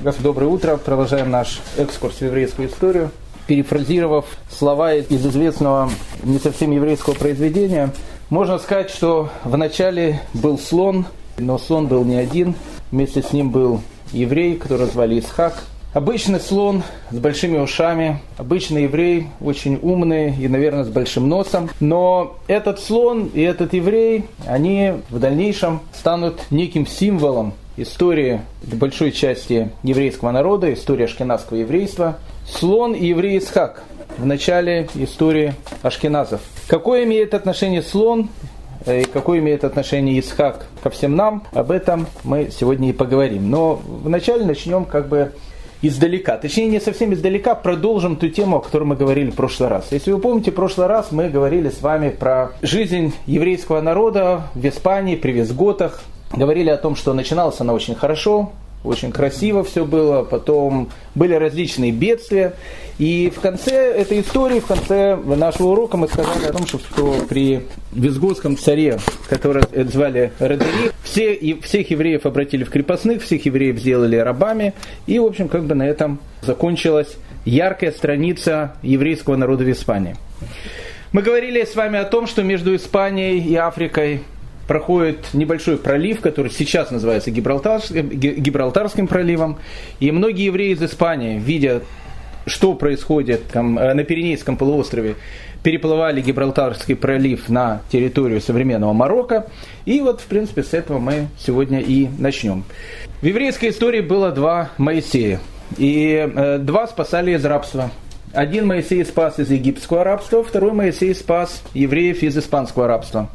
Доброе 0.00 0.46
утро. 0.46 0.78
Продолжаем 0.78 1.30
наш 1.30 1.60
экскурс 1.76 2.16
в 2.16 2.22
еврейскую 2.22 2.68
историю. 2.68 3.10
Перефразировав 3.46 4.24
слова 4.50 4.94
из 4.94 5.10
известного 5.10 5.90
не 6.22 6.38
совсем 6.38 6.70
еврейского 6.70 7.12
произведения, 7.12 7.90
можно 8.30 8.58
сказать, 8.58 8.88
что 8.88 9.28
в 9.44 9.54
начале 9.58 10.22
был 10.32 10.58
слон, 10.58 11.04
но 11.36 11.58
слон 11.58 11.86
был 11.86 12.02
не 12.04 12.16
один. 12.16 12.54
Вместе 12.90 13.20
с 13.22 13.34
ним 13.34 13.50
был 13.50 13.82
еврей, 14.10 14.56
которого 14.56 14.86
звали 14.86 15.20
Исхак. 15.20 15.64
Обычный 15.92 16.40
слон 16.40 16.82
с 17.10 17.18
большими 17.18 17.58
ушами, 17.58 18.20
обычный 18.38 18.84
еврей, 18.84 19.26
очень 19.42 19.78
умный 19.82 20.34
и, 20.34 20.48
наверное, 20.48 20.84
с 20.84 20.88
большим 20.88 21.28
носом. 21.28 21.68
Но 21.78 22.38
этот 22.46 22.80
слон 22.80 23.30
и 23.34 23.42
этот 23.42 23.74
еврей, 23.74 24.24
они 24.46 24.94
в 25.10 25.18
дальнейшем 25.18 25.80
станут 25.92 26.40
неким 26.50 26.86
символом 26.86 27.52
истории 27.82 28.40
большой 28.62 29.12
части 29.12 29.70
еврейского 29.82 30.30
народа, 30.30 30.72
истории 30.72 31.04
ашкенадского 31.04 31.58
еврейства. 31.58 32.18
Слон 32.46 32.94
и 32.94 33.06
еврей 33.06 33.38
Исхак 33.38 33.82
в 34.18 34.26
начале 34.26 34.88
истории 34.94 35.54
ашкеназов. 35.82 36.40
Какое 36.66 37.04
имеет 37.04 37.34
отношение 37.34 37.82
слон 37.82 38.28
и 38.86 39.04
какое 39.04 39.40
имеет 39.40 39.64
отношение 39.64 40.18
Исхак 40.20 40.66
ко 40.82 40.90
всем 40.90 41.16
нам, 41.16 41.44
об 41.52 41.70
этом 41.70 42.06
мы 42.24 42.50
сегодня 42.50 42.90
и 42.90 42.92
поговорим. 42.92 43.50
Но 43.50 43.80
вначале 43.84 44.44
начнем 44.44 44.84
как 44.84 45.08
бы 45.08 45.32
издалека. 45.82 46.36
Точнее, 46.36 46.66
не 46.68 46.80
совсем 46.80 47.12
издалека, 47.14 47.54
продолжим 47.54 48.16
ту 48.16 48.28
тему, 48.28 48.56
о 48.56 48.60
которой 48.60 48.84
мы 48.84 48.96
говорили 48.96 49.30
в 49.30 49.34
прошлый 49.34 49.68
раз. 49.68 49.88
Если 49.90 50.12
вы 50.12 50.18
помните, 50.18 50.50
в 50.50 50.54
прошлый 50.54 50.86
раз 50.86 51.10
мы 51.10 51.28
говорили 51.28 51.70
с 51.70 51.80
вами 51.80 52.10
про 52.10 52.52
жизнь 52.62 53.14
еврейского 53.26 53.80
народа 53.80 54.42
в 54.54 54.66
Испании 54.66 55.16
при 55.16 55.32
Визготах. 55.32 56.02
Говорили 56.32 56.70
о 56.70 56.76
том, 56.76 56.94
что 56.94 57.12
начиналась 57.12 57.60
она 57.60 57.72
очень 57.72 57.96
хорошо, 57.96 58.52
очень 58.84 59.12
красиво 59.12 59.62
все 59.64 59.84
было, 59.84 60.22
потом 60.22 60.88
были 61.14 61.34
различные 61.34 61.92
бедствия. 61.92 62.54
И 62.98 63.32
в 63.34 63.40
конце 63.40 63.92
этой 63.92 64.20
истории, 64.20 64.60
в 64.60 64.66
конце 64.66 65.16
нашего 65.16 65.68
урока 65.68 65.96
мы 65.96 66.06
сказали 66.06 66.46
о 66.46 66.52
том, 66.52 66.66
что, 66.66 66.78
что 66.78 67.16
при 67.28 67.66
Визготском 67.92 68.56
царе, 68.56 68.98
которого 69.28 69.66
звали 69.86 70.32
Родери, 70.38 70.92
все, 71.02 71.34
и, 71.34 71.60
всех 71.60 71.90
евреев 71.90 72.24
обратили 72.26 72.64
в 72.64 72.70
крепостных, 72.70 73.22
всех 73.22 73.44
евреев 73.44 73.78
сделали 73.78 74.16
рабами. 74.16 74.72
И, 75.06 75.18
в 75.18 75.24
общем, 75.24 75.48
как 75.48 75.64
бы 75.64 75.74
на 75.74 75.86
этом 75.86 76.20
закончилась 76.42 77.16
яркая 77.44 77.90
страница 77.90 78.76
еврейского 78.82 79.36
народа 79.36 79.64
в 79.64 79.70
Испании. 79.70 80.16
Мы 81.12 81.22
говорили 81.22 81.64
с 81.64 81.74
вами 81.74 81.98
о 81.98 82.04
том, 82.04 82.26
что 82.26 82.42
между 82.42 82.74
Испанией 82.76 83.40
и 83.40 83.56
Африкой 83.56 84.22
проходит 84.70 85.34
небольшой 85.34 85.78
пролив, 85.78 86.20
который 86.20 86.48
сейчас 86.48 86.92
называется 86.92 87.32
Гибралтарским, 87.32 88.08
Гибралтарским 88.08 89.08
проливом. 89.08 89.58
И 89.98 90.12
многие 90.12 90.44
евреи 90.44 90.74
из 90.74 90.80
Испании, 90.80 91.40
видя, 91.40 91.82
что 92.46 92.74
происходит 92.74 93.48
там, 93.48 93.76
э, 93.76 93.94
на 93.94 94.04
Пиренейском 94.04 94.56
полуострове, 94.56 95.16
переплывали 95.64 96.20
Гибралтарский 96.20 96.94
пролив 96.94 97.48
на 97.48 97.82
территорию 97.90 98.40
современного 98.40 98.92
Марокко. 98.92 99.48
И 99.86 100.00
вот, 100.00 100.20
в 100.20 100.26
принципе, 100.26 100.62
с 100.62 100.72
этого 100.72 101.00
мы 101.00 101.26
сегодня 101.36 101.80
и 101.80 102.06
начнем. 102.20 102.62
В 103.22 103.26
еврейской 103.26 103.70
истории 103.70 104.02
было 104.02 104.30
два 104.30 104.70
Моисея. 104.78 105.40
И 105.78 106.30
э, 106.32 106.58
два 106.58 106.86
спасали 106.86 107.32
из 107.32 107.44
рабства. 107.44 107.90
Один 108.32 108.68
Моисей 108.68 109.04
спас 109.04 109.40
из 109.40 109.50
египетского 109.50 110.04
рабства, 110.04 110.44
второй 110.44 110.70
Моисей 110.70 111.12
спас 111.12 111.60
евреев 111.74 112.22
из 112.22 112.38
испанского 112.38 112.86
рабства. 112.86 113.28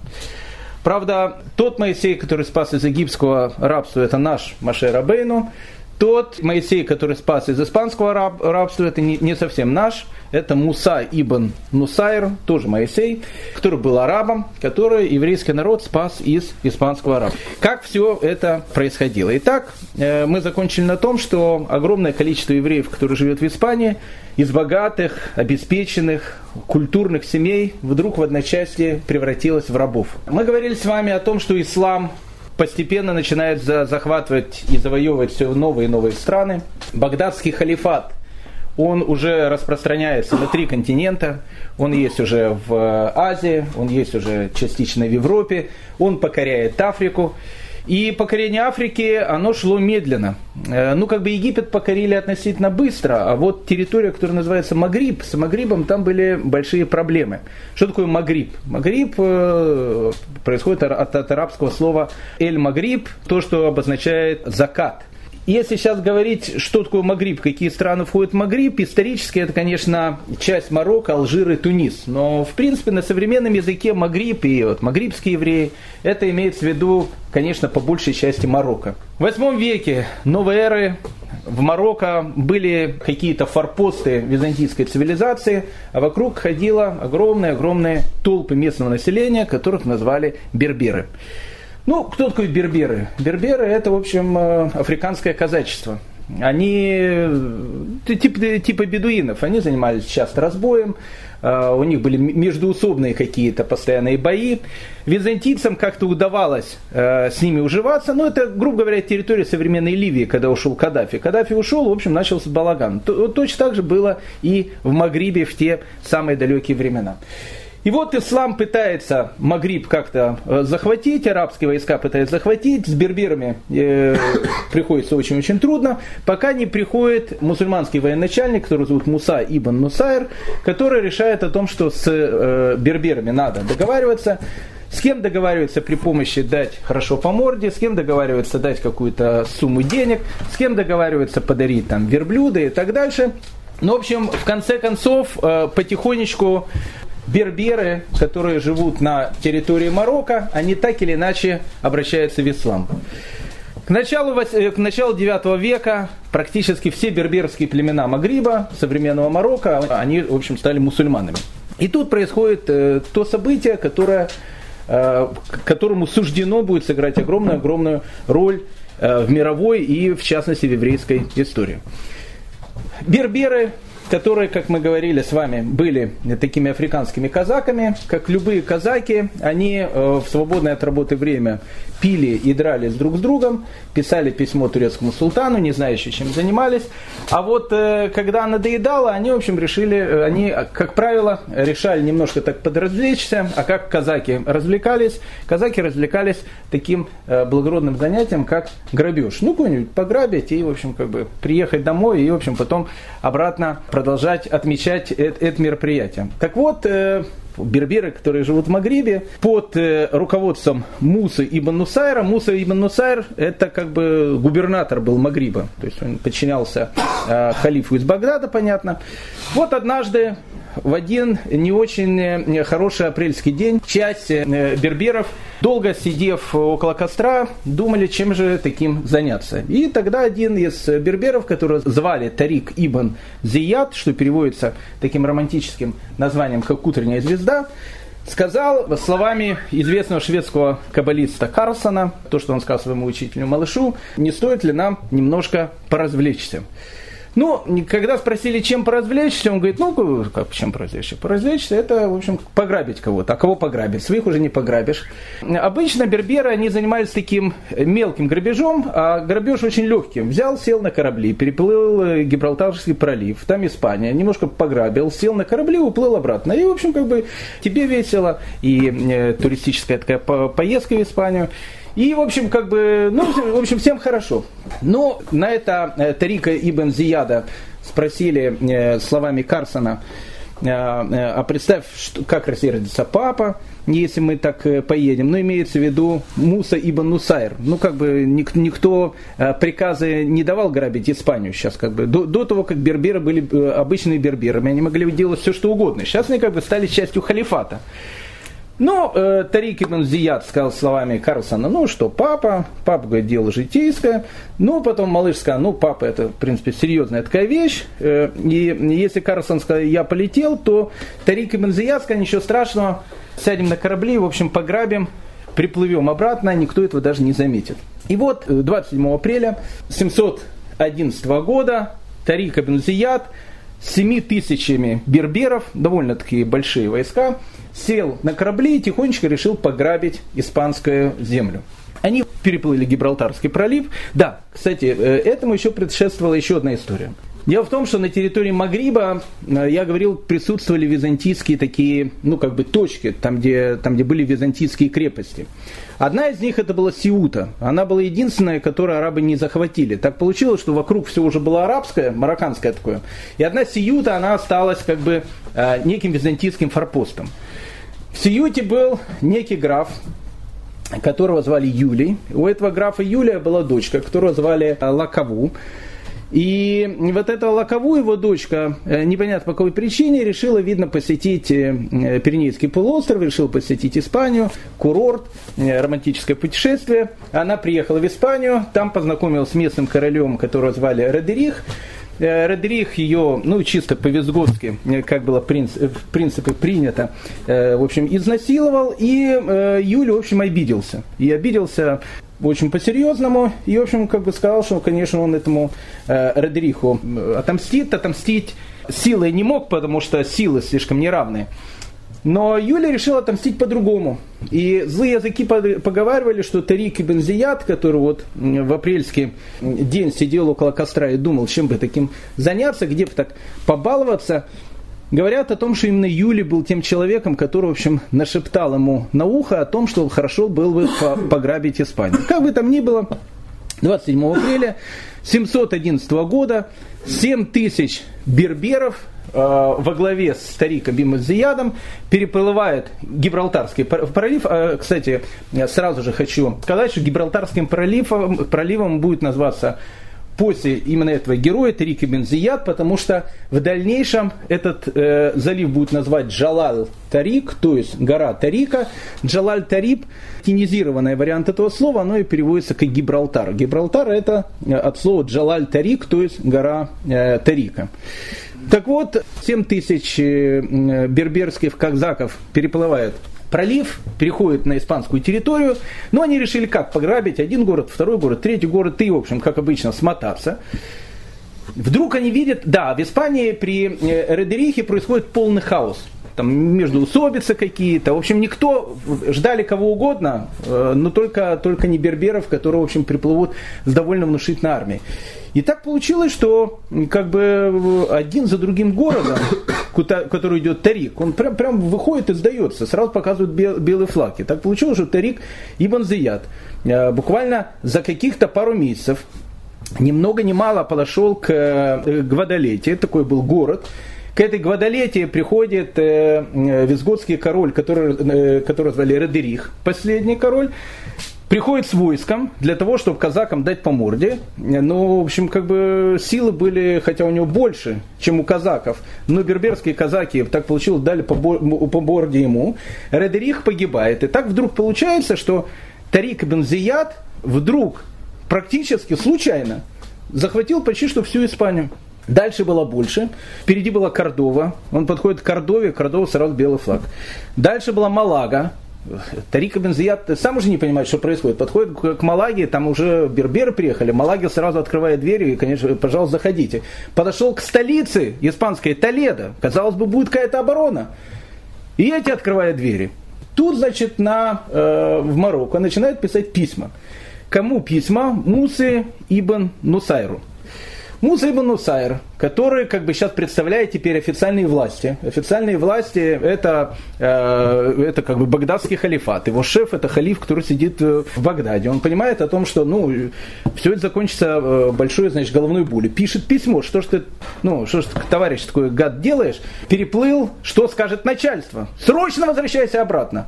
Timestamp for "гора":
447.99-448.33, 456.43-456.89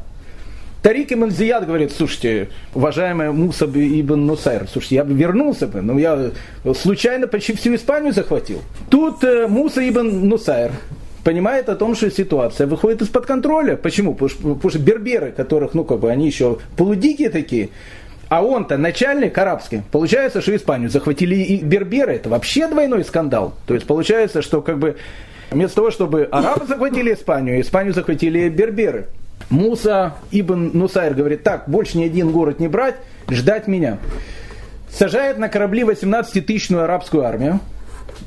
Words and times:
Тарик 0.88 1.12
ибн 1.12 1.30
Зияд 1.32 1.68
говорит, 1.68 1.92
слушайте, 1.92 2.48
уважаемый 2.74 3.34
Муса 3.34 3.66
ибн 3.66 4.26
Нусайр, 4.26 4.70
слушайте, 4.72 4.96
я 4.96 5.04
бы 5.04 5.14
вернулся 5.14 5.68
бы, 5.68 5.82
но 5.82 6.00
я 6.00 6.32
случайно 6.82 7.28
почти 7.28 7.54
всю 7.56 7.76
Испанию 7.76 8.14
захватил. 8.14 8.62
Тут 8.90 9.22
э, 9.22 9.48
Муса 9.50 9.86
ибн 9.86 10.30
Нусайр 10.30 10.72
понимает 11.26 11.68
о 11.68 11.76
том, 11.76 11.94
что 11.94 12.10
ситуация 12.10 12.68
выходит 12.68 13.02
из-под 13.02 13.26
контроля. 13.26 13.76
Почему? 13.76 14.14
Потому 14.14 14.30
что, 14.30 14.42
потому 14.56 14.70
что 14.70 14.80
берберы, 14.80 15.34
которых, 15.34 15.74
ну, 15.74 15.84
как 15.84 16.00
бы, 16.00 16.10
они 16.10 16.26
еще 16.26 16.60
полудикие 16.78 17.32
такие, 17.32 17.68
а 18.30 18.42
он-то 18.42 18.78
начальник 18.78 19.38
арабский. 19.38 19.82
Получается, 19.92 20.40
что 20.40 20.56
Испанию 20.56 20.90
захватили 20.90 21.36
и 21.36 21.62
берберы. 21.66 22.14
Это 22.14 22.30
вообще 22.30 22.66
двойной 22.66 23.04
скандал. 23.04 23.56
То 23.68 23.74
есть 23.74 23.86
получается, 23.86 24.42
что 24.42 24.62
как 24.62 24.80
бы 24.80 24.96
вместо 25.52 25.76
того, 25.76 25.92
чтобы 25.92 26.30
арабы 26.32 26.66
захватили 26.66 27.14
Испанию, 27.14 27.60
Испанию 27.60 27.94
захватили 27.94 28.48
берберы. 28.48 29.08
Муса 29.50 30.16
Ибн 30.32 30.72
Нусайр 30.74 31.14
говорит, 31.14 31.44
так, 31.44 31.68
больше 31.68 31.98
ни 31.98 32.04
один 32.04 32.32
город 32.32 32.60
не 32.60 32.68
брать, 32.68 32.96
ждать 33.30 33.68
меня. 33.68 33.98
Сажает 34.90 35.38
на 35.38 35.50
корабли 35.50 35.84
18-тысячную 35.84 36.84
арабскую 36.84 37.24
армию 37.24 37.60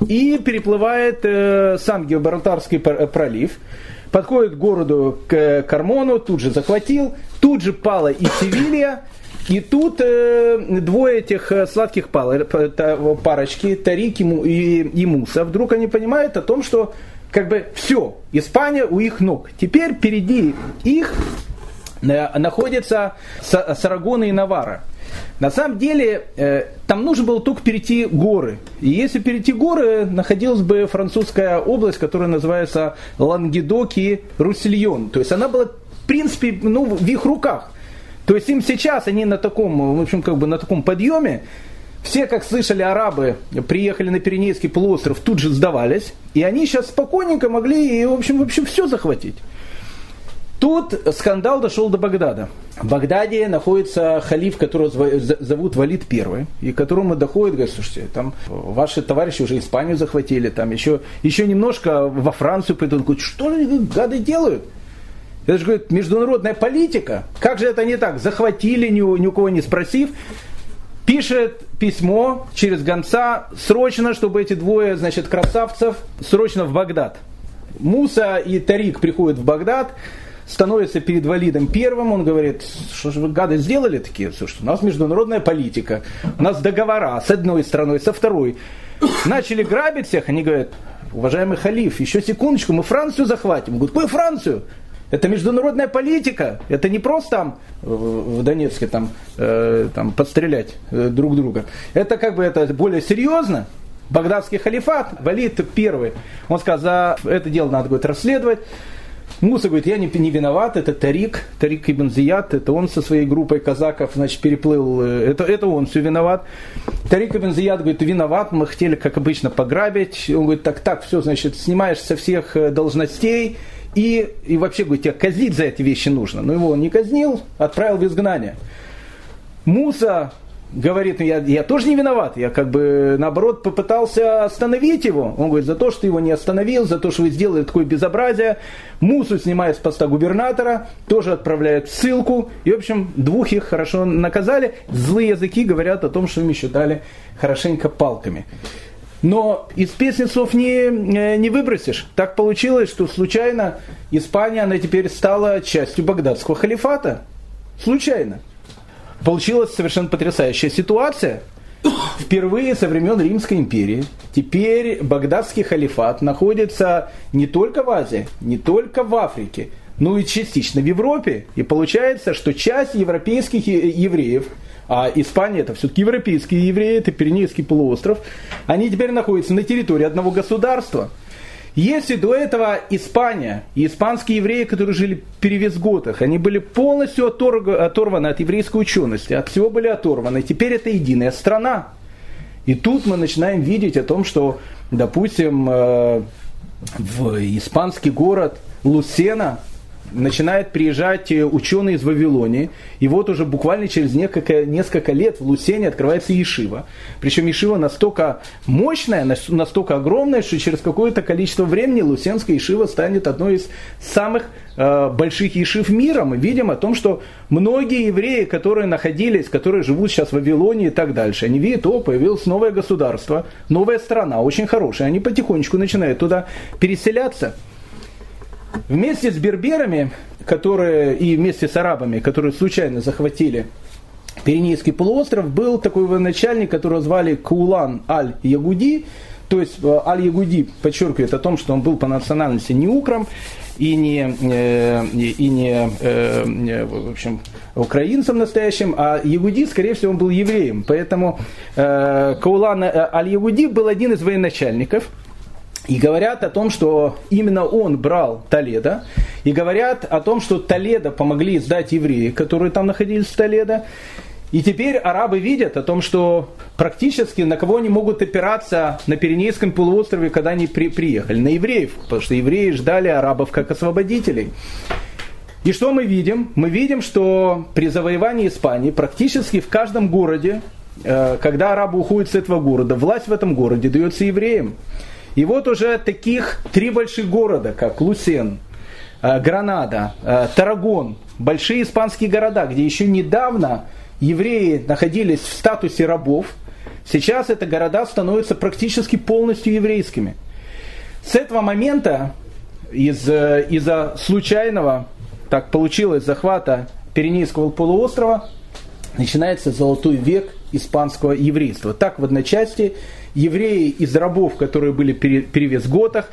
и 0.07 0.37
переплывает 0.37 1.19
э, 1.23 1.77
сам 1.79 2.07
Гибралтарский 2.07 2.79
пролив, 2.79 3.57
подходит 4.11 4.55
к 4.55 4.57
городу 4.57 5.19
к 5.27 5.63
Кармону, 5.63 6.19
тут 6.19 6.39
же 6.39 6.51
захватил, 6.51 7.13
тут 7.39 7.61
же 7.61 7.73
пала 7.73 8.09
и 8.09 8.25
Севилья, 8.39 9.03
и 9.49 9.59
тут 9.59 9.99
э, 9.99 10.57
двое 10.81 11.19
этих 11.19 11.51
э, 11.51 11.65
сладких 11.65 12.09
пал, 12.09 12.31
э, 12.31 13.15
парочки, 13.23 13.75
Тарик 13.75 14.21
и, 14.21 14.23
и, 14.23 14.81
и 14.81 15.05
Муса, 15.05 15.43
вдруг 15.43 15.73
они 15.73 15.87
понимают 15.87 16.37
о 16.37 16.41
том, 16.41 16.63
что 16.63 16.93
как 17.31 17.47
бы 17.47 17.67
все, 17.73 18.17
Испания 18.31 18.85
у 18.85 18.99
их 18.99 19.19
ног. 19.19 19.49
Теперь 19.59 19.93
впереди 19.93 20.53
их 20.83 21.13
э, 22.01 22.37
находятся 22.37 23.13
Сарагона 23.41 24.25
и 24.25 24.31
Навара. 24.31 24.83
На 25.39 25.49
самом 25.49 25.79
деле, 25.79 26.25
э, 26.35 26.65
там 26.87 27.03
нужно 27.03 27.23
было 27.23 27.41
только 27.41 27.61
перейти 27.61 28.05
горы. 28.05 28.59
И 28.79 28.89
если 28.89 29.19
перейти 29.19 29.53
горы, 29.53 30.05
находилась 30.05 30.61
бы 30.61 30.87
французская 30.87 31.57
область, 31.57 31.97
которая 31.97 32.29
называется 32.29 32.95
Лангедок 33.17 33.97
и 33.97 34.21
Руссельон. 34.37 35.09
То 35.09 35.19
есть 35.19 35.31
она 35.31 35.47
была, 35.47 35.65
в 35.65 36.07
принципе, 36.07 36.57
ну, 36.61 36.85
в 36.85 37.05
их 37.05 37.25
руках. 37.25 37.71
То 38.25 38.35
есть 38.35 38.49
им 38.49 38.61
сейчас, 38.61 39.07
они 39.07 39.25
на 39.25 39.37
таком, 39.37 39.97
в 39.97 40.01
общем, 40.01 40.21
как 40.21 40.37
бы 40.37 40.47
на 40.47 40.57
таком 40.57 40.83
подъеме, 40.83 41.43
все, 42.03 42.27
как 42.27 42.43
слышали 42.43 42.81
арабы, 42.81 43.37
приехали 43.67 44.09
на 44.09 44.19
Пиренейский 44.19 44.69
полуостров, 44.69 45.19
тут 45.19 45.39
же 45.39 45.49
сдавались, 45.49 46.13
и 46.33 46.43
они 46.43 46.65
сейчас 46.65 46.87
спокойненько 46.87 47.49
могли, 47.49 48.01
и, 48.01 48.05
в 48.05 48.13
общем, 48.13 48.39
вообще 48.39 48.65
все 48.65 48.87
захватить. 48.87 49.35
Тут 50.59 50.93
скандал 51.15 51.59
дошел 51.59 51.89
до 51.89 51.97
Багдада. 51.97 52.47
В 52.77 52.87
Багдаде 52.87 53.47
находится 53.47 54.21
халиф, 54.23 54.57
которого 54.57 54.89
зовут 55.19 55.75
Валид 55.75 56.03
I, 56.11 56.45
и 56.61 56.71
которому 56.71 57.15
доходит, 57.15 57.55
говорит, 57.55 57.73
слушайте, 57.73 58.07
там 58.13 58.33
ваши 58.47 59.01
товарищи 59.01 59.41
уже 59.41 59.57
Испанию 59.57 59.97
захватили, 59.97 60.49
там 60.49 60.69
еще, 60.69 61.01
еще 61.23 61.47
немножко 61.47 62.07
во 62.07 62.31
Францию 62.31 62.75
пойдут. 62.75 63.03
Говорит, 63.03 63.23
что 63.23 63.49
они 63.49 63.79
гады 63.79 64.19
делают? 64.19 64.63
Это 65.47 65.57
же, 65.57 65.65
говорит, 65.65 65.91
международная 65.91 66.53
политика. 66.53 67.23
Как 67.39 67.57
же 67.57 67.65
это 67.65 67.83
не 67.83 67.97
так? 67.97 68.19
Захватили, 68.19 68.87
ни, 68.87 68.99
ни 68.99 69.27
у 69.27 69.31
кого 69.31 69.49
не 69.49 69.61
спросив 69.61 70.11
пишет 71.05 71.61
письмо 71.79 72.47
через 72.53 72.83
гонца 72.83 73.47
срочно, 73.57 74.13
чтобы 74.13 74.41
эти 74.41 74.53
двое, 74.53 74.97
значит, 74.97 75.27
красавцев 75.27 75.97
срочно 76.27 76.65
в 76.65 76.73
Багдад. 76.73 77.17
Муса 77.79 78.37
и 78.37 78.59
Тарик 78.59 78.99
приходят 78.99 79.39
в 79.39 79.43
Багдад, 79.43 79.93
становятся 80.45 80.99
перед 80.99 81.25
Валидом 81.25 81.67
первым, 81.67 82.11
он 82.11 82.23
говорит, 82.23 82.63
что 82.93 83.11
же 83.11 83.19
вы 83.19 83.29
гады 83.29 83.57
сделали 83.57 83.97
такие, 83.97 84.31
слушайте, 84.31 84.63
у 84.63 84.67
нас 84.67 84.81
международная 84.81 85.39
политика, 85.39 86.03
у 86.37 86.43
нас 86.43 86.61
договора 86.61 87.21
с 87.25 87.31
одной 87.31 87.63
страной, 87.63 87.99
со 87.99 88.13
второй. 88.13 88.57
Начали 89.25 89.63
грабить 89.63 90.07
всех, 90.07 90.29
они 90.29 90.43
говорят, 90.43 90.69
уважаемый 91.13 91.57
халиф, 91.57 91.99
еще 91.99 92.21
секундочку, 92.21 92.73
мы 92.73 92.83
Францию 92.83 93.25
захватим. 93.25 93.73
Он 93.73 93.79
говорит, 93.79 93.93
какую 93.93 94.07
Францию? 94.07 94.63
Это 95.11 95.27
международная 95.27 95.87
политика. 95.87 96.59
Это 96.69 96.89
не 96.89 96.99
просто 96.99 97.29
там 97.29 97.59
в 97.81 98.43
Донецке 98.43 98.87
там, 98.87 99.09
э, 99.37 99.89
там 99.93 100.11
подстрелять 100.11 100.75
э, 100.89 101.09
друг 101.09 101.35
друга. 101.35 101.65
Это 101.93 102.17
как 102.17 102.35
бы 102.35 102.43
это 102.43 102.65
более 102.73 103.01
серьезно. 103.01 103.67
Багдадский 104.09 104.57
халифат, 104.57 105.21
Валид 105.21 105.61
первый, 105.73 106.11
он 106.49 106.59
сказал, 106.59 107.17
за 107.23 107.29
это 107.29 107.49
дело 107.49 107.69
надо 107.69 107.87
будет 107.87 108.05
расследовать. 108.05 108.59
Муса 109.39 109.69
говорит, 109.69 109.87
я 109.87 109.97
не, 109.97 110.11
не 110.13 110.29
виноват, 110.29 110.77
это 110.77 110.93
Тарик, 110.93 111.45
Тарик 111.59 111.89
Ибн 111.89 112.09
Зияд, 112.09 112.53
это 112.53 112.73
он 112.73 112.89
со 112.89 113.01
своей 113.01 113.25
группой 113.25 113.59
казаков, 113.59 114.11
значит, 114.13 114.39
переплыл, 114.39 115.01
э, 115.01 115.29
это, 115.29 115.45
это 115.45 115.65
он 115.67 115.87
все 115.87 116.01
виноват. 116.01 116.43
Тарик 117.09 117.35
Ибн 117.35 117.51
Зияд 117.51 117.79
говорит, 117.79 118.01
виноват, 118.01 118.51
мы 118.51 118.67
хотели, 118.67 118.95
как 118.95 119.17
обычно, 119.17 119.49
пограбить. 119.49 120.29
Он 120.29 120.43
говорит, 120.43 120.63
так, 120.63 120.81
так, 120.81 121.03
все, 121.03 121.21
значит, 121.21 121.55
снимаешь 121.55 121.99
со 121.99 122.15
всех 122.15 122.55
э, 122.55 122.69
должностей, 122.69 123.57
и, 123.95 124.29
и 124.45 124.57
вообще, 124.57 124.83
говорит, 124.83 125.03
тебе 125.03 125.13
казнить 125.13 125.53
за 125.53 125.65
эти 125.65 125.81
вещи 125.81 126.09
нужно. 126.09 126.41
Но 126.41 126.53
его 126.53 126.69
он 126.69 126.79
не 126.79 126.89
казнил, 126.89 127.41
отправил 127.57 127.97
в 127.97 128.05
изгнание. 128.05 128.55
Муса 129.65 130.31
говорит, 130.73 131.19
ну 131.19 131.25
я, 131.25 131.39
я 131.39 131.63
тоже 131.63 131.87
не 131.87 131.95
виноват, 131.95 132.37
я 132.37 132.49
как 132.49 132.69
бы 132.69 133.17
наоборот 133.19 133.63
попытался 133.63 134.45
остановить 134.45 135.05
его. 135.05 135.35
Он 135.37 135.49
говорит, 135.49 135.65
за 135.65 135.75
то, 135.75 135.91
что 135.91 136.07
его 136.07 136.19
не 136.19 136.31
остановил, 136.31 136.85
за 136.85 136.97
то, 136.97 137.11
что 137.11 137.23
вы 137.23 137.29
сделали 137.29 137.63
такое 137.63 137.83
безобразие. 137.83 138.57
Мусу 139.01 139.37
снимает 139.37 139.75
с 139.75 139.79
поста 139.79 140.07
губернатора, 140.07 140.87
тоже 141.07 141.33
отправляет 141.33 141.89
в 141.89 141.93
ссылку. 141.93 142.49
И, 142.63 142.71
в 142.71 142.77
общем, 142.77 143.11
двух 143.15 143.51
их 143.51 143.65
хорошо 143.65 144.05
наказали. 144.05 144.75
Злые 144.89 145.29
языки 145.29 145.65
говорят 145.65 146.03
о 146.03 146.09
том, 146.09 146.27
что 146.27 146.41
им 146.41 146.49
еще 146.49 146.67
дали 146.67 147.01
хорошенько 147.39 147.89
палками. 147.89 148.45
Но 149.21 149.69
из 149.75 149.89
песни 149.89 150.25
слов 150.25 150.53
не, 150.53 150.85
э, 150.85 151.37
не 151.37 151.49
выбросишь. 151.49 152.07
Так 152.15 152.35
получилось, 152.35 152.89
что 152.89 153.07
случайно 153.07 153.79
Испания, 154.09 154.63
она 154.63 154.79
теперь 154.79 155.09
стала 155.09 155.61
частью 155.61 156.05
багдадского 156.05 156.55
халифата. 156.55 157.21
Случайно. 157.79 158.39
Получилась 159.23 159.73
совершенно 159.75 160.07
потрясающая 160.07 160.69
ситуация. 160.69 161.43
Впервые 162.19 162.75
со 162.75 162.87
времен 162.87 163.19
Римской 163.19 163.57
империи 163.57 164.03
теперь 164.33 165.01
багдадский 165.03 165.63
халифат 165.63 166.21
находится 166.21 167.11
не 167.33 167.47
только 167.47 167.83
в 167.83 167.89
Азии, 167.89 168.27
не 168.39 168.57
только 168.57 169.03
в 169.03 169.15
Африке, 169.15 169.69
но 169.99 170.17
и 170.17 170.25
частично 170.25 170.81
в 170.81 170.85
Европе. 170.85 171.45
И 171.55 171.63
получается, 171.63 172.33
что 172.33 172.53
часть 172.53 172.95
европейских 172.95 173.67
евреев– 173.67 174.47
а 174.93 175.09
Испания 175.15 175.61
это 175.61 175.73
все-таки 175.73 176.01
европейские 176.01 176.67
евреи, 176.67 176.97
это 176.97 177.13
Пиренейский 177.13 177.63
полуостров, 177.63 178.19
они 178.67 178.89
теперь 178.89 179.11
находятся 179.11 179.53
на 179.53 179.63
территории 179.63 180.03
одного 180.03 180.31
государства. 180.31 181.09
Если 181.75 182.17
до 182.17 182.35
этого 182.35 182.77
Испания 182.89 183.63
и 183.73 183.85
испанские 183.85 184.39
евреи, 184.39 184.65
которые 184.65 184.93
жили 184.93 185.15
в 185.15 185.39
перевесготах, 185.39 186.21
они 186.21 186.37
были 186.37 186.59
полностью 186.59 187.27
оторваны 187.27 188.27
от 188.27 188.41
еврейской 188.41 188.81
учености, 188.81 189.31
от 189.31 189.47
всего 189.47 189.69
были 189.69 189.87
оторваны, 189.87 190.41
теперь 190.41 190.73
это 190.73 190.89
единая 190.89 191.31
страна. 191.31 191.93
И 192.65 192.75
тут 192.75 193.05
мы 193.05 193.15
начинаем 193.15 193.61
видеть 193.61 193.95
о 193.95 194.03
том, 194.03 194.25
что, 194.25 194.59
допустим, 194.91 195.69
э, 195.69 196.21
в 196.97 197.37
испанский 197.57 198.09
город 198.09 198.59
Лусена, 198.83 199.61
начинает 200.11 200.71
приезжать 200.71 201.31
э, 201.31 201.43
ученые 201.45 201.95
из 201.95 202.03
Вавилонии, 202.03 202.69
и 202.99 203.07
вот 203.07 203.29
уже 203.29 203.45
буквально 203.45 203.87
через 203.87 204.13
несколько, 204.13 204.65
несколько 204.65 205.11
лет 205.11 205.39
в 205.39 205.45
Лусене 205.45 205.87
открывается 205.87 206.33
Ешива. 206.33 206.85
Причем 207.19 207.47
Ешива 207.47 207.77
настолько 207.77 208.41
мощная, 208.65 209.25
настолько 209.49 209.95
огромная, 209.95 210.41
что 210.41 210.57
через 210.59 210.79
какое-то 210.79 211.21
количество 211.21 211.65
времени 211.65 212.01
Лусенская 212.01 212.55
Ешива 212.55 212.85
станет 212.85 213.27
одной 213.27 213.55
из 213.55 213.69
самых 213.99 214.43
э, 214.77 215.09
больших 215.09 215.55
Ешив 215.55 215.89
мира. 215.89 216.25
Мы 216.25 216.37
видим 216.37 216.71
о 216.71 216.75
том, 216.75 216.95
что 216.95 217.21
многие 217.49 218.07
евреи, 218.07 218.45
которые 218.45 218.87
находились, 218.87 219.49
которые 219.49 219.83
живут 219.83 220.11
сейчас 220.11 220.29
в 220.29 220.33
Вавилоне 220.33 220.87
и 220.87 220.89
так 220.89 221.13
дальше, 221.13 221.45
они 221.45 221.59
видят, 221.59 221.85
о, 221.85 221.99
появилось 221.99 222.45
новое 222.45 222.71
государство, 222.71 223.45
новая 223.69 223.99
страна, 223.99 224.41
очень 224.41 224.67
хорошая, 224.67 225.07
они 225.07 225.19
потихонечку 225.19 225.77
начинают 225.77 226.19
туда 226.19 226.47
переселяться. 226.79 227.55
Вместе 228.87 229.31
с 229.31 229.35
берберами, 229.37 230.11
которые, 230.45 231.17
и 231.17 231.35
вместе 231.35 231.67
с 231.67 231.75
арабами, 231.75 232.19
которые 232.19 232.53
случайно 232.53 233.01
захватили 233.01 233.67
Пиренейский 234.43 234.93
полуостров, 234.93 235.49
был 235.49 235.77
такой 235.77 236.05
военачальник, 236.05 236.71
которого 236.71 237.01
звали 237.01 237.35
Каулан 237.35 238.01
Аль-Ягуди, 238.07 239.05
то 239.49 239.59
есть 239.59 239.79
э, 239.83 239.99
Аль-Ягуди 240.05 240.69
подчеркивает 240.81 241.33
о 241.33 241.39
том, 241.39 241.57
что 241.57 241.73
он 241.73 241.81
был 241.81 241.97
по 241.97 242.07
национальности 242.07 242.71
не 242.71 242.87
укром 242.87 243.27
и 243.77 243.95
не, 243.95 244.33
э, 244.41 245.05
и 245.13 245.49
не 245.49 245.89
э, 245.99 246.85
в 246.85 247.11
общем, 247.11 247.41
украинцем 247.75 248.37
настоящим, 248.37 248.95
а 248.97 249.19
Ягуди, 249.21 249.65
скорее 249.65 249.93
всего, 249.93 250.11
он 250.11 250.17
был 250.17 250.29
евреем. 250.29 250.83
Поэтому 250.87 251.39
Каулан 251.75 252.83
Аль-Ягуди 252.83 253.67
был 253.67 253.87
один 253.87 254.13
из 254.13 254.21
военачальников– 254.23 255.09
и 255.87 255.97
говорят 255.97 256.43
о 256.43 256.49
том, 256.49 256.69
что 256.69 257.17
именно 257.29 257.65
он 257.65 257.97
брал 257.97 258.43
Толедо. 258.49 259.03
И 259.43 259.51
говорят 259.51 260.05
о 260.05 260.21
том, 260.21 260.39
что 260.39 260.59
Толедо 260.59 261.11
помогли 261.11 261.57
сдать 261.59 261.91
евреи, 261.91 262.29
которые 262.29 262.71
там 262.71 262.85
находились 262.85 263.25
в 263.25 263.35
Толедо. 263.35 263.85
И 264.51 264.61
теперь 264.61 264.97
арабы 264.97 265.39
видят 265.39 265.77
о 265.77 265.81
том, 265.81 266.01
что 266.01 266.53
практически 266.75 267.41
на 267.41 267.55
кого 267.55 267.77
они 267.77 267.89
могут 267.89 268.21
опираться 268.21 268.99
на 269.07 269.15
Пиренейском 269.15 269.71
полуострове, 269.71 270.29
когда 270.29 270.51
они 270.51 270.67
при, 270.67 270.89
приехали? 270.89 271.39
На 271.39 271.47
евреев, 271.49 271.93
потому 271.93 272.21
что 272.21 272.35
евреи 272.35 272.71
ждали 272.71 273.07
арабов 273.07 273.49
как 273.51 273.71
освободителей. 273.71 274.51
И 275.63 275.71
что 275.71 275.93
мы 275.93 276.05
видим? 276.05 276.51
Мы 276.55 276.69
видим, 276.69 277.01
что 277.01 277.67
при 277.75 277.87
завоевании 277.87 278.47
Испании 278.47 278.91
практически 278.91 279.61
в 279.61 279.69
каждом 279.69 280.09
городе, 280.09 280.61
э, 281.03 281.37
когда 281.39 281.71
арабы 281.71 281.99
уходят 281.99 282.29
с 282.29 282.35
этого 282.35 282.59
города, 282.59 282.95
власть 282.95 283.27
в 283.27 283.33
этом 283.33 283.55
городе 283.55 283.87
дается 283.87 284.25
евреям. 284.25 284.75
И 285.35 285.45
вот 285.45 285.67
уже 285.67 285.97
таких 285.97 286.61
три 286.71 286.89
больших 286.89 287.29
города, 287.29 287.73
как 287.73 288.01
Лусен, 288.01 288.59
э, 289.21 289.39
Гранада, 289.39 290.13
э, 290.23 290.47
Тарагон, 290.55 291.17
большие 291.39 291.83
испанские 291.83 292.29
города, 292.29 292.65
где 292.65 292.83
еще 292.83 293.07
недавно 293.07 293.85
евреи 294.19 294.83
находились 294.85 295.39
в 295.39 295.53
статусе 295.53 296.05
рабов, 296.05 296.47
сейчас 297.05 297.49
это 297.49 297.65
города 297.65 298.05
становятся 298.05 298.55
практически 298.55 299.15
полностью 299.15 299.73
еврейскими. 299.73 300.35
С 301.23 301.35
этого 301.35 301.61
момента 301.61 302.33
из, 302.91 303.27
э, 303.29 303.67
из-за 303.69 304.15
случайного, 304.17 305.07
так 305.49 305.71
получилось, 305.71 306.25
захвата 306.25 306.89
Пиренейского 307.13 307.69
полуострова, 307.69 308.49
начинается 309.17 309.71
золотой 309.71 310.15
век 310.15 310.53
испанского 310.71 311.33
еврейства. 311.33 311.93
Так 311.93 312.19
в 312.19 312.23
одночасье 312.23 312.93
евреи 313.33 313.89
из 313.89 314.15
рабов, 314.15 314.55
которые 314.57 314.93
были 314.93 315.13
перевес 315.13 315.87
готах, 315.87 316.29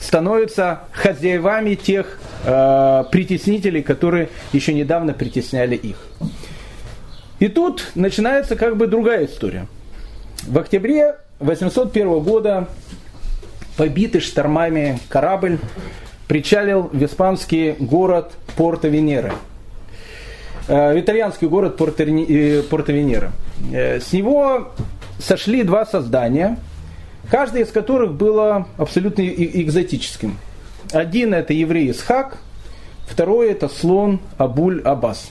становятся 0.00 0.80
хозяевами 0.92 1.74
тех 1.74 2.18
э, 2.44 3.04
притеснителей, 3.10 3.82
которые 3.82 4.28
еще 4.52 4.74
недавно 4.74 5.12
притесняли 5.12 5.76
их. 5.76 5.96
И 7.38 7.48
тут 7.48 7.90
начинается 7.94 8.56
как 8.56 8.76
бы 8.76 8.86
другая 8.86 9.26
история. 9.26 9.66
В 10.46 10.58
октябре 10.58 11.16
801 11.38 12.20
года 12.20 12.68
побитый 13.76 14.20
штормами 14.20 14.98
корабль 15.08 15.58
причалил 16.26 16.90
в 16.92 17.04
испанский 17.04 17.76
город 17.78 18.32
Порто-Венеры. 18.56 19.32
Э, 20.66 20.94
в 20.94 21.00
итальянский 21.00 21.46
город 21.46 21.76
Порто-Венера. 21.76 22.62
Порто 22.70 23.76
э, 23.76 24.00
С 24.00 24.12
него 24.12 24.72
сошли 25.18 25.62
два 25.62 25.86
создания, 25.86 26.58
каждое 27.30 27.64
из 27.64 27.70
которых 27.70 28.14
было 28.14 28.66
абсолютно 28.76 29.22
экзотическим. 29.22 30.38
Один 30.92 31.34
это 31.34 31.52
еврей 31.52 31.90
Исхак, 31.90 32.38
второй 33.06 33.50
это 33.50 33.68
слон 33.68 34.20
Абуль 34.38 34.82
Аббас. 34.82 35.30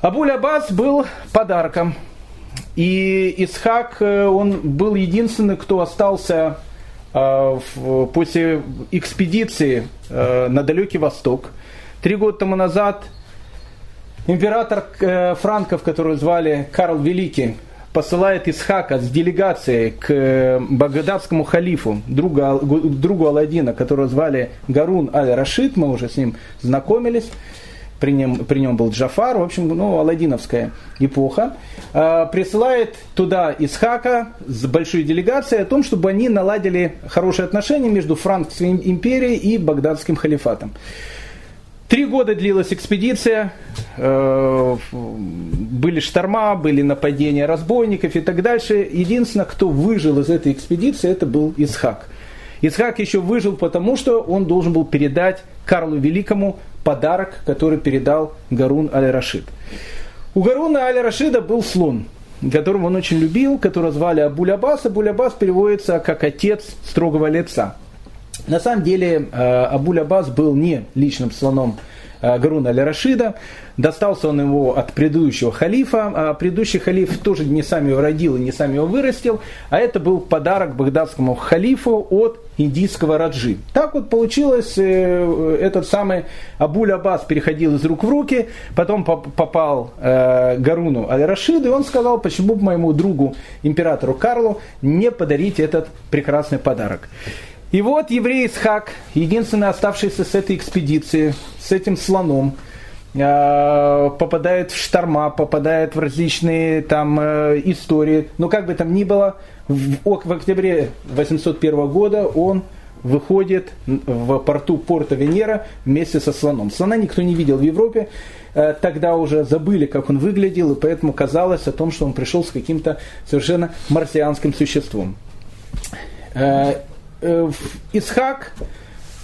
Абуль 0.00 0.30
Аббас 0.30 0.70
был 0.70 1.06
подарком, 1.32 1.94
и 2.76 3.34
Исхак, 3.38 3.96
э, 4.00 4.26
он 4.26 4.60
был 4.60 4.94
единственный, 4.94 5.56
кто 5.56 5.80
остался 5.80 6.58
э, 7.12 7.58
после 8.14 8.62
экспедиции 8.92 9.88
э, 10.08 10.46
на 10.48 10.62
далекий 10.62 10.98
восток. 10.98 11.50
Три 12.02 12.14
года 12.14 12.38
тому 12.38 12.54
назад 12.54 13.02
император 14.28 14.84
франков, 15.40 15.82
которого 15.82 16.14
звали 16.14 16.68
Карл 16.70 16.98
Великий, 16.98 17.56
посылает 17.92 18.48
Исхака 18.48 18.98
с 18.98 19.08
делегацией 19.08 19.90
к 19.90 20.06
э, 20.10 20.60
багдадскому 20.60 21.44
халифу, 21.44 22.02
другу, 22.06 22.60
другу 22.88 23.26
Алладина, 23.26 23.72
которого 23.72 24.08
звали 24.08 24.50
Гарун 24.68 25.10
Аль-Рашид, 25.12 25.76
мы 25.76 25.90
уже 25.90 26.08
с 26.08 26.16
ним 26.16 26.36
знакомились, 26.60 27.30
при 28.00 28.12
нем, 28.12 28.44
при 28.44 28.60
нем 28.60 28.76
был 28.76 28.90
Джафар, 28.90 29.38
в 29.38 29.42
общем, 29.42 29.68
ну, 29.68 29.98
Аладдиновская 29.98 30.70
эпоха, 31.00 31.56
э, 31.92 32.26
присылает 32.30 32.96
туда 33.14 33.54
Исхака 33.58 34.28
с 34.46 34.66
большой 34.66 35.02
делегацией 35.02 35.62
о 35.62 35.64
том, 35.64 35.82
чтобы 35.82 36.10
они 36.10 36.28
наладили 36.28 36.94
хорошие 37.08 37.46
отношения 37.46 37.88
между 37.88 38.14
Франкской 38.14 38.70
империей 38.70 39.36
и 39.36 39.58
Багдадским 39.58 40.16
халифатом. 40.16 40.72
Три 41.88 42.04
года 42.04 42.34
длилась 42.34 42.70
экспедиция, 42.70 43.54
э, 43.96 44.76
были 44.92 46.00
шторма, 46.00 46.54
были 46.54 46.82
нападения 46.82 47.46
разбойников 47.46 48.14
и 48.14 48.20
так 48.20 48.42
дальше. 48.42 48.86
Единственное, 48.92 49.46
кто 49.46 49.70
выжил 49.70 50.18
из 50.20 50.28
этой 50.28 50.52
экспедиции, 50.52 51.10
это 51.10 51.24
был 51.24 51.54
Исхак. 51.56 52.06
Исхак 52.60 52.98
еще 52.98 53.20
выжил 53.20 53.56
потому, 53.56 53.96
что 53.96 54.20
он 54.20 54.44
должен 54.44 54.74
был 54.74 54.84
передать 54.84 55.42
Карлу 55.64 55.96
Великому 55.96 56.58
подарок, 56.84 57.40
который 57.46 57.78
передал 57.78 58.34
Гарун 58.50 58.90
Аль-Рашид. 58.92 59.44
У 60.34 60.42
Гаруна 60.42 60.80
Аль-Рашида 60.80 61.40
был 61.40 61.62
слон, 61.62 62.04
которого 62.52 62.86
он 62.86 62.96
очень 62.96 63.18
любил, 63.18 63.58
которого 63.58 63.92
звали 63.92 64.20
Абуль-Аббас. 64.20 64.84
Абуль-Аббас 64.84 65.38
переводится 65.38 66.00
как 66.00 66.22
отец 66.22 66.66
строгого 66.84 67.28
лица. 67.30 67.76
На 68.46 68.60
самом 68.60 68.82
деле 68.82 69.28
э, 69.30 69.64
Абуль 69.64 70.00
Аббас 70.00 70.28
был 70.28 70.54
не 70.54 70.84
личным 70.94 71.30
слоном 71.30 71.76
э, 72.20 72.38
Гаруна 72.38 72.70
аль-Рашида. 72.70 73.34
Достался 73.76 74.28
он 74.28 74.40
его 74.40 74.76
от 74.76 74.92
предыдущего 74.92 75.52
халифа. 75.52 76.12
А 76.14 76.34
предыдущий 76.34 76.78
халиф 76.78 77.18
тоже 77.18 77.44
не 77.44 77.62
сам 77.62 77.88
его 77.88 78.00
родил 78.00 78.36
и 78.36 78.40
не 78.40 78.52
сам 78.52 78.74
его 78.74 78.86
вырастил, 78.86 79.40
а 79.70 79.78
это 79.78 80.00
был 80.00 80.20
подарок 80.20 80.74
багдадскому 80.76 81.34
халифу 81.34 82.06
от 82.10 82.40
индийского 82.56 83.18
раджи. 83.18 83.58
Так 83.72 83.94
вот 83.94 84.10
получилось, 84.10 84.74
э, 84.78 85.58
этот 85.60 85.86
самый 85.86 86.24
Абуль 86.58 86.92
Аббас 86.92 87.24
переходил 87.24 87.76
из 87.76 87.84
рук 87.84 88.02
в 88.02 88.08
руки, 88.08 88.48
потом 88.74 89.04
попал 89.04 89.92
Гаруну 90.00 91.08
Аль-Рашиду, 91.08 91.68
и 91.68 91.70
он 91.70 91.84
сказал, 91.84 92.18
почему 92.18 92.56
бы 92.56 92.64
моему 92.64 92.92
другу, 92.92 93.36
императору 93.62 94.14
Карлу, 94.14 94.60
не 94.82 95.10
подарить 95.10 95.60
этот 95.60 95.88
прекрасный 96.10 96.58
подарок. 96.58 97.08
И 97.70 97.82
вот 97.82 98.10
еврей 98.10 98.46
Исхак, 98.46 98.92
единственный 99.14 99.68
оставшийся 99.68 100.24
с 100.24 100.34
этой 100.34 100.56
экспедиции, 100.56 101.34
с 101.60 101.70
этим 101.70 101.96
слоном, 101.96 102.56
э, 103.14 104.10
попадает 104.18 104.70
в 104.70 104.76
шторма, 104.76 105.28
попадает 105.30 105.94
в 105.94 105.98
различные 105.98 106.80
там 106.80 107.20
истории. 107.20 108.28
Но 108.38 108.48
как 108.48 108.66
бы 108.66 108.74
там 108.74 108.94
ни 108.94 109.04
было, 109.04 109.36
в, 109.68 109.96
в 110.02 110.32
октябре 110.32 110.90
801 111.04 111.88
года 111.88 112.26
он 112.26 112.62
выходит 113.02 113.70
в 113.86 114.38
порту 114.38 114.78
порта 114.78 115.14
Венера 115.14 115.66
вместе 115.84 116.20
со 116.20 116.32
слоном. 116.32 116.70
Слона 116.70 116.96
никто 116.96 117.22
не 117.22 117.34
видел 117.34 117.58
в 117.58 117.62
Европе, 117.62 118.08
э, 118.54 118.74
тогда 118.80 119.14
уже 119.16 119.44
забыли, 119.44 119.86
как 119.86 120.10
он 120.10 120.18
выглядел, 120.18 120.72
и 120.72 120.80
поэтому 120.80 121.12
казалось 121.12 121.66
о 121.66 121.72
том, 121.72 121.92
что 121.92 122.06
он 122.06 122.12
пришел 122.12 122.44
с 122.44 122.50
каким-то 122.50 122.98
совершенно 123.26 123.74
марсианским 123.88 124.54
существом. 124.54 125.16
Э, 127.20 127.50
Исхак 127.92 128.52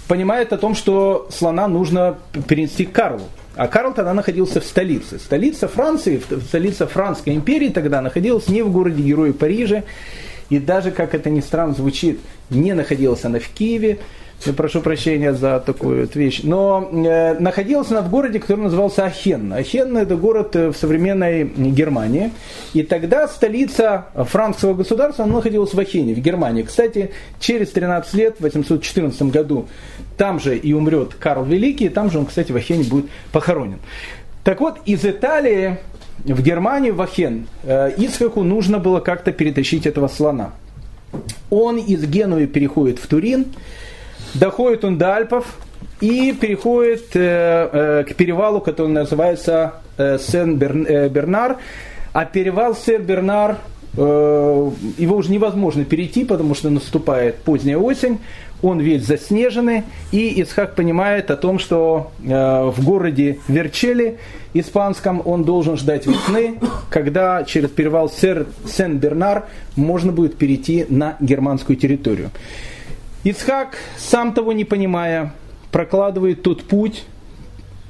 понимает 0.07 0.53
о 0.53 0.57
том, 0.57 0.75
что 0.75 1.27
слона 1.31 1.67
нужно 1.67 2.17
перенести 2.47 2.85
к 2.85 2.91
Карлу. 2.91 3.23
А 3.55 3.67
Карл 3.67 3.93
тогда 3.93 4.13
находился 4.13 4.59
в 4.59 4.65
столице. 4.65 5.17
Столица 5.17 5.67
Франции, 5.67 6.21
столица 6.47 6.87
Франской 6.87 7.33
империи 7.33 7.69
тогда 7.69 8.01
находилась 8.01 8.49
не 8.49 8.61
в 8.61 8.71
городе 8.71 9.01
Героя 9.01 9.31
Париже, 9.31 9.83
и 10.49 10.59
даже, 10.59 10.91
как 10.91 11.15
это 11.15 11.29
ни 11.29 11.39
странно 11.39 11.73
звучит, 11.73 12.19
не 12.49 12.73
находилась 12.73 13.23
она 13.23 13.39
в 13.39 13.47
Киеве, 13.47 13.99
прошу 14.55 14.81
прощения 14.81 15.33
за 15.33 15.59
такую 15.59 16.01
вот 16.01 16.15
вещь. 16.15 16.41
Но 16.43 16.89
э, 16.91 17.39
находилась 17.39 17.89
она 17.91 18.01
в 18.01 18.09
городе, 18.09 18.39
который 18.39 18.61
назывался 18.61 19.05
Ахен. 19.05 19.53
Ахен– 19.53 19.97
это 19.97 20.15
город 20.15 20.55
э, 20.55 20.69
в 20.69 20.77
современной 20.77 21.43
Германии. 21.45 22.31
И 22.73 22.83
тогда 22.83 23.27
столица 23.27 24.05
франкского 24.15 24.73
государства 24.73 25.25
она 25.25 25.35
находилась 25.35 25.73
в 25.73 25.79
Ахене, 25.79 26.13
в 26.13 26.19
Германии. 26.19 26.63
Кстати, 26.63 27.11
через 27.39 27.71
13 27.71 28.13
лет, 28.13 28.35
в 28.37 28.43
814 28.43 29.21
году, 29.23 29.67
там 30.17 30.39
же 30.39 30.57
и 30.57 30.73
умрет 30.73 31.15
Карл 31.15 31.43
Великий, 31.43 31.85
и 31.85 31.89
там 31.89 32.11
же 32.11 32.19
он, 32.19 32.25
кстати, 32.25 32.51
в 32.51 32.55
Ахене 32.55 32.83
будет 32.83 33.05
похоронен. 33.31 33.79
Так 34.43 34.61
вот, 34.61 34.77
из 34.85 35.03
Италии 35.05 35.79
в 36.23 36.41
Германии, 36.41 36.91
в 36.91 37.01
Ахен, 37.01 37.47
э, 37.63 37.91
Исхаку 37.97 38.43
нужно 38.43 38.79
было 38.79 38.99
как-то 38.99 39.31
перетащить 39.31 39.85
этого 39.85 40.07
слона. 40.07 40.53
Он 41.49 41.77
из 41.77 42.03
Генуи 42.05 42.45
переходит 42.45 42.99
в 42.99 43.07
Турин, 43.07 43.45
доходит 44.35 44.85
он 44.85 44.97
до 44.97 45.15
Альпов 45.15 45.45
и 46.01 46.33
переходит 46.33 47.15
э, 47.15 47.69
э, 47.71 48.03
к 48.03 48.15
перевалу, 48.15 48.61
который 48.61 48.91
называется 48.91 49.75
Сен-Бернар. 49.97 51.57
А 52.13 52.25
перевал 52.25 52.75
Сен-Бернар, 52.75 53.57
его 53.95 55.15
уже 55.15 55.31
невозможно 55.31 55.85
перейти, 55.85 56.25
потому 56.25 56.53
что 56.53 56.69
наступает 56.69 57.37
поздняя 57.37 57.77
осень 57.77 58.19
он 58.61 58.79
весь 58.79 59.05
заснеженный, 59.05 59.83
и 60.11 60.41
Исхак 60.41 60.75
понимает 60.75 61.31
о 61.31 61.37
том, 61.37 61.59
что 61.59 62.11
э, 62.23 62.29
в 62.29 62.83
городе 62.83 63.39
Верчели 63.47 64.17
испанском 64.53 65.21
он 65.25 65.43
должен 65.43 65.77
ждать 65.77 66.05
весны, 66.07 66.59
когда 66.89 67.43
через 67.43 67.69
перевал 67.69 68.09
Сен-Бернар 68.09 69.45
можно 69.75 70.11
будет 70.11 70.37
перейти 70.37 70.85
на 70.89 71.17
германскую 71.19 71.75
территорию. 71.75 72.31
Исхак, 73.25 73.75
сам 73.97 74.33
того 74.33 74.53
не 74.53 74.65
понимая, 74.65 75.33
прокладывает 75.71 76.43
тот 76.43 76.63
путь, 76.63 77.05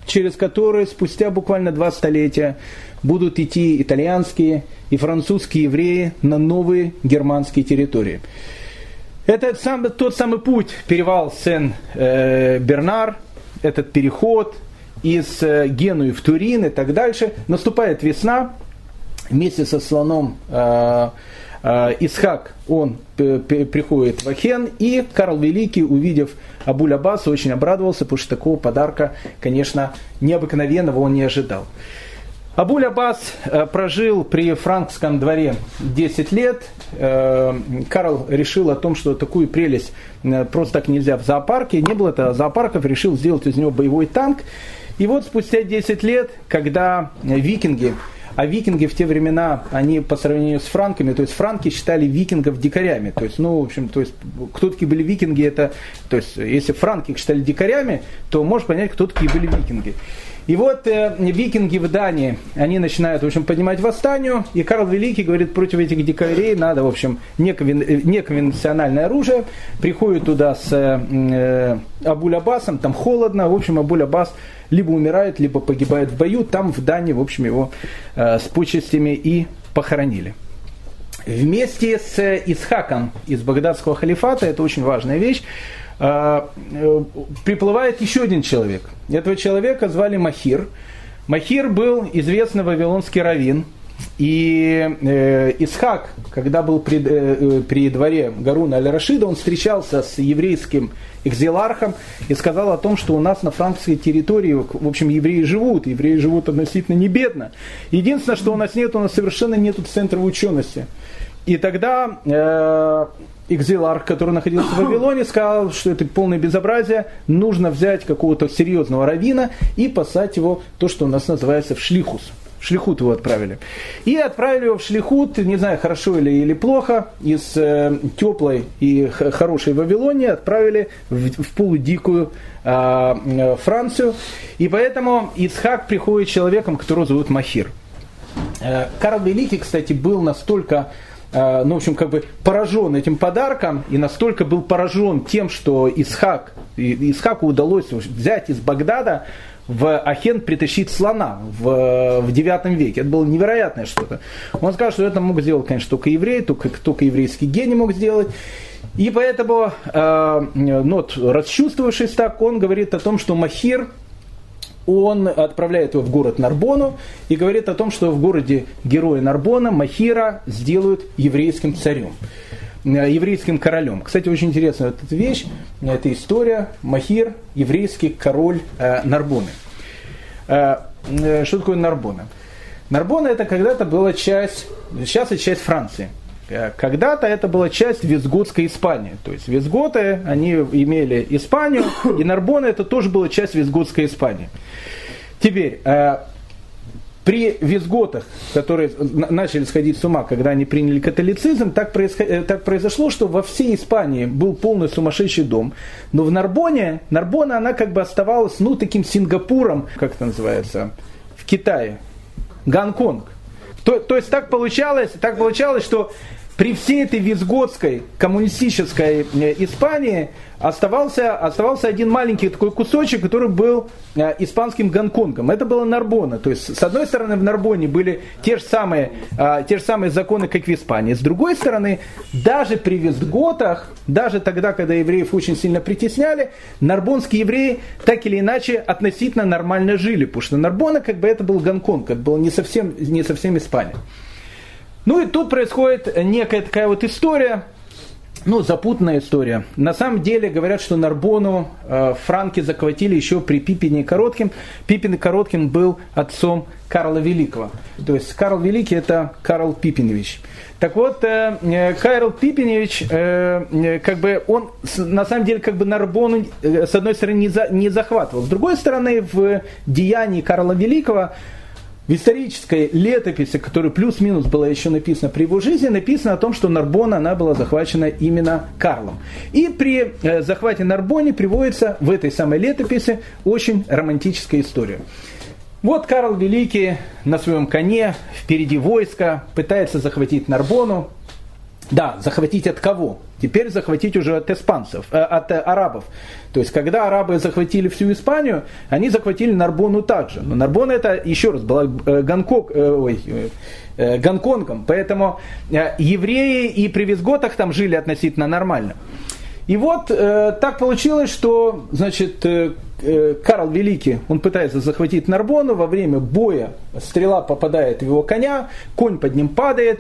через 0.08 0.36
который 0.38 0.88
спустя 0.88 1.30
буквально 1.30 1.74
два 1.74 1.92
столетия 1.92 2.58
будут 3.04 3.38
идти 3.38 3.82
итальянские 3.82 4.64
и 4.90 4.98
французские 4.98 5.66
евреи 5.66 6.14
на 6.22 6.38
новые 6.38 6.94
германские 7.04 7.66
территории. 7.66 8.22
Это 9.26 9.54
сам, 9.56 9.84
тот 9.92 10.16
самый 10.16 10.40
путь, 10.40 10.70
перевал 10.88 11.34
Сен-Бернар, 11.34 13.18
этот 13.62 13.92
переход 13.92 14.56
из 15.04 15.44
э, 15.44 15.68
Генуи 15.68 16.12
в 16.12 16.22
Турин 16.22 16.64
и 16.66 16.70
так 16.70 16.94
дальше. 16.94 17.34
Наступает 17.48 18.04
весна, 18.04 18.54
вместе 19.30 19.66
со 19.66 19.80
слоном 19.82 20.38
э, 20.50 21.10
Исхак, 22.00 22.54
он 22.68 22.98
приходит 23.18 24.24
в 24.24 24.30
Ахен, 24.30 24.70
и 24.78 25.04
Карл 25.14 25.40
Великий, 25.40 25.84
увидев 25.84 26.32
Абуль 26.64 26.94
Аббаса, 26.94 27.32
очень 27.32 27.52
обрадовался, 27.52 28.06
потому 28.06 28.18
что 28.20 28.30
такого 28.30 28.58
подарка, 28.58 29.14
конечно, 29.40 29.94
необыкновенного 30.22 31.00
он 31.00 31.14
не 31.14 31.24
ожидал. 31.24 31.66
Абуль 32.56 32.86
Аббас 32.86 33.34
э, 33.46 33.66
прожил 33.66 34.24
при 34.24 34.54
франкском 34.54 35.20
дворе 35.20 35.56
10 35.80 36.32
лет. 36.32 36.64
Э, 36.94 37.54
Карл 37.90 38.28
решил 38.30 38.70
о 38.70 38.76
том, 38.76 38.96
что 38.96 39.14
такую 39.14 39.50
прелесть 39.50 39.92
э, 40.24 40.46
просто 40.46 40.76
так 40.76 40.88
нельзя 40.88 41.18
в 41.18 41.26
зоопарке. 41.26 41.82
Не 41.82 41.94
было 41.94 42.10
это 42.10 42.34
зоопарков, 42.34 42.86
решил 42.86 43.18
сделать 43.18 43.46
из 43.46 43.58
него 43.58 43.72
боевой 43.72 44.06
танк. 44.06 44.40
И 44.98 45.06
вот 45.06 45.26
спустя 45.26 45.64
10 45.64 46.04
лет, 46.04 46.32
когда 46.48 47.12
викинги, 47.24 47.94
а 48.36 48.46
викинги 48.46 48.86
в 48.86 48.96
те 48.96 49.06
времена, 49.06 49.64
они 49.72 50.02
по 50.02 50.18
сравнению 50.18 50.60
с 50.60 50.66
франками, 50.66 51.14
то 51.14 51.22
есть 51.22 51.34
франки 51.34 51.70
считали 51.70 52.06
викингов 52.06 52.60
дикарями. 52.60 53.12
То 53.12 53.24
есть, 53.24 53.40
ну, 53.40 53.60
в 53.60 53.64
общем, 53.64 53.90
то 53.90 54.00
есть, 54.00 54.14
кто 54.54 54.70
такие 54.70 54.88
были 54.88 55.04
викинги, 55.04 55.44
это, 55.44 55.72
то 56.10 56.18
есть, 56.18 56.38
если 56.38 56.74
франки 56.74 57.16
считали 57.18 57.42
дикарями, 57.42 58.02
то 58.30 58.44
можешь 58.44 58.68
понять, 58.68 58.92
кто 58.92 59.08
такие 59.08 59.30
были 59.32 59.48
викинги. 59.48 59.94
И 60.48 60.56
вот 60.56 60.86
э, 60.86 61.16
викинги 61.18 61.80
в 61.80 61.90
Дании, 61.90 62.38
они 62.56 62.78
начинают, 62.78 63.24
в 63.24 63.26
общем, 63.26 63.44
поднимать 63.44 63.80
восстание, 63.80 64.44
и 64.54 64.62
Карл 64.62 64.86
Великий 64.86 65.24
говорит, 65.24 65.54
против 65.54 65.80
этих 65.80 66.06
дикарей 66.06 66.56
надо, 66.56 66.84
в 66.84 66.88
общем, 66.88 67.20
неконвен, 67.40 67.82
э, 67.82 68.02
неконвенциональное 68.04 69.08
оружие. 69.08 69.46
Приходит 69.82 70.26
туда 70.26 70.54
с 70.54 70.72
э, 70.72 71.78
Абуль-Аббасом, 72.04 72.78
там 72.78 72.94
холодно, 72.94 73.50
в 73.50 73.56
общем, 73.56 73.80
Абуль-Аббас 73.80 74.30
либо 74.70 74.92
умирает, 74.92 75.40
либо 75.40 75.60
погибает 75.60 76.12
в 76.12 76.18
бою. 76.18 76.44
Там 76.44 76.72
в 76.72 76.84
Дании, 76.84 77.14
в 77.14 77.22
общем, 77.22 77.46
его 77.46 77.72
э, 78.16 78.38
с 78.38 78.44
почестями 78.44 79.16
и 79.16 79.48
похоронили. 79.74 80.36
Вместе 81.26 81.98
с 81.98 82.20
Исхаком 82.46 83.12
из 83.26 83.42
Багдадского 83.42 83.96
халифата, 83.96 84.46
это 84.46 84.62
очень 84.62 84.84
важная 84.84 85.18
вещь, 85.18 85.42
э, 85.42 85.46
приплывает 85.98 88.02
еще 88.02 88.24
один 88.24 88.42
человек. 88.42 88.82
Этого 89.10 89.36
человека 89.36 89.88
звали 89.88 90.18
Махир. 90.18 90.68
Махир 91.28 91.70
был 91.70 92.10
известный 92.14 92.64
вавилонский 92.64 93.22
раввин. 93.22 93.66
И 94.18 94.98
э, 95.02 95.54
Исхак, 95.60 96.10
когда 96.30 96.62
был 96.62 96.80
при, 96.80 97.02
э, 97.02 97.62
при 97.62 97.90
дворе 97.90 98.32
Гаруна 98.38 98.78
Аль-Рашида, 98.78 99.26
он 99.26 99.36
встречался 99.36 100.04
с 100.04 100.18
еврейским 100.18 100.92
экзилархом 101.24 101.96
и 102.28 102.34
сказал 102.34 102.72
о 102.72 102.78
том, 102.78 102.98
что 102.98 103.16
у 103.16 103.20
нас 103.20 103.42
на 103.42 103.52
франкской 103.52 103.96
территории, 103.96 104.54
в 104.54 104.88
общем, 104.88 105.10
евреи 105.10 105.44
живут, 105.44 105.88
евреи 105.88 106.18
живут 106.18 106.50
относительно 106.50 106.96
не 106.96 107.08
бедно. 107.08 107.52
Единственное, 107.92 108.36
что 108.36 108.54
у 108.54 108.58
нас 108.58 108.76
нет, 108.76 108.96
у 108.96 109.00
нас 109.00 109.14
совершенно 109.14 109.56
нет 109.56 109.78
центра 109.92 110.20
учености. 110.20 110.86
И 111.46 111.58
тогда 111.58 112.20
э, 112.26 113.06
Экзиларх, 113.48 114.06
который 114.06 114.32
находился 114.32 114.70
в 114.70 114.78
Вавилоне, 114.80 115.24
сказал, 115.24 115.72
что 115.72 115.92
это 115.92 116.06
полное 116.06 116.40
безобразие, 116.40 117.08
нужно 117.28 117.70
взять 117.70 118.04
какого-то 118.04 118.50
серьезного 118.50 119.06
равина 119.06 119.52
и 119.76 119.88
послать 119.88 120.38
его, 120.38 120.64
то, 120.80 120.88
что 120.88 121.06
у 121.06 121.08
нас 121.08 121.28
называется, 121.28 121.76
в 121.76 121.80
шлихус. 121.80 122.32
В 122.60 122.66
шлихут 122.66 123.02
его 123.02 123.12
отправили. 123.12 123.60
И 124.06 124.16
отправили 124.16 124.66
его 124.66 124.80
в 124.80 124.82
шлихут, 124.82 125.38
не 125.38 125.58
знаю, 125.58 125.78
хорошо 125.78 126.18
или, 126.18 126.32
или 126.32 126.54
плохо, 126.54 127.10
из 127.22 127.56
э, 127.56 127.96
теплой 128.18 128.66
и 128.80 129.08
хорошей 129.08 129.74
Вавилонии 129.74 130.28
отправили 130.28 130.90
в, 131.12 131.44
в 131.44 131.54
полудикую 131.54 132.32
а, 132.64 133.20
э, 133.24 133.56
Францию. 133.58 134.16
И 134.58 134.68
поэтому 134.68 135.32
Ицхак 135.36 135.88
приходит 135.88 136.30
человеком, 136.30 136.78
которого 136.78 137.06
зовут 137.06 137.30
Махир. 137.30 137.70
Э, 138.62 138.88
Карл 139.00 139.20
Великий, 139.20 139.60
кстати, 139.60 139.94
был 139.94 140.24
настолько 140.24 140.88
Э, 140.88 140.92
ну, 141.36 141.74
в 141.74 141.78
общем, 141.78 141.96
как 141.96 142.10
бы 142.10 142.24
поражен 142.44 142.96
этим 142.96 143.18
подарком 143.18 143.84
и 143.90 143.98
настолько 143.98 144.46
был 144.46 144.62
поражен 144.62 145.26
тем, 145.26 145.50
что 145.50 145.92
Исхак, 145.94 146.54
Исхаку 146.78 147.48
удалось 147.48 147.92
взять 147.92 148.50
из 148.50 148.60
Багдада 148.60 149.26
в 149.68 150.00
Ахен 150.00 150.42
притащить 150.42 150.90
слона 150.90 151.40
в, 151.60 152.22
в 152.22 152.32
9 152.32 152.66
веке. 152.78 153.02
Это 153.02 153.10
было 153.10 153.26
невероятное 153.26 153.86
что-то. 153.86 154.20
Он 154.62 154.74
сказал, 154.74 154.92
что 154.92 155.04
это 155.04 155.20
мог 155.22 155.42
сделать, 155.42 155.66
конечно, 155.66 155.90
только 155.90 156.10
еврей, 156.10 156.42
только, 156.42 156.70
только 156.70 157.06
еврейский 157.06 157.48
гений 157.48 157.76
мог 157.76 157.94
сделать. 157.94 158.28
И 158.98 159.10
поэтому, 159.10 159.72
э, 159.92 160.48
ну, 160.54 160.96
вот, 160.96 161.18
расчувствовавшись 161.18 162.12
так, 162.12 162.42
он 162.42 162.60
говорит 162.60 162.94
о 162.94 163.00
том, 163.00 163.18
что 163.18 163.36
Махир 163.36 163.90
он 164.86 165.28
отправляет 165.28 165.94
его 165.94 166.04
в 166.04 166.10
город 166.10 166.40
Нарбону 166.40 166.98
и 167.30 167.36
говорит 167.36 167.70
о 167.70 167.74
том, 167.74 167.92
что 167.92 168.12
в 168.12 168.22
городе 168.22 168.66
героя 168.84 169.22
Нарбона 169.22 169.72
Махира 169.72 170.42
сделают 170.46 171.06
еврейским 171.18 171.76
царем 171.76 172.14
еврейским 172.86 173.58
королем. 173.58 174.02
Кстати, 174.02 174.30
очень 174.30 174.50
интересная 174.50 174.90
эта 174.90 175.16
вещь, 175.16 175.46
эта 175.82 176.14
история. 176.14 176.70
Махир, 176.84 177.34
еврейский 177.56 178.10
король 178.10 178.62
э, 178.78 179.02
Нарбоны. 179.04 179.50
Э, 180.48 180.78
э, 181.10 181.46
что 181.46 181.60
такое 181.60 181.76
Нарбона? 181.76 182.28
Нарбона 182.92 183.30
это 183.30 183.46
когда-то 183.46 183.86
была 183.86 184.14
часть, 184.14 184.68
сейчас 185.00 185.32
это 185.32 185.40
часть 185.40 185.62
Франции. 185.62 186.10
Э, 186.50 186.72
когда-то 186.76 187.28
это 187.28 187.48
была 187.48 187.70
часть 187.70 188.04
Визготской 188.04 188.68
Испании. 188.68 189.18
То 189.24 189.32
есть 189.32 189.48
Визготы, 189.48 190.20
они 190.26 190.54
имели 190.54 191.26
Испанию, 191.30 191.86
и 192.20 192.24
Нарбона 192.24 192.68
это 192.68 192.84
тоже 192.84 193.10
была 193.10 193.30
часть 193.30 193.56
Визготской 193.56 194.06
Испании. 194.06 194.50
Теперь, 195.40 195.82
э, 195.84 196.18
при 197.24 197.58
визготах, 197.60 198.24
которые 198.54 198.92
начали 199.00 199.64
сходить 199.64 199.98
с 199.98 200.06
ума, 200.06 200.24
когда 200.24 200.52
они 200.52 200.64
приняли 200.64 201.00
католицизм, 201.00 201.72
так, 201.72 201.92
происход... 201.92 202.30
Э, 202.30 202.44
так 202.44 202.64
произошло, 202.64 203.10
что 203.10 203.28
во 203.28 203.42
всей 203.42 203.74
Испании 203.74 204.26
был 204.26 204.54
полный 204.54 204.88
сумасшедший 204.88 205.44
дом. 205.44 205.74
Но 206.12 206.24
в 206.24 206.32
Нарбоне, 206.32 207.02
Нарбона, 207.10 207.58
она 207.58 207.74
как 207.74 207.94
бы 207.94 208.02
оставалась, 208.02 208.60
ну, 208.60 208.76
таким 208.76 209.04
Сингапуром, 209.04 209.88
как 209.96 210.14
это 210.14 210.28
называется, 210.28 210.92
в 211.36 211.46
Китае. 211.46 211.98
Гонконг. 212.68 213.26
То, 213.84 214.00
то 214.00 214.16
есть 214.16 214.30
так 214.30 214.50
получалось, 214.50 215.12
так 215.20 215.38
получалось, 215.38 215.84
что 215.84 216.12
при 216.58 216.74
всей 216.74 217.04
этой 217.04 217.20
визготской 217.20 218.04
коммунистической 218.18 219.26
э, 219.34 219.56
Испании 219.60 220.30
оставался, 220.58 221.38
оставался 221.38 221.90
один 221.90 222.10
маленький 222.10 222.48
такой 222.48 222.72
кусочек, 222.72 223.22
который 223.22 223.50
был 223.50 223.90
э, 224.16 224.34
испанским 224.40 224.90
Гонконгом. 224.90 225.52
Это 225.52 225.66
было 225.66 225.84
Нарбона. 225.84 226.40
То 226.40 226.50
есть, 226.50 226.78
с 226.78 226.82
одной 226.82 227.08
стороны, 227.08 227.36
в 227.36 227.44
Нарбоне 227.44 227.90
были 227.90 228.22
те 228.42 228.56
же 228.58 228.64
самые, 228.64 229.12
э, 229.38 229.66
те 229.68 229.80
же 229.80 229.84
самые 229.84 230.12
законы, 230.12 230.48
как 230.48 230.66
в 230.66 230.70
Испании. 230.74 231.14
С 231.14 231.20
другой 231.20 231.56
стороны, 231.56 232.00
даже 232.32 232.78
при 232.78 232.96
визготах, 232.98 233.92
даже 234.08 234.40
тогда, 234.40 234.72
когда 234.72 234.94
евреев 234.94 235.34
очень 235.34 235.58
сильно 235.58 235.82
притесняли, 235.82 236.52
нарбонские 236.80 237.42
евреи 237.42 237.80
так 238.06 238.26
или 238.26 238.40
иначе 238.40 238.78
относительно 238.78 239.44
нормально 239.44 239.98
жили. 239.98 240.24
Потому 240.24 240.42
что 240.42 240.58
Нарбона, 240.58 241.02
как 241.02 241.18
бы, 241.18 241.28
это 241.28 241.44
был 241.44 241.60
Гонконг, 241.60 242.12
это 242.12 242.20
было 242.20 242.38
не 242.38 242.50
совсем, 242.50 242.94
не 242.98 243.24
совсем 243.24 243.58
Испания. 243.58 243.96
Ну 245.06 245.22
и 245.22 245.28
тут 245.28 245.50
происходит 245.50 246.18
некая 246.24 246.62
такая 246.62 246.88
вот 246.88 247.04
история, 247.04 247.66
ну, 248.46 248.62
запутанная 248.62 249.20
история. 249.20 249.66
На 249.76 249.94
самом 249.94 250.22
деле 250.22 250.50
говорят, 250.50 250.80
что 250.80 250.96
Нарбону 250.98 251.70
э, 251.88 252.14
франки 252.26 252.60
захватили 252.60 253.16
еще 253.16 253.42
при 253.42 253.60
Пипине 253.60 254.04
Коротким. 254.04 254.52
Пипин 254.86 255.18
Короткин 255.18 255.70
был 255.70 256.00
отцом 256.14 256.68
Карла 256.88 257.18
Великого. 257.18 257.72
То 258.06 258.14
есть 258.14 258.34
Карл 258.34 258.60
Великий 258.60 258.96
это 258.96 259.34
Карл 259.42 259.74
Пипинович. 259.74 260.42
Так 260.80 260.96
вот, 260.96 261.24
э, 261.24 261.58
э 261.64 261.94
Карл 261.96 262.30
Пипинович, 262.30 263.06
э, 263.10 263.66
э, 263.72 264.00
как 264.00 264.20
бы 264.20 264.44
он 264.46 264.70
на 264.98 265.26
самом 265.26 265.46
деле 265.46 265.60
как 265.60 265.76
бы 265.76 265.86
Нарбону 265.86 266.46
э, 266.62 266.86
с 266.86 266.94
одной 266.94 267.16
стороны 267.16 267.38
не, 267.38 267.48
за, 267.48 267.70
не 267.72 267.90
захватывал. 267.90 268.44
С 268.44 268.48
другой 268.48 268.78
стороны, 268.78 269.22
в 269.22 269.62
деянии 269.88 270.42
Карла 270.42 270.74
Великого 270.74 271.32
в 272.08 272.14
исторической 272.14 272.90
летописи, 272.92 273.58
которая 273.58 273.92
плюс-минус 273.92 274.46
была 274.46 274.68
еще 274.68 274.90
написана 274.90 275.30
при 275.30 275.44
его 275.44 275.60
жизни, 275.60 275.88
написано 275.88 276.34
о 276.34 276.38
том, 276.38 276.54
что 276.54 276.70
Нарбона 276.70 277.18
она 277.18 277.36
была 277.36 277.54
захвачена 277.56 278.06
именно 278.06 278.70
Карлом. 278.78 279.20
И 279.54 279.70
при 279.70 280.14
э, 280.22 280.42
захвате 280.42 280.84
Нарбоне 280.84 281.34
приводится 281.34 281.98
в 282.00 282.12
этой 282.12 282.32
самой 282.32 282.60
летописи 282.60 283.20
очень 283.44 283.86
романтическая 283.88 284.62
история. 284.62 285.00
Вот 285.82 286.08
Карл 286.08 286.36
Великий 286.36 286.98
на 287.26 287.38
своем 287.38 287.68
коне, 287.68 288.16
впереди 288.34 288.78
войска, 288.78 289.44
пытается 289.54 290.00
захватить 290.00 290.48
Нарбону, 290.48 291.10
да, 291.92 292.18
захватить 292.20 292.68
от 292.68 292.80
кого? 292.80 293.20
Теперь 293.42 293.70
захватить 293.70 294.16
уже 294.16 294.38
от 294.38 294.50
испанцев, 294.50 295.06
э, 295.12 295.18
от 295.20 295.52
э, 295.52 295.60
арабов. 295.60 296.06
То 296.54 296.60
есть, 296.60 296.72
когда 296.72 297.08
арабы 297.08 297.38
захватили 297.38 297.90
всю 297.90 298.12
Испанию, 298.12 298.64
они 298.90 299.10
захватили 299.10 299.52
Нарбону 299.52 300.02
также. 300.02 300.42
Но 300.42 300.56
Нарбона 300.56 300.94
это, 300.94 301.22
еще 301.24 301.52
раз, 301.52 301.62
была 301.62 301.84
э, 301.84 302.22
Гонконг, 302.22 302.72
э, 302.72 302.90
ой, 302.92 303.20
э, 303.98 304.18
Гонконгом. 304.18 304.86
Поэтому 304.88 305.40
э, 305.70 305.96
евреи 306.00 306.68
и 306.68 306.88
при 306.88 307.04
визготах 307.06 307.54
там 307.56 307.74
жили 307.74 307.96
относительно 307.96 308.48
нормально. 308.48 308.96
И 309.68 309.78
вот 309.78 310.12
э, 310.12 310.58
так 310.62 310.78
получилось, 310.78 311.32
что, 311.32 311.88
значит, 311.92 312.46
э, 312.46 312.74
э 313.02 313.36
Карл 313.44 313.70
Великий, 313.70 314.20
он 314.30 314.40
пытается 314.40 314.80
захватить 314.80 315.28
Нарбону, 315.28 315.76
во 315.76 315.88
время 315.88 316.20
боя 316.20 316.70
стрела 317.00 317.42
попадает 317.42 318.00
в 318.00 318.06
его 318.06 318.24
коня, 318.24 318.70
конь 318.96 319.18
под 319.18 319.36
ним 319.36 319.50
падает, 319.50 320.00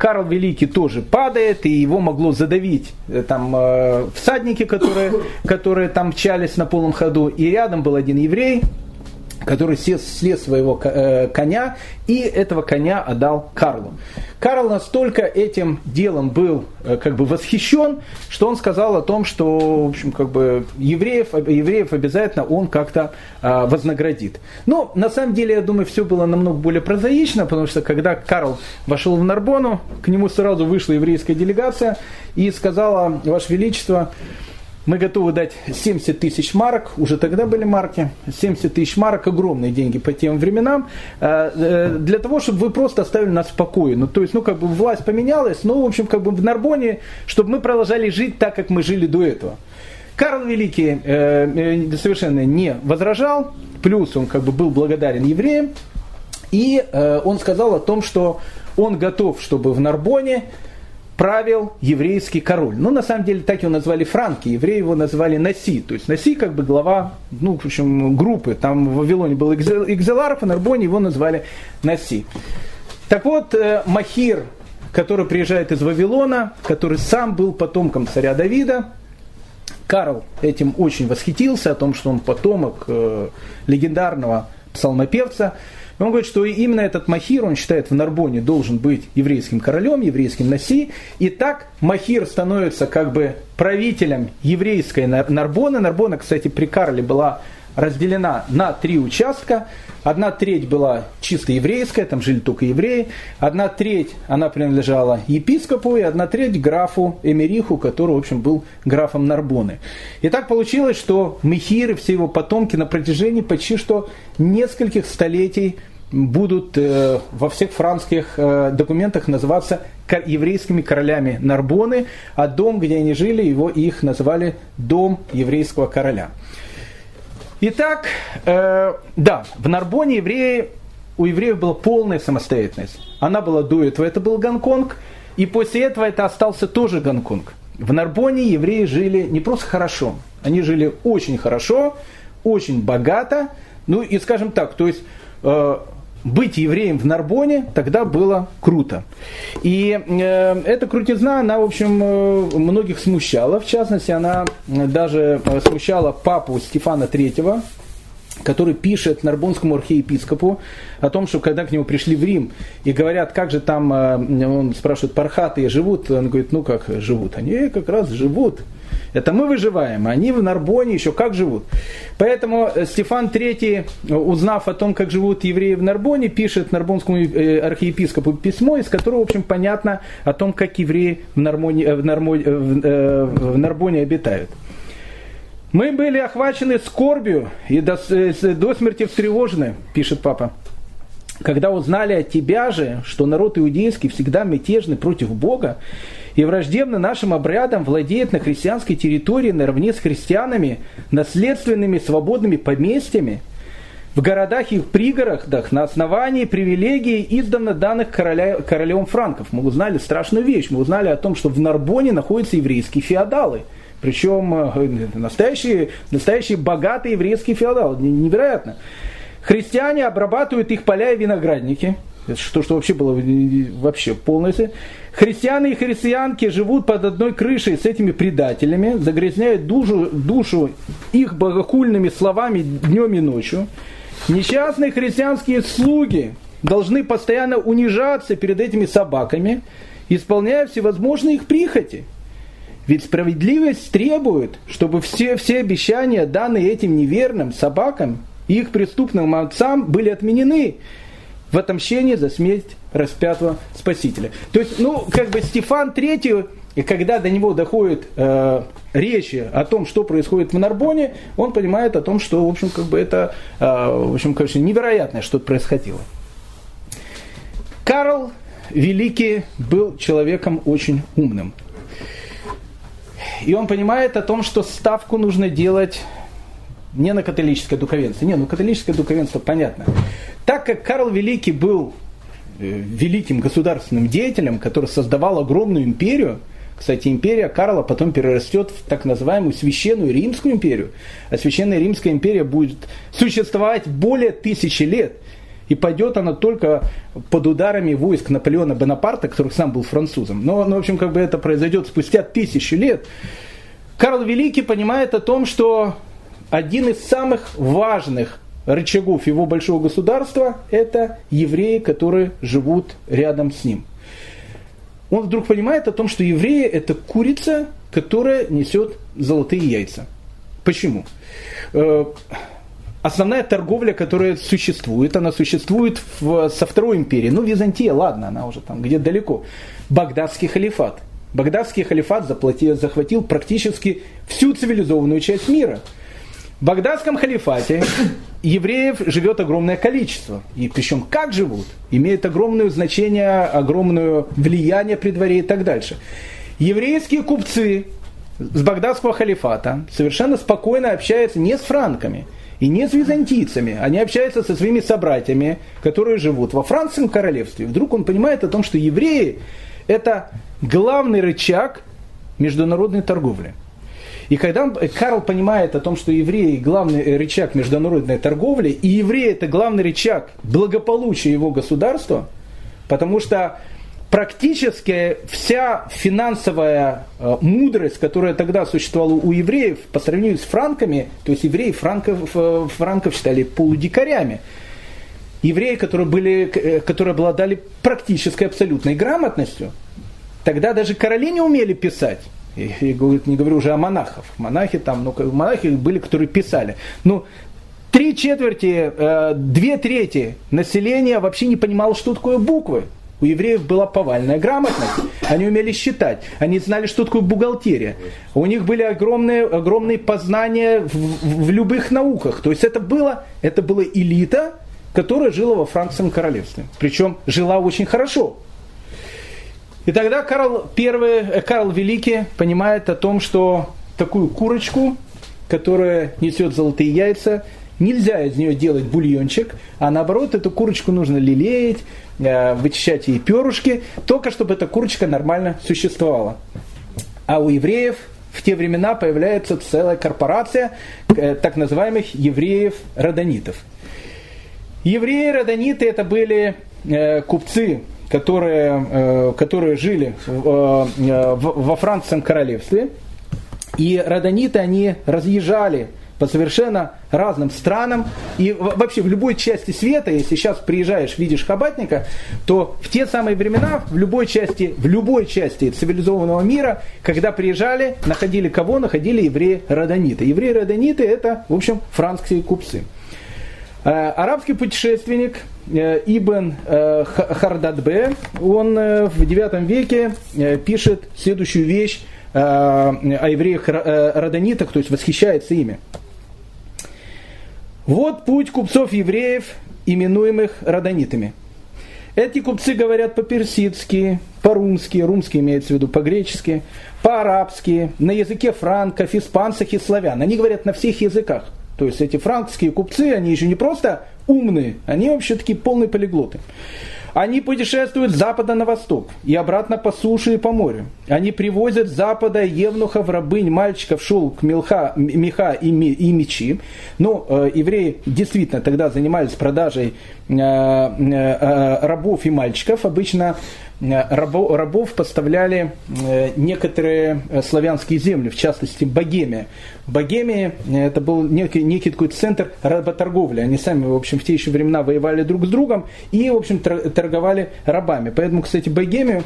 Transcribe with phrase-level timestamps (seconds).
[0.00, 5.12] Карл Великий тоже падает, и его могло задавить э, там э, всадники, которые,
[5.44, 7.28] которые там мчались на полном ходу.
[7.28, 8.62] И рядом был один еврей,
[9.44, 11.76] который слез, слез своего э, коня
[12.06, 13.94] и этого коня отдал Карлу.
[14.38, 19.84] Карл настолько этим делом был э, как бы восхищен, что он сказал о том, что
[19.86, 24.40] в общем, как бы евреев, евреев обязательно он как-то э, вознаградит.
[24.66, 28.58] Но на самом деле, я думаю, все было намного более прозаично, потому что когда Карл
[28.86, 31.96] вошел в Нарбону, к нему сразу вышла еврейская делегация
[32.34, 34.12] и сказала, Ваше Величество,
[34.86, 39.98] мы готовы дать 70 тысяч марок, уже тогда были марки, 70 тысяч марок, огромные деньги
[39.98, 40.88] по тем временам,
[41.20, 43.96] э, э, для того, чтобы вы просто оставили нас в покое.
[43.96, 47.00] Ну, то есть, ну, как бы власть поменялась, но, в общем, как бы в Нарбоне,
[47.26, 49.56] чтобы мы продолжали жить так, как мы жили до этого.
[50.16, 55.70] Карл Великий э, совершенно не возражал, плюс он как бы был благодарен евреям,
[56.50, 56.84] и
[57.24, 58.40] он сказал о том, что
[58.76, 60.46] он готов, чтобы в Нарбоне
[61.20, 62.76] правил еврейский король.
[62.78, 65.82] Ну, на самом деле, так его назвали франки, евреи его назвали Наси.
[65.82, 68.54] То есть Наси как бы глава, ну, в общем, группы.
[68.54, 71.44] Там в Вавилоне был Экзеларов, а на Нарбоне его назвали
[71.82, 72.24] Наси.
[73.10, 74.44] Так вот, э, Махир,
[74.92, 78.86] который приезжает из Вавилона, который сам был потомком царя Давида,
[79.86, 83.28] Карл этим очень восхитился, о том, что он потомок э,
[83.66, 85.52] легендарного псалмопевца.
[86.00, 90.48] Он говорит, что именно этот Махир, он считает, в Нарбоне должен быть еврейским королем, еврейским
[90.48, 90.92] Наси.
[91.18, 95.78] И так Махир становится как бы правителем еврейской Нарбоны.
[95.78, 97.42] Нарбона, кстати, при Карле была
[97.80, 99.66] разделена на три участка.
[100.02, 103.08] Одна треть была чисто еврейская, там жили только евреи.
[103.38, 109.26] Одна треть, она принадлежала епископу, и одна треть графу Эмериху, который, в общем, был графом
[109.26, 109.78] Нарбоны.
[110.22, 115.76] И так получилось, что Мехир и все его потомки на протяжении почти что нескольких столетий
[116.12, 119.82] будут э, во всех французских э, документах называться
[120.26, 126.30] еврейскими королями Нарбоны, а дом, где они жили, его их называли дом еврейского короля.
[127.62, 128.06] Итак,
[128.46, 130.70] э, да, в Нарбоне евреи,
[131.18, 132.98] у евреев была полная самостоятельность.
[133.20, 134.96] Она была до этого, это был Гонконг,
[135.36, 137.52] и после этого это остался тоже Гонконг.
[137.78, 141.98] В Нарбоне евреи жили не просто хорошо, они жили очень хорошо,
[142.44, 143.50] очень богато,
[143.86, 145.02] Ну и скажем так, то есть
[145.42, 145.78] э,
[146.24, 149.04] быть евреем в Нарбоне тогда было круто.
[149.62, 153.60] И э, эта крутизна, она, в общем, э, многих смущала.
[153.60, 157.62] В частности, она даже э, смущала папу Стефана III,
[158.42, 160.60] который пишет Нарбонскому архиепископу
[161.00, 162.52] о том, что когда к нему пришли в Рим
[162.84, 167.36] и говорят, как же там, э, он спрашивает, пархатые живут, он говорит, ну как живут?
[167.36, 168.60] Они как раз живут.
[169.12, 171.64] Это мы выживаем, а они в Нарбоне еще как живут.
[172.18, 177.58] Поэтому э, Стефан III, узнав о том, как живут евреи в Нарбоне, пишет Нарбонскому э,
[177.58, 182.44] архиепископу письмо, из которого, в общем, понятно о том, как евреи в, Нармоне, в, Нармоне,
[182.44, 184.50] в Нарбоне обитают.
[185.72, 190.52] Мы были охвачены скорбью и до, до смерти встревожены, пишет папа.
[191.42, 195.78] Когда узнали от тебя же, что народ иудейский всегда мятежный против Бога
[196.34, 203.40] и враждебно нашим обрядам владеет на христианской территории наравне с христианами наследственными свободными поместьями,
[204.14, 209.48] в городах и в пригородах на основании привилегий, издавна данных короля, королем франков.
[209.52, 210.68] Мы узнали страшную вещь.
[210.70, 213.62] Мы узнали о том, что в Нарбоне находятся еврейские феодалы–
[214.00, 218.00] причем э, настоящие, настоящие богатые еврейские феодалы.
[218.00, 218.76] Невероятно.
[219.50, 221.96] Христиане обрабатывают их поля и виноградники.
[222.36, 223.20] Что, что вообще было
[223.80, 224.70] вообще полностью.
[225.10, 230.70] Христиане и христианки живут под одной крышей с этими предателями, загрязняют душу, душу
[231.10, 233.66] их богохульными словами днем и ночью.
[234.28, 239.62] Несчастные христианские слуги должны постоянно унижаться перед этими собаками,
[240.08, 242.04] исполняя всевозможные их прихоти.
[242.86, 248.18] Ведь справедливость требует, чтобы все, все обещания, данные этим неверным собакам
[248.54, 250.76] их преступным отцам, были отменены
[251.52, 254.30] в отомщении за смерть распятого Спасителя.
[254.52, 256.44] То есть, ну, как бы Стефан Третий,
[256.76, 261.96] и когда до него доходит э, речи о том, что происходит в Нарбоне, он понимает
[261.96, 266.00] о том, что, в общем, как бы это, э, в общем, конечно, невероятное, что происходило.
[267.84, 268.30] Карл
[268.70, 271.52] Великий был человеком очень умным.
[273.44, 276.00] И он понимает о том, что ставку нужно делать
[276.94, 278.24] не на католическое духовенство.
[278.26, 279.84] Не, ну католическое духовенство понятно.
[280.44, 281.92] Так как Карл Великий был
[282.58, 286.40] э, великим государственным деятелем, который создавал огромную империю,
[286.80, 290.92] кстати, империя Карла потом перерастет в так называемую Священную Римскую империю.
[291.28, 292.78] А Священная Римская империя будет
[293.12, 295.12] существовать более тысячи лет.
[295.68, 296.84] И пойдет она только
[297.28, 300.44] под ударами войск Наполеона Бонапарта, который сам был французом.
[300.44, 303.06] Но, ну, в общем, как бы это произойдет спустя тысячи лет.
[303.98, 305.96] Карл Великий понимает о том, что
[306.50, 313.84] один из самых важных рычагов его большого государства– это евреи, которые живут рядом с ним.
[315.10, 320.06] Он вдруг понимает о том, что евреи– это курица, которая несет золотые яйца.
[320.62, 321.04] Почему?
[321.72, 322.04] Э,
[323.02, 327.30] основная торговля, которая существует, она существует в, со Второй империи.
[327.30, 329.44] Ну, Византия, ладно, она уже там где-то далеко.
[329.88, 331.00] Багдадский халифат.
[331.32, 335.80] Багдадский халифат заплатил, захватил практически всю цивилизованную часть мира.
[336.60, 337.82] В Багдадском халифате
[338.42, 340.42] евреев живет огромное количество.
[340.56, 345.98] И причем как живут, имеет огромное значение, огромное влияние при дворе и так дальше.
[346.58, 347.86] Еврейские купцы
[348.38, 352.26] с Багдадского халифата совершенно спокойно общаются не с франками–
[352.60, 353.76] и не с византийцами.
[353.80, 357.66] Они общаются со своими собратьями, которые живут во Французском королевстве.
[357.66, 359.38] Вдруг он понимает о том, что евреи–
[359.88, 360.30] это
[360.62, 361.82] главный рычаг
[362.38, 363.54] международной торговли.
[364.30, 369.48] И когда Карл понимает о том, что евреи– главный рычаг международной торговли, и евреи– это
[369.48, 372.28] главный рычаг благополучия его государства,
[372.88, 373.58] потому что
[374.08, 381.32] практически вся финансовая э, мудрость, которая тогда существовала у евреев по сравнению с франками, то
[381.32, 384.40] есть евреи франков, э, франков считали полудикарями.
[385.42, 389.72] Евреи, которые, были, э, которые обладали практической абсолютной грамотностью,
[390.44, 392.20] тогда даже короли не умели писать.
[392.56, 392.70] И
[393.26, 394.24] не говорю уже о монахах.
[394.38, 396.76] Монахи там, ну, монахи были, которые писали.
[397.04, 397.24] Ну,
[397.90, 402.84] три четверти, э, две трети населения вообще не понимало, что такое буквы.
[403.20, 404.94] У евреев была повальная грамотность.
[405.28, 406.22] Они умели считать.
[406.38, 407.96] Они знали, что такое бухгалтерия.
[408.34, 412.40] У них были огромные, огромные познания в, в любых науках.
[412.40, 414.54] То есть это было, это была элита,
[414.94, 416.64] которая жила во франкском королевстве.
[416.78, 418.38] Причем жила очень хорошо.
[419.86, 424.96] И тогда Карл, первый, э, Карл Великий понимает о том, что такую курочку,
[425.48, 427.44] которая несет золотые яйца,
[427.78, 431.78] нельзя из нее делать бульончик, а наоборот эту курочку нужно лелеять,
[432.22, 436.36] Э, вычищать ей перышки, только чтобы эта курочка нормально существовала.
[437.26, 437.96] А у евреев
[438.30, 440.72] в те времена появляется целая корпорация
[441.16, 443.56] э, так называемых евреев-родонитов.
[444.84, 446.56] Евреи, родониты это были
[447.26, 452.88] купцы, которые, э, которые жили э, во Франкском королевстве.
[453.78, 455.88] И родониты, они разъезжали
[456.18, 458.06] по совершенно разным странам.
[458.36, 462.06] И вообще в любой части света, если сейчас приезжаешь, видишь хабатника,
[462.46, 467.96] то в те самые времена, в любой части, в любой части цивилизованного мира, когда приезжали,
[468.04, 468.78] находили кого?
[468.80, 470.24] Находили евреи-родониты.
[470.24, 472.84] Евреи-родониты это, в общем, франкские купцы.
[473.82, 475.38] Э, арабский путешественник
[475.72, 480.14] э, Ибн э, Хардадбе, он в IX веке
[480.66, 482.00] пишет следующую вещь
[482.32, 485.80] о евреях-родонитах, то есть восхищается ими.
[487.86, 489.46] Вот путь купцов-евреев,
[489.84, 491.32] именуемых родонитами.
[492.14, 496.62] Эти купцы говорят по-персидски, по-румски, румский имеется в виду, по-гречески,
[497.02, 500.22] по-арабски, на языке франков, испанцев и славян.
[500.22, 501.50] Они говорят на всех языках.
[501.80, 506.38] То есть эти франкские купцы, они еще не просто умные, они вообще такие полные полиглоты.
[507.14, 510.84] Они путешествуют с запада на восток и обратно по суше и по морю.
[511.08, 516.60] Они привозят с запада евнухов, рабынь, мальчиков, шелк, мелха, меха и, ми, и мечи.
[516.98, 519.94] Ну, э, евреи действительно тогда занимались продажей
[520.28, 522.84] э, э, рабов и мальчиков.
[522.84, 523.36] Обычно
[523.80, 529.46] Э, рабов, поставляли э, некоторые э, славянские земли, в частности Богемия.
[529.86, 533.40] Богемия это был некий, некий такой центр работорговли.
[533.40, 536.58] Они сами, в общем, в те еще времена воевали друг с другом и, в общем,
[536.58, 538.12] торговали рабами.
[538.14, 539.22] Поэтому, кстати, Богемию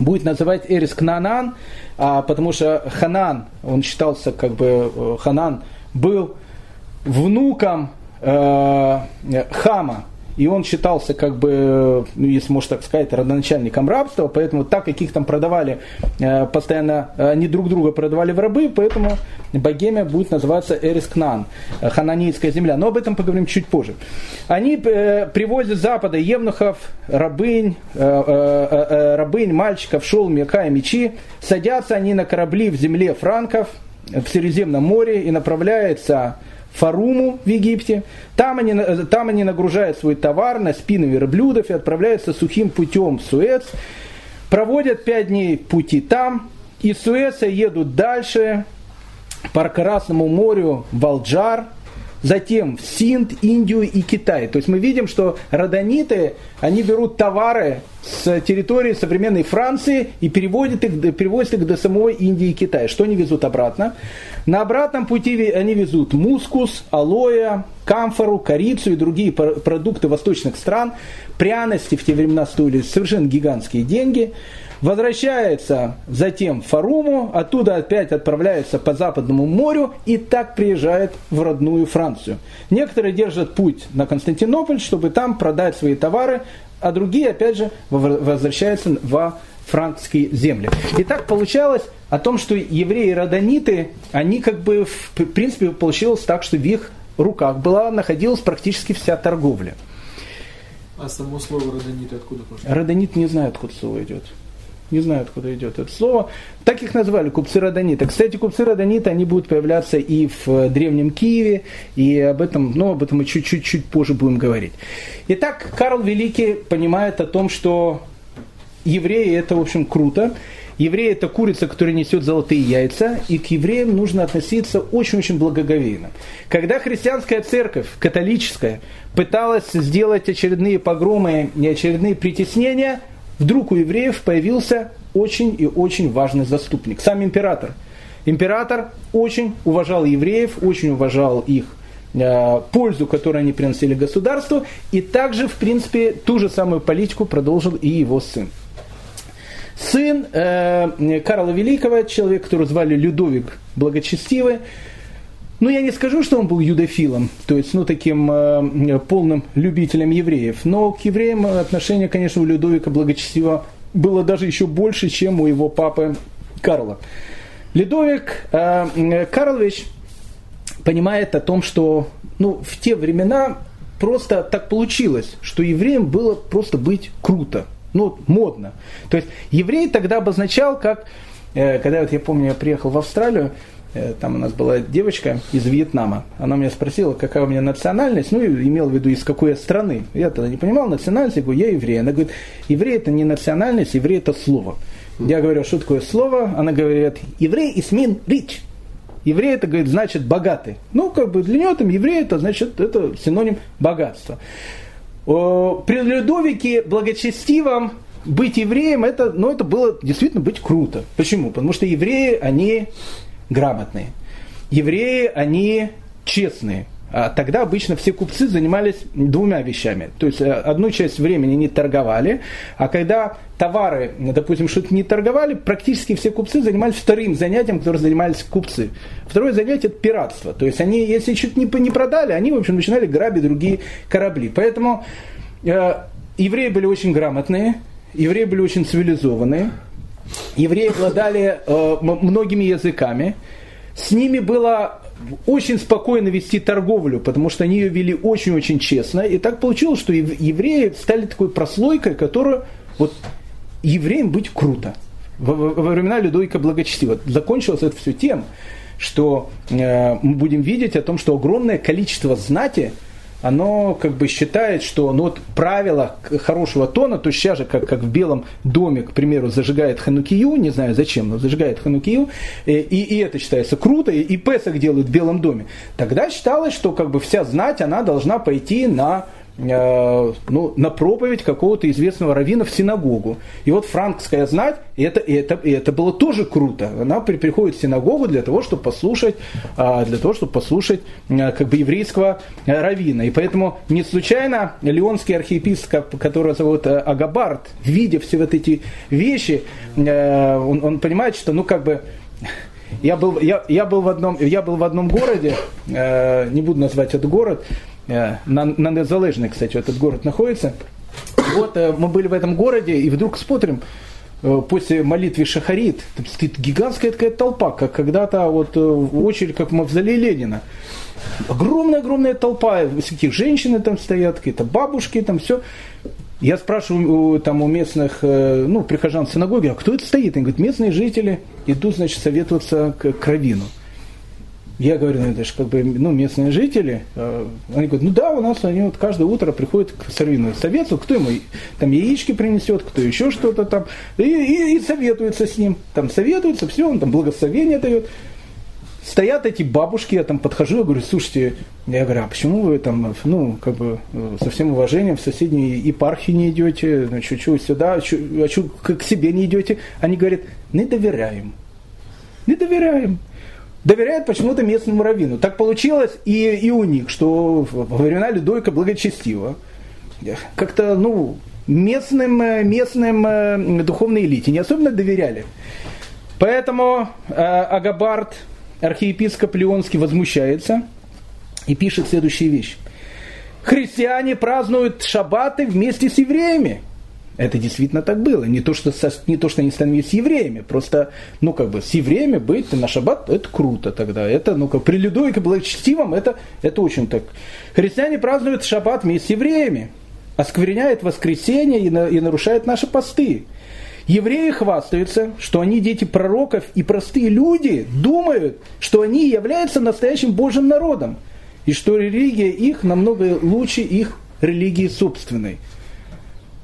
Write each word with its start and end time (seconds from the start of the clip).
будет 0.00 0.24
называть 0.24 0.64
Эрис 0.68 0.92
Кнанан, 0.94 1.54
а, 1.98 2.22
потому 2.22 2.52
что 2.52 2.82
Ханан, 2.92 3.46
он 3.62 3.84
считался 3.84 4.32
как 4.32 4.54
бы, 4.54 5.16
Ханан 5.20 5.62
был 5.94 6.34
внуком 7.04 7.90
Хама, 8.20 10.04
и 10.38 10.46
он 10.46 10.62
считался, 10.62 11.14
как 11.14 11.36
бы, 11.36 12.06
ну, 12.14 12.26
если 12.26 12.52
можно 12.52 12.76
так 12.76 12.84
сказать, 12.84 13.12
родоначальником 13.12 13.88
рабства, 13.88 14.28
поэтому 14.28 14.64
так 14.64 14.84
как 14.84 15.00
их 15.02 15.12
там 15.12 15.24
продавали 15.24 15.80
э, 16.20 16.46
постоянно, 16.46 17.10
они 17.18 17.48
друг 17.48 17.68
друга 17.68 17.90
продавали 17.90 18.30
в 18.30 18.38
рабы, 18.38 18.70
поэтому 18.74 19.18
Богемия 19.52 20.04
будет 20.04 20.30
называться 20.30 20.78
Эрискнан, 20.80 21.46
э, 21.80 21.90
хананийская 21.90 22.52
земля. 22.52 22.76
Но 22.76 22.86
об 22.86 22.96
этом 22.96 23.16
поговорим 23.16 23.46
чуть 23.46 23.66
позже. 23.66 23.94
Они 24.46 24.80
э, 24.82 25.26
привозят 25.26 25.76
с 25.76 25.80
запада 25.80 26.16
евнухов, 26.16 26.78
рабынь, 27.08 27.76
рабынь, 27.94 29.52
мальчиков, 29.52 30.04
шел, 30.04 30.28
меха 30.28 30.66
и 30.66 30.70
мечи. 30.70 31.12
Садятся 31.40 31.96
они 31.96 32.14
на 32.14 32.24
корабли 32.24 32.70
в 32.70 32.76
земле 32.76 33.14
франков, 33.14 33.68
в 34.06 34.28
Средиземном 34.28 34.84
море 34.84 35.22
и 35.22 35.30
направляются 35.30 36.36
Фаруму 36.78 37.40
в 37.44 37.48
Египте. 37.48 38.04
Там 38.36 38.58
они, 38.58 38.74
там 39.10 39.28
они 39.28 39.44
нагружают 39.44 39.98
свой 39.98 40.14
товар 40.14 40.60
на 40.60 40.72
спины 40.72 41.06
верблюдов 41.06 41.70
и 41.70 41.72
отправляются 41.72 42.32
сухим 42.32 42.70
путем 42.70 43.18
в 43.18 43.22
Суэц. 43.22 43.64
Проводят 44.48 45.04
пять 45.04 45.28
дней 45.28 45.58
пути 45.58 46.00
там. 46.00 46.50
Из 46.80 46.98
Суэца 46.98 47.46
едут 47.46 47.96
дальше 47.96 48.64
по 49.52 49.68
Красному 49.68 50.28
морю 50.28 50.86
в 50.92 51.04
Алджар, 51.04 51.66
затем 52.22 52.76
в 52.76 52.82
Синд, 52.82 53.32
Индию 53.42 53.82
и 53.82 54.00
Китай. 54.02 54.46
То 54.46 54.58
есть 54.58 54.68
мы 54.68 54.78
видим, 54.78 55.08
что 55.08 55.36
родониты, 55.50 56.34
они 56.60 56.82
берут 56.82 57.16
товары 57.16 57.80
с 58.02 58.40
территории 58.40 58.92
современной 58.92 59.42
Франции 59.42 60.10
и 60.20 60.28
переводят 60.28 60.84
их, 60.84 61.16
перевозят 61.16 61.54
их 61.54 61.66
до 61.66 61.76
самой 61.76 62.14
Индии 62.14 62.48
и 62.48 62.52
Китая. 62.52 62.88
Что 62.88 63.04
они 63.04 63.16
везут 63.16 63.44
обратно? 63.44 63.94
На 64.46 64.62
обратном 64.62 65.06
пути 65.06 65.50
они 65.50 65.74
везут 65.74 66.12
мускус, 66.12 66.84
алоэ, 66.90 67.64
камфору, 67.84 68.38
корицу 68.38 68.92
и 68.92 68.96
другие 68.96 69.32
продукты 69.32 70.08
восточных 70.08 70.56
стран. 70.56 70.92
Пряности 71.38 71.96
в 71.96 72.04
те 72.04 72.14
времена 72.14 72.46
стоили 72.46 72.80
совершенно 72.80 73.26
гигантские 73.26 73.82
деньги 73.82 74.32
возвращается 74.80 75.96
затем 76.06 76.62
в 76.62 76.66
Фаруму, 76.66 77.30
оттуда 77.34 77.76
опять 77.76 78.12
отправляется 78.12 78.78
по 78.78 78.94
Западному 78.94 79.46
морю 79.46 79.94
и 80.06 80.16
так 80.16 80.54
приезжает 80.54 81.12
в 81.30 81.42
родную 81.42 81.86
Францию. 81.86 82.38
Некоторые 82.70 83.12
держат 83.12 83.54
путь 83.54 83.86
на 83.94 84.06
Константинополь, 84.06 84.80
чтобы 84.80 85.10
там 85.10 85.38
продать 85.38 85.76
свои 85.76 85.94
товары, 85.94 86.42
а 86.80 86.92
другие, 86.92 87.30
опять 87.30 87.56
же, 87.56 87.70
возвращаются 87.90 88.96
во 89.02 89.38
франкские 89.66 90.30
земли. 90.34 90.70
И 90.96 91.04
так 91.04 91.26
получалось 91.26 91.82
о 92.08 92.18
том, 92.18 92.38
что 92.38 92.54
евреи-родониты, 92.54 93.90
они 94.12 94.40
как 94.40 94.60
бы, 94.60 94.84
в 94.86 95.12
принципе, 95.12 95.70
получилось 95.70 96.20
так, 96.20 96.42
что 96.42 96.56
в 96.56 96.64
их 96.64 96.90
руках 97.18 97.58
была, 97.58 97.90
находилась 97.90 98.40
практически 98.40 98.92
вся 98.92 99.16
торговля. 99.16 99.74
А 100.98 101.08
само 101.08 101.38
слово 101.38 101.72
родонит 101.78 102.12
откуда 102.12 102.42
пошло? 102.44 102.74
Родонит 102.74 103.14
не 103.14 103.26
знаю, 103.26 103.48
откуда 103.48 103.72
слово 103.74 104.02
идет. 104.02 104.24
Не 104.90 105.00
знаю, 105.00 105.22
откуда 105.22 105.54
идет 105.54 105.78
это 105.78 105.92
слово. 105.92 106.30
Так 106.64 106.82
их 106.82 106.94
назвали, 106.94 107.28
купцы 107.28 107.60
Родонита. 107.60 108.06
Кстати, 108.06 108.36
купцы 108.36 108.64
Родонита, 108.64 109.10
они 109.10 109.26
будут 109.26 109.48
появляться 109.48 109.98
и 109.98 110.28
в 110.28 110.48
э, 110.48 110.68
Древнем 110.70 111.10
Киеве, 111.10 111.62
и 111.94 112.18
об 112.20 112.40
этом, 112.40 112.72
ну, 112.74 112.92
об 112.92 113.02
этом 113.02 113.18
мы 113.18 113.26
чуть-чуть 113.26 113.84
позже 113.84 114.14
будем 114.14 114.38
говорить. 114.38 114.72
Итак, 115.28 115.74
Карл 115.76 116.00
Великий 116.00 116.54
понимает 116.54 117.20
о 117.20 117.26
том, 117.26 117.50
что 117.50 118.02
евреи 118.86 119.36
это, 119.36 119.56
в 119.56 119.60
общем, 119.60 119.84
круто. 119.84 120.34
Евреи 120.78 121.10
это 121.10 121.28
курица, 121.28 121.66
которая 121.66 121.94
несет 121.94 122.22
золотые 122.22 122.62
яйца, 122.62 123.18
и 123.28 123.38
к 123.38 123.46
евреям 123.48 123.94
нужно 123.96 124.22
относиться 124.22 124.80
очень-очень 124.80 125.36
благоговейно. 125.36 126.12
Когда 126.48 126.78
христианская 126.78 127.42
церковь, 127.42 127.88
католическая, 127.98 128.80
пыталась 129.14 129.72
сделать 129.72 130.28
очередные 130.28 130.78
погромы 130.78 131.50
и 131.54 131.66
очередные 131.66 132.14
притеснения– 132.14 133.00
вдруг 133.38 133.72
у 133.72 133.76
евреев 133.76 134.22
появился 134.22 134.90
очень 135.14 135.54
и 135.58 135.66
очень 135.66 136.12
важный 136.12 136.44
заступник, 136.44 137.00
сам 137.00 137.22
император. 137.22 137.72
Император 138.26 138.90
очень 139.12 139.54
уважал 139.64 140.04
евреев, 140.04 140.62
очень 140.62 140.90
уважал 140.90 141.40
их 141.40 141.64
э, 142.14 142.60
пользу, 142.72 143.06
которую 143.06 143.40
они 143.40 143.52
приносили 143.52 143.94
государству, 143.94 144.64
и 144.92 145.00
также, 145.00 145.48
в 145.48 145.54
принципе, 145.54 146.12
ту 146.12 146.38
же 146.38 146.48
самую 146.48 146.80
политику 146.80 147.24
продолжил 147.24 147.74
и 147.74 147.88
его 147.88 148.20
сын. 148.20 148.48
Сын 149.76 150.26
э, 150.32 151.20
Карла 151.24 151.50
Великого, 151.50 152.02
человек, 152.02 152.44
которого 152.44 152.66
звали 152.66 152.96
Людовик 152.96 153.58
Благочестивый, 153.76 154.58
ну, 155.60 155.70
я 155.70 155.80
не 155.80 155.90
скажу, 155.90 156.22
что 156.22 156.38
он 156.38 156.46
был 156.46 156.60
юдофилом, 156.60 157.30
то 157.46 157.56
есть, 157.56 157.74
ну, 157.74 157.84
таким 157.84 158.30
э, 158.30 158.98
полным 159.00 159.42
любителем 159.56 160.10
евреев, 160.10 160.64
но 160.64 160.92
к 160.92 161.00
евреям 161.00 161.46
отношение, 161.46 162.08
конечно, 162.08 162.42
у 162.42 162.44
Людовика 162.44 162.90
Благочестивого 162.90 163.64
было 163.92 164.22
даже 164.22 164.46
еще 164.46 164.66
больше, 164.66 165.08
чем 165.08 165.40
у 165.40 165.46
его 165.46 165.68
папы 165.68 166.16
Карла. 166.60 166.98
Людовик 167.74 168.46
э, 168.52 169.26
Карлович 169.30 169.86
понимает 170.84 171.34
о 171.34 171.40
том, 171.40 171.62
что 171.62 172.08
ну, 172.38 172.62
в 172.62 172.78
те 172.78 172.94
времена 172.94 173.58
просто 173.98 174.44
так 174.44 174.68
получилось, 174.68 175.36
что 175.40 175.64
евреям 175.64 176.06
было 176.06 176.36
просто 176.36 176.78
быть 176.78 177.10
круто, 177.20 177.66
ну, 177.94 178.20
модно. 178.28 178.74
То 179.10 179.16
есть 179.16 179.28
еврей 179.50 179.88
тогда 179.88 180.18
обозначал 180.18 180.78
как, 180.78 181.06
э, 181.54 181.80
когда 181.80 182.02
вот 182.02 182.12
я 182.12 182.20
помню, 182.20 182.46
я 182.46 182.54
приехал 182.54 182.90
в 182.90 182.98
Австралию, 182.98 183.50
Э, 183.50 183.77
там 184.20 184.36
у 184.36 184.38
нас 184.38 184.52
была 184.52 184.80
девочка 184.80 185.40
из 185.52 185.66
Вьетнама. 185.66 186.24
Она 186.38 186.56
меня 186.56 186.70
спросила, 186.70 187.14
какая 187.14 187.44
у 187.44 187.46
меня 187.46 187.60
национальность, 187.60 188.32
ну, 188.32 188.44
имел 188.44 188.88
в 188.88 188.94
виду, 188.94 189.08
из 189.08 189.24
какой 189.24 189.56
страны. 189.56 190.04
Я 190.14 190.30
тогда 190.30 190.48
не 190.50 190.56
понимал 190.56 190.88
национальность, 190.88 191.36
я 191.36 191.42
говорю, 191.42 191.60
я 191.60 191.70
еврей. 191.70 192.00
Она 192.00 192.12
говорит, 192.12 192.32
еврей 192.68 192.96
это 192.96 193.10
не 193.10 193.24
национальность, 193.24 193.94
еврей 193.94 194.18
это 194.18 194.32
слово. 194.32 194.76
Я 195.18 195.40
говорю, 195.40 195.64
что 195.64 195.78
такое 195.78 196.00
слово? 196.00 196.54
Она 196.56 196.72
говорит, 196.72 197.18
еврей 197.38 197.74
mean 197.76 198.20
rich. 198.26 198.60
Еврей 199.24 199.54
это, 199.54 199.66
говорит, 199.66 199.88
значит 199.88 200.24
богатый. 200.24 200.76
Ну, 200.92 201.10
как 201.10 201.32
бы 201.32 201.42
для 201.42 201.58
него 201.58 201.74
там 201.74 201.88
еврей 201.88 202.20
это 202.20 202.38
значит, 202.38 202.80
это 202.80 203.14
синоним 203.16 203.56
богатства. 203.80 204.38
При 205.24 206.02
Людовике 206.02 206.82
благочестивом 206.82 207.92
быть 208.24 208.56
евреем, 208.56 209.04
это, 209.04 209.32
ну, 209.32 209.50
это 209.50 209.64
было 209.64 209.98
действительно 210.02 210.40
быть 210.40 210.60
круто. 210.60 211.04
Почему? 211.16 211.50
Потому 211.50 211.72
что 211.72 211.84
евреи, 211.84 212.38
они 212.40 212.88
грамотные. 213.50 214.08
Евреи, 214.70 215.30
они 215.34 215.90
честные. 216.24 216.86
А 217.10 217.30
тогда 217.30 217.62
обычно 217.62 217.96
все 217.96 218.12
купцы 218.12 218.48
занимались 218.48 218.96
двумя 219.14 219.62
вещами. 219.62 220.10
То 220.18 220.26
есть 220.26 220.42
э, 220.42 220.52
одну 220.52 220.90
часть 220.90 221.18
времени 221.18 221.54
не 221.54 221.68
торговали, 221.68 222.42
а 222.76 222.88
когда 222.88 223.38
товары, 223.56 224.12
допустим, 224.18 224.68
что-то 224.68 224.94
не 224.94 225.02
торговали, 225.02 225.54
практически 225.54 226.14
все 226.14 226.30
купцы 226.30 226.60
занимались 226.60 226.96
вторым 226.96 227.34
занятием, 227.34 227.78
которым 227.78 228.02
занимались 228.02 228.42
купцы. 228.42 228.90
Второе 229.26 229.54
занятие– 229.54 229.86
это 229.88 229.88
пиратство. 229.88 230.52
То 230.52 230.66
есть 230.66 230.82
они, 230.82 231.02
если 231.06 231.34
что-то 231.34 231.58
не, 231.58 231.90
продали, 231.90 232.32
они, 232.32 232.52
в 232.52 232.56
общем, 232.56 232.74
начинали 232.74 233.06
грабить 233.06 233.42
другие 233.42 233.80
корабли. 234.10 234.52
Поэтому 234.54 235.06
э, 235.64 235.94
евреи 236.36 236.68
были 236.68 236.84
очень 236.84 237.12
грамотные, 237.12 237.76
евреи 238.12 238.44
были 238.44 238.60
очень 238.60 238.84
цивилизованные, 238.84 239.70
евреи 240.56 240.88
обладали 240.88 241.60
э, 241.66 241.96
многими 242.00 242.64
языками, 242.64 243.36
с 243.94 244.10
ними 244.10 244.38
было 244.38 245.00
очень 245.46 245.78
спокойно 245.78 246.28
вести 246.28 246.60
торговлю, 246.60 247.18
потому 247.18 247.50
что 247.50 247.64
они 247.64 247.78
ее 247.78 247.88
вели 247.88 248.14
очень-очень 248.14 248.78
честно. 248.78 249.20
И 249.20 249.38
так 249.38 249.60
получилось, 249.60 249.98
что 249.98 250.12
евреи 250.12 250.92
стали 250.96 251.26
такой 251.26 251.50
прослойкой, 251.50 252.14
которую 252.14 252.64
вот 252.98 253.12
евреям 253.82 254.30
быть 254.30 254.50
круто. 254.50 254.94
Во, 255.38 255.54
во 255.54 255.90
времена 255.90 256.20
Людовика 256.20 256.58
Благочестивого. 256.58 257.20
Закончилось 257.26 257.82
это 257.82 257.96
все 257.96 258.12
тем, 258.12 258.44
что 258.98 259.50
э, 259.70 260.14
мы 260.22 260.34
будем 260.34 260.62
видеть 260.62 260.96
о 260.96 261.02
том, 261.02 261.18
что 261.18 261.34
огромное 261.34 261.78
количество 261.78 262.36
знати– 262.36 262.92
оно 263.40 263.94
как 263.94 264.12
бы 264.12 264.26
считает, 264.26 264.82
что 264.82 265.12
ну, 265.12 265.24
вот 265.24 265.38
правило 265.54 266.16
хорошего 266.44 266.86
тона, 266.86 267.18
то 267.18 267.30
сейчас 267.30 267.58
же, 267.58 267.64
как, 267.64 267.86
как 267.86 268.00
в 268.00 268.10
Белом 268.10 268.44
доме, 268.64 269.02
к 269.02 269.12
примеру, 269.12 269.48
зажигает 269.48 270.00
ханукию, 270.00 270.56
не 270.56 270.70
знаю 270.70 270.94
зачем, 270.94 271.28
но 271.28 271.38
зажигает 271.38 271.78
ханукию, 271.78 272.28
и, 272.66 272.72
и, 272.72 273.18
это 273.18 273.38
считается 273.38 273.76
круто, 273.76 274.10
и, 274.10 274.20
и 274.20 274.36
Песах 274.36 274.78
делают 274.78 275.06
в 275.06 275.10
Белом 275.10 275.40
доме. 275.40 275.66
Тогда 275.96 276.30
считалось, 276.30 276.74
что 276.74 276.92
как 276.92 277.10
бы 277.10 277.20
вся 277.20 277.44
знать, 277.44 277.80
она 277.80 278.02
должна 278.02 278.38
пойти 278.38 278.86
на 278.86 279.26
ну, 279.58 280.72
на 280.76 280.90
проповедь 280.90 281.42
какого-то 281.42 281.90
известного 281.90 282.34
равина 282.34 282.64
в 282.64 282.70
синагогу. 282.70 283.38
И 283.64 283.72
вот 283.72 283.86
франкская 283.86 284.46
знать, 284.46 284.76
это, 284.96 285.18
это, 285.18 285.58
это 285.64 285.90
было 285.90 286.12
тоже 286.12 286.44
круто. 286.44 286.90
Она 287.00 287.20
при, 287.20 287.36
приходит 287.36 287.76
в 287.76 287.80
синагогу 287.80 288.28
для 288.28 288.42
того, 288.42 288.62
чтобы 288.62 288.82
послушать, 288.84 289.34
а, 289.76 290.04
для 290.04 290.18
того, 290.18 290.34
чтобы 290.34 290.52
послушать 290.52 291.00
э, 291.28 291.50
как 291.52 291.68
бы 291.68 291.76
еврейского 291.76 292.40
равина. 292.66 293.24
И 293.24 293.30
поэтому 293.30 293.78
не 293.88 294.04
случайно 294.04 294.74
леонский 294.82 295.36
архиепископ, 295.36 296.16
которого 296.18 296.54
зовут 296.54 296.86
э, 296.86 296.96
Агабард, 296.98 297.68
видя 297.84 298.20
все 298.20 298.38
вот 298.38 298.54
эти 298.54 298.82
вещи, 299.10 299.64
он, 299.96 300.84
он 300.84 301.00
понимает, 301.00 301.34
что 301.34 301.52
ну 301.52 301.64
как 301.64 301.82
бы 301.82 302.02
я 303.02 303.16
был, 303.16 303.38
я, 303.40 303.64
я, 303.68 303.84
был 303.84 304.00
в 304.00 304.08
одном, 304.08 304.38
я 304.40 304.62
был 304.62 304.76
в 304.76 304.84
одном 304.84 305.08
городе, 305.08 305.54
э, 305.88 306.48
не 306.50 306.62
буду 306.62 306.80
назвать 306.80 307.14
этот 307.14 307.28
город, 307.28 307.64
Э, 307.97 307.97
на, 308.08 308.64
на 308.64 308.90
Незалежной, 308.90 309.50
кстати, 309.50 309.76
этот 309.76 309.98
город 309.98 310.24
находится. 310.24 310.72
Вот 311.54 311.76
э, 311.76 311.92
мы 311.96 312.08
были 312.08 312.26
в 312.26 312.32
этом 312.32 312.56
городе, 312.56 312.96
и 312.96 313.10
вдруг 313.10 313.36
смотрим, 313.36 313.82
э, 314.42 314.62
после 314.68 315.02
молитвы 315.02 315.44
Шахарит, 315.44 316.02
там 316.16 316.26
стоит 316.26 316.58
гигантская 316.58 317.12
такая 317.12 317.30
толпа, 317.30 317.70
как 317.70 317.92
когда-то 317.92 318.48
вот 318.48 318.76
очередь, 318.76 319.54
как 319.54 319.70
в 319.70 319.74
мавзолее 319.74 320.16
Ленина. 320.16 320.62
Огромная-огромная 321.48 322.34
толпа, 322.34 322.84
всяких 323.00 323.32
женщины 323.32 323.80
там 323.80 323.98
стоят, 323.98 324.38
какие-то 324.38 324.64
бабушки, 324.64 325.20
там 325.20 325.38
все. 325.38 325.62
Я 326.40 326.56
спрашиваю 326.56 327.40
там 327.40 327.62
у 327.62 327.66
местных, 327.66 328.18
ну, 328.22 328.84
прихожан 328.84 329.26
синагоги, 329.26 329.66
а 329.66 329.74
кто 329.74 329.94
это 329.94 330.06
стоит? 330.06 330.36
Они 330.36 330.44
говорят, 330.44 330.60
местные 330.60 330.92
жители 330.92 331.40
идут, 331.66 331.96
значит, 331.96 332.22
советоваться 332.22 332.94
к, 332.96 333.12
к 333.12 333.26
раввину. 333.26 333.64
Я 334.78 334.96
говорю, 334.96 335.20
ну 335.20 335.32
это 335.32 335.44
же 335.44 335.52
как 335.56 335.66
бы 335.66 335.82
ну, 335.82 336.12
местные 336.12 336.52
жители. 336.52 337.02
Э, 337.16 337.46
они 337.74 337.88
говорят, 337.88 338.02
ну 338.02 338.10
да, 338.10 338.30
у 338.30 338.40
нас 338.40 338.64
они 338.64 338.82
вот 338.82 338.96
каждое 338.96 339.24
утро 339.24 339.50
приходят 339.50 339.90
к 339.90 340.08
Сарвину 340.08 340.54
совету, 340.54 340.98
кто 340.98 341.14
ему 341.14 341.30
там 341.80 341.90
яички 341.90 342.30
принесет, 342.30 342.84
кто 342.84 343.02
еще 343.02 343.32
что-то 343.32 343.64
там, 343.64 343.86
и, 344.18 344.22
и, 344.22 344.76
и 344.76 344.80
советуется 344.80 345.48
с 345.48 345.58
ним. 345.58 345.76
Там 345.94 346.08
советуется, 346.08 346.68
все, 346.68 346.88
он 346.88 347.00
там 347.00 347.10
благословение 347.10 347.80
дает. 347.80 348.08
Стоят 349.04 349.46
эти 349.46 349.64
бабушки, 349.64 350.14
я 350.14 350.22
там 350.22 350.38
подхожу, 350.38 350.78
я 350.78 350.84
говорю, 350.84 351.00
слушайте, 351.00 351.54
я 351.86 352.04
говорю, 352.04 352.22
а 352.24 352.28
почему 352.28 352.60
вы 352.60 352.78
там, 352.78 353.16
ну, 353.24 353.58
как 353.60 353.74
бы, 353.74 353.98
со 354.40 354.50
всем 354.50 354.72
уважением 354.72 355.16
в 355.16 355.20
соседние 355.20 355.78
епархии 355.78 356.30
не 356.30 356.50
идете, 356.50 357.06
значит, 357.06 357.40
что 357.40 357.56
сюда, 357.58 358.00
что, 358.02 358.16
а 358.16 358.48
что, 358.48 358.64
к 358.64 359.02
себе 359.02 359.32
не 359.32 359.46
идете? 359.46 359.78
Они 360.00 360.16
говорят, 360.16 360.42
не 360.72 360.84
доверяем. 360.84 361.54
Не 362.46 362.54
доверяем 362.54 363.18
доверяют 363.84 364.26
почему-то 364.26 364.62
местному 364.62 365.02
раввину. 365.02 365.38
Так 365.38 365.56
получилось 365.56 366.12
и, 366.24 366.44
и 366.50 366.70
у 366.70 366.84
них, 366.84 367.10
что 367.10 367.66
во 367.70 367.96
времена 367.96 368.30
Людойка 368.30 368.70
благочестиво. 368.70 369.56
Как-то, 370.56 370.94
ну, 370.96 371.38
местным, 371.66 372.38
местным 372.68 373.26
э, 373.26 373.82
духовной 373.84 374.24
элите 374.24 374.50
не 374.50 374.58
особенно 374.58 374.90
доверяли. 374.90 375.44
Поэтому 376.38 377.08
э, 377.28 377.32
Агабард, 377.34 378.34
архиепископ 378.80 379.54
Леонский, 379.54 379.98
возмущается 379.98 380.82
и 381.66 381.74
пишет 381.74 382.08
следующую 382.08 382.50
вещь. 382.50 382.76
Христиане 383.62 384.34
празднуют 384.34 385.02
шаббаты 385.02 385.66
вместе 385.66 386.08
с 386.08 386.18
евреями. 386.18 386.80
Это 387.38 387.56
действительно 387.56 388.02
так 388.02 388.20
было. 388.20 388.44
Не 388.44 388.60
то, 388.60 388.74
что, 388.74 388.92
не 389.28 389.36
то, 389.36 389.48
что 389.48 389.62
они 389.62 389.70
становились 389.70 390.12
евреями, 390.12 390.60
просто, 390.60 391.12
ну, 391.40 391.52
как 391.52 391.70
бы, 391.70 391.80
с 391.80 391.90
евреями 391.94 392.38
быть 392.38 392.72
на 392.72 392.88
шаббат, 392.88 393.30
это 393.30 393.48
круто 393.48 393.92
тогда. 393.92 394.28
Это, 394.28 394.56
ну, 394.56 394.66
как, 394.66 394.82
при 394.82 394.96
Людовике 394.96 395.38
благочестивом, 395.38 396.14
это, 396.14 396.34
это 396.62 396.82
очень 396.82 397.06
так. 397.06 397.22
Христиане 397.74 398.18
празднуют 398.18 398.64
шаббат 398.64 399.04
вместе 399.04 399.28
с 399.28 399.30
евреями, 399.30 399.92
оскверняют 400.36 401.04
воскресенье 401.04 401.78
и, 401.78 401.90
на, 401.90 402.08
и 402.08 402.18
нарушают 402.18 402.66
наши 402.66 402.88
посты. 402.88 403.44
Евреи 404.08 404.50
хвастаются, 404.50 405.30
что 405.38 405.60
они 405.60 405.78
дети 405.78 406.04
пророков, 406.04 406.64
и 406.74 406.82
простые 406.82 407.28
люди 407.28 407.86
думают, 408.02 408.58
что 408.80 409.02
они 409.02 409.28
являются 409.28 409.78
настоящим 409.78 410.32
Божьим 410.32 410.66
народом, 410.66 411.18
и 411.66 411.72
что 411.72 411.96
религия 411.96 412.50
их 412.50 412.82
намного 412.82 413.38
лучше 413.40 413.82
их 413.82 414.18
религии 414.40 414.88
собственной. 414.88 415.58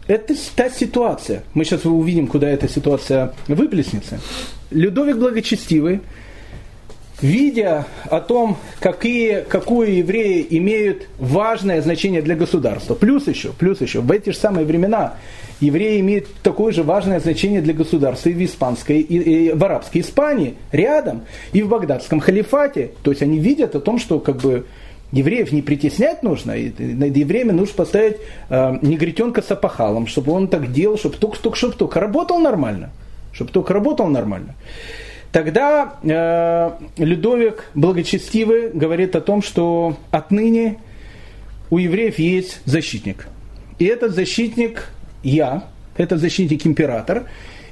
Это 0.07 0.35
та 0.55 0.69
ситуация. 0.69 1.45
Мы 1.55 1.65
сейчас 1.65 1.87
увидим, 1.87 2.27
куда 2.27 2.49
эта 2.49 2.69
ситуация 2.69 3.33
выплеснется. 3.49 4.21
Людовик 4.71 5.17
Благочестивый, 5.17 6.01
видя 7.23 7.87
о 8.11 8.21
том, 8.21 8.59
какие, 8.81 9.41
какое 9.49 9.91
евреи 9.91 10.47
имеют 10.51 11.09
важное 11.19 11.81
значение 11.81 12.21
для 12.21 12.37
государства, 12.37 12.95
плюс 12.95 13.27
еще, 13.29 13.53
плюс 13.53 13.81
еще, 13.81 14.01
в 14.01 14.11
эти 14.11 14.31
же 14.31 14.37
самые 14.37 14.67
времена 14.67 15.15
евреи 15.61 16.01
имеют 16.01 16.27
такое 16.43 16.73
же 16.73 16.83
важное 16.83 17.21
значение 17.21 17.63
для 17.63 17.73
государства 17.73 18.29
и 18.29 18.35
в 18.35 18.45
испанской, 18.45 19.01
и, 19.01 19.17
и 19.49 19.53
в 19.53 19.65
арабской 19.65 19.99
Испании, 19.99 20.55
рядом, 20.71 21.23
и 21.53 21.63
в 21.63 21.69
багдадском 21.69 22.21
халифате. 22.21 22.91
То 23.03 23.11
есть 23.11 23.23
они 23.23 23.39
видят 23.39 23.75
о 23.75 23.81
том, 23.81 23.99
что 23.99 24.19
как 24.19 24.37
бы 24.37 24.67
евреев 25.15 25.53
не 25.53 25.63
притеснять 25.63 26.23
нужно, 26.23 26.53
и 26.53 26.71
над 26.95 27.17
евреями 27.17 27.53
нужно 27.53 27.75
поставить 27.75 28.17
э, 28.51 28.79
негритенка 28.83 29.41
с 29.43 29.51
опахалом, 29.51 30.07
чтобы 30.07 30.33
он 30.33 30.49
так 30.49 30.73
делал, 30.73 30.99
чтобы 30.99 31.17
только, 31.17 31.57
чтобы 31.57 31.75
только 31.75 32.01
работал 32.01 32.39
нормально. 32.39 32.91
Чтобы 33.33 33.51
только 33.51 33.73
работал 33.73 34.09
нормально. 34.09 34.55
Тогда 35.33 35.95
э, 36.03 36.71
Людовик 36.99 37.71
Благочестивый 37.75 38.71
говорит 38.71 39.17
о 39.17 39.21
том, 39.21 39.43
что 39.43 39.97
отныне 40.11 40.79
у 41.71 41.79
евреев 41.79 42.19
есть 42.19 42.61
защитник. 42.65 43.29
И 43.79 43.85
этот 43.85 44.15
защитник 44.15 44.89
я, 45.23 45.65
этот 45.97 46.21
защитник 46.21 46.67
император, 46.67 47.25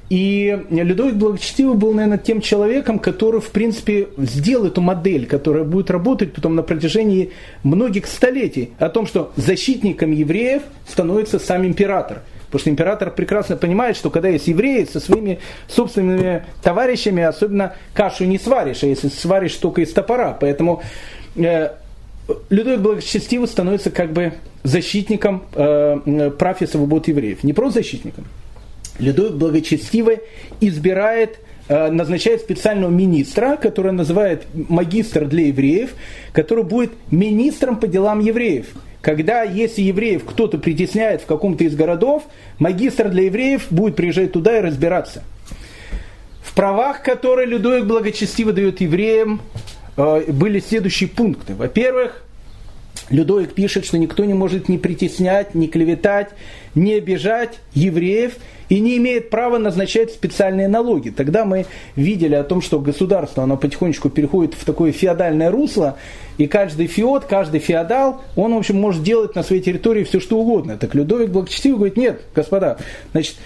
и 0.08 0.66
Людовик 0.70 1.14
Благочестивый 1.14 1.76
был, 1.76 1.94
наверное, 1.94 2.18
тем 2.18 2.40
человеком, 2.40 2.98
который, 2.98 3.40
в 3.40 3.50
принципе, 3.50 4.08
сделал 4.18 4.66
эту 4.66 4.80
модель, 4.80 5.26
которая 5.26 5.64
будет 5.64 5.90
работать 5.90 6.32
потом 6.34 6.54
на 6.54 6.62
протяжении 6.62 7.32
многих 7.62 8.06
столетий, 8.06 8.72
о 8.78 8.88
том, 8.88 9.06
что 9.06 9.32
защитником 9.36 10.12
евреев 10.12 10.62
становится 10.86 11.38
сам 11.38 11.66
император. 11.66 12.22
Потому 12.46 12.60
что 12.60 12.70
император 12.70 13.10
прекрасно 13.10 13.56
понимает, 13.56 13.96
что 13.96 14.10
когда 14.10 14.28
есть 14.28 14.46
евреи 14.46 14.84
со 14.84 15.00
своими 15.00 15.38
собственными 15.68 16.44
товарищами, 16.62 17.22
особенно 17.22 17.74
кашу 17.94 18.24
не 18.24 18.38
сваришь, 18.38 18.82
а 18.82 18.86
если 18.86 19.08
сваришь 19.08 19.54
только 19.54 19.80
из 19.80 19.92
топора. 19.94 20.36
Поэтому 20.38 20.82
э, 21.36 21.70
Людовик 22.50 22.80
Благочестивый 22.80 23.48
становится 23.48 23.90
как 23.90 24.12
бы 24.12 24.34
защитником 24.64 25.44
э, 25.54 26.30
прав 26.38 26.60
и 26.60 26.66
свобод 26.66 27.08
евреев. 27.08 27.42
Не 27.42 27.54
просто 27.54 27.80
защитником, 27.80 28.26
Людовик 28.98 29.34
благочестивый 29.34 30.20
избирает 30.60 31.38
э, 31.68 31.90
назначает 31.90 32.40
специального 32.40 32.90
министра, 32.90 33.56
который 33.56 33.92
называет 33.92 34.44
магистр 34.54 35.26
для 35.26 35.46
евреев, 35.46 35.94
который 36.32 36.64
будет 36.64 36.92
министром 37.10 37.76
по 37.76 37.86
делам 37.86 38.20
евреев. 38.20 38.66
Когда, 39.00 39.42
если 39.42 39.82
евреев 39.82 40.24
кто-то 40.24 40.58
притесняет 40.58 41.22
в 41.22 41.26
каком-то 41.26 41.64
из 41.64 41.74
городов, 41.74 42.22
магистр 42.58 43.08
для 43.08 43.24
евреев 43.24 43.66
будет 43.70 43.96
приезжать 43.96 44.32
туда 44.32 44.58
и 44.58 44.60
разбираться. 44.60 45.24
В 46.42 46.54
правах, 46.54 47.02
которые 47.02 47.46
Людовик 47.46 47.86
благочестиво 47.86 48.52
дает 48.52 48.80
евреям, 48.80 49.40
э, 49.96 50.30
были 50.30 50.60
следующие 50.60 51.08
пункты. 51.08 51.54
Во-первых, 51.54 52.22
Людовик 53.10 53.54
пишет, 53.54 53.84
что 53.84 53.98
никто 53.98 54.24
не 54.24 54.34
может 54.34 54.68
ни 54.68 54.76
притеснять, 54.76 55.54
ни 55.54 55.66
клеветать, 55.66 56.30
не 56.74 56.94
обижать 56.94 57.58
евреев 57.74 58.34
и 58.72 58.80
не 58.80 58.96
имеет 58.96 59.28
права 59.28 59.58
назначать 59.58 60.12
специальные 60.12 60.66
налоги. 60.66 61.10
Тогда 61.10 61.44
мы 61.44 61.66
видели 61.94 62.34
о 62.34 62.42
том, 62.42 62.62
что 62.62 62.80
государство 62.80 63.42
оно 63.42 63.58
потихонечку 63.58 64.08
переходит 64.08 64.54
в 64.54 64.64
такое 64.64 64.92
феодальное 64.92 65.50
русло, 65.50 65.98
и 66.38 66.46
каждый 66.46 66.86
феод, 66.86 67.26
каждый 67.26 67.60
феодал, 67.60 68.22
он, 68.34 68.54
в 68.54 68.56
общем, 68.56 68.80
может 68.80 69.02
делать 69.02 69.34
на 69.34 69.42
своей 69.42 69.60
территории 69.60 70.04
все, 70.04 70.20
что 70.20 70.38
угодно. 70.38 70.78
Так 70.78 70.94
Людовик 70.94 71.28
Благочестивый 71.28 71.76
говорит, 71.76 71.98
нет, 71.98 72.22
господа, 72.34 72.78
значит, 73.12 73.36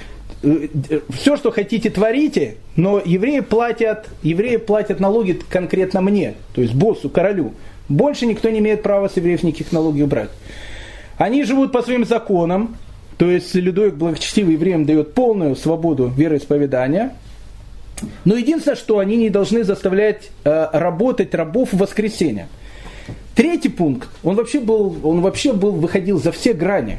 э, 0.44 0.68
э, 0.90 1.00
все, 1.12 1.36
что 1.36 1.50
хотите, 1.50 1.90
творите, 1.90 2.54
но 2.76 3.02
евреи 3.04 3.40
платят, 3.40 4.06
евреи 4.22 4.58
платят 4.58 5.00
налоги 5.00 5.40
конкретно 5.50 6.02
мне, 6.02 6.34
то 6.54 6.60
есть 6.60 6.74
боссу, 6.74 7.10
королю. 7.10 7.52
Больше 7.88 8.26
никто 8.26 8.48
не 8.48 8.60
имеет 8.60 8.84
права 8.84 9.08
с 9.08 9.16
евреев 9.16 9.42
никаких 9.42 9.72
налогов 9.72 10.06
брать. 10.06 10.30
Они 11.18 11.42
живут 11.42 11.72
по 11.72 11.82
своим 11.82 12.04
законам, 12.04 12.76
то 13.18 13.30
есть 13.30 13.54
Людовик 13.54 13.94
благочестивый 13.94 14.54
евреям 14.54 14.84
дает 14.84 15.14
полную 15.14 15.56
свободу 15.56 16.12
вероисповедания. 16.14 17.14
Но 18.24 18.36
единственное, 18.36 18.76
что 18.76 18.98
они 18.98 19.16
не 19.16 19.30
должны 19.30 19.64
заставлять 19.64 20.30
э, 20.44 20.68
работать 20.72 21.34
рабов 21.34 21.72
в 21.72 21.78
воскресенье. 21.78 22.48
Третий 23.34 23.70
пункт, 23.70 24.08
он 24.22 24.34
вообще 24.36 24.60
был, 24.60 24.96
он 25.02 25.22
вообще 25.22 25.52
был, 25.52 25.72
выходил 25.72 26.20
за 26.20 26.32
все 26.32 26.52
грани. 26.52 26.98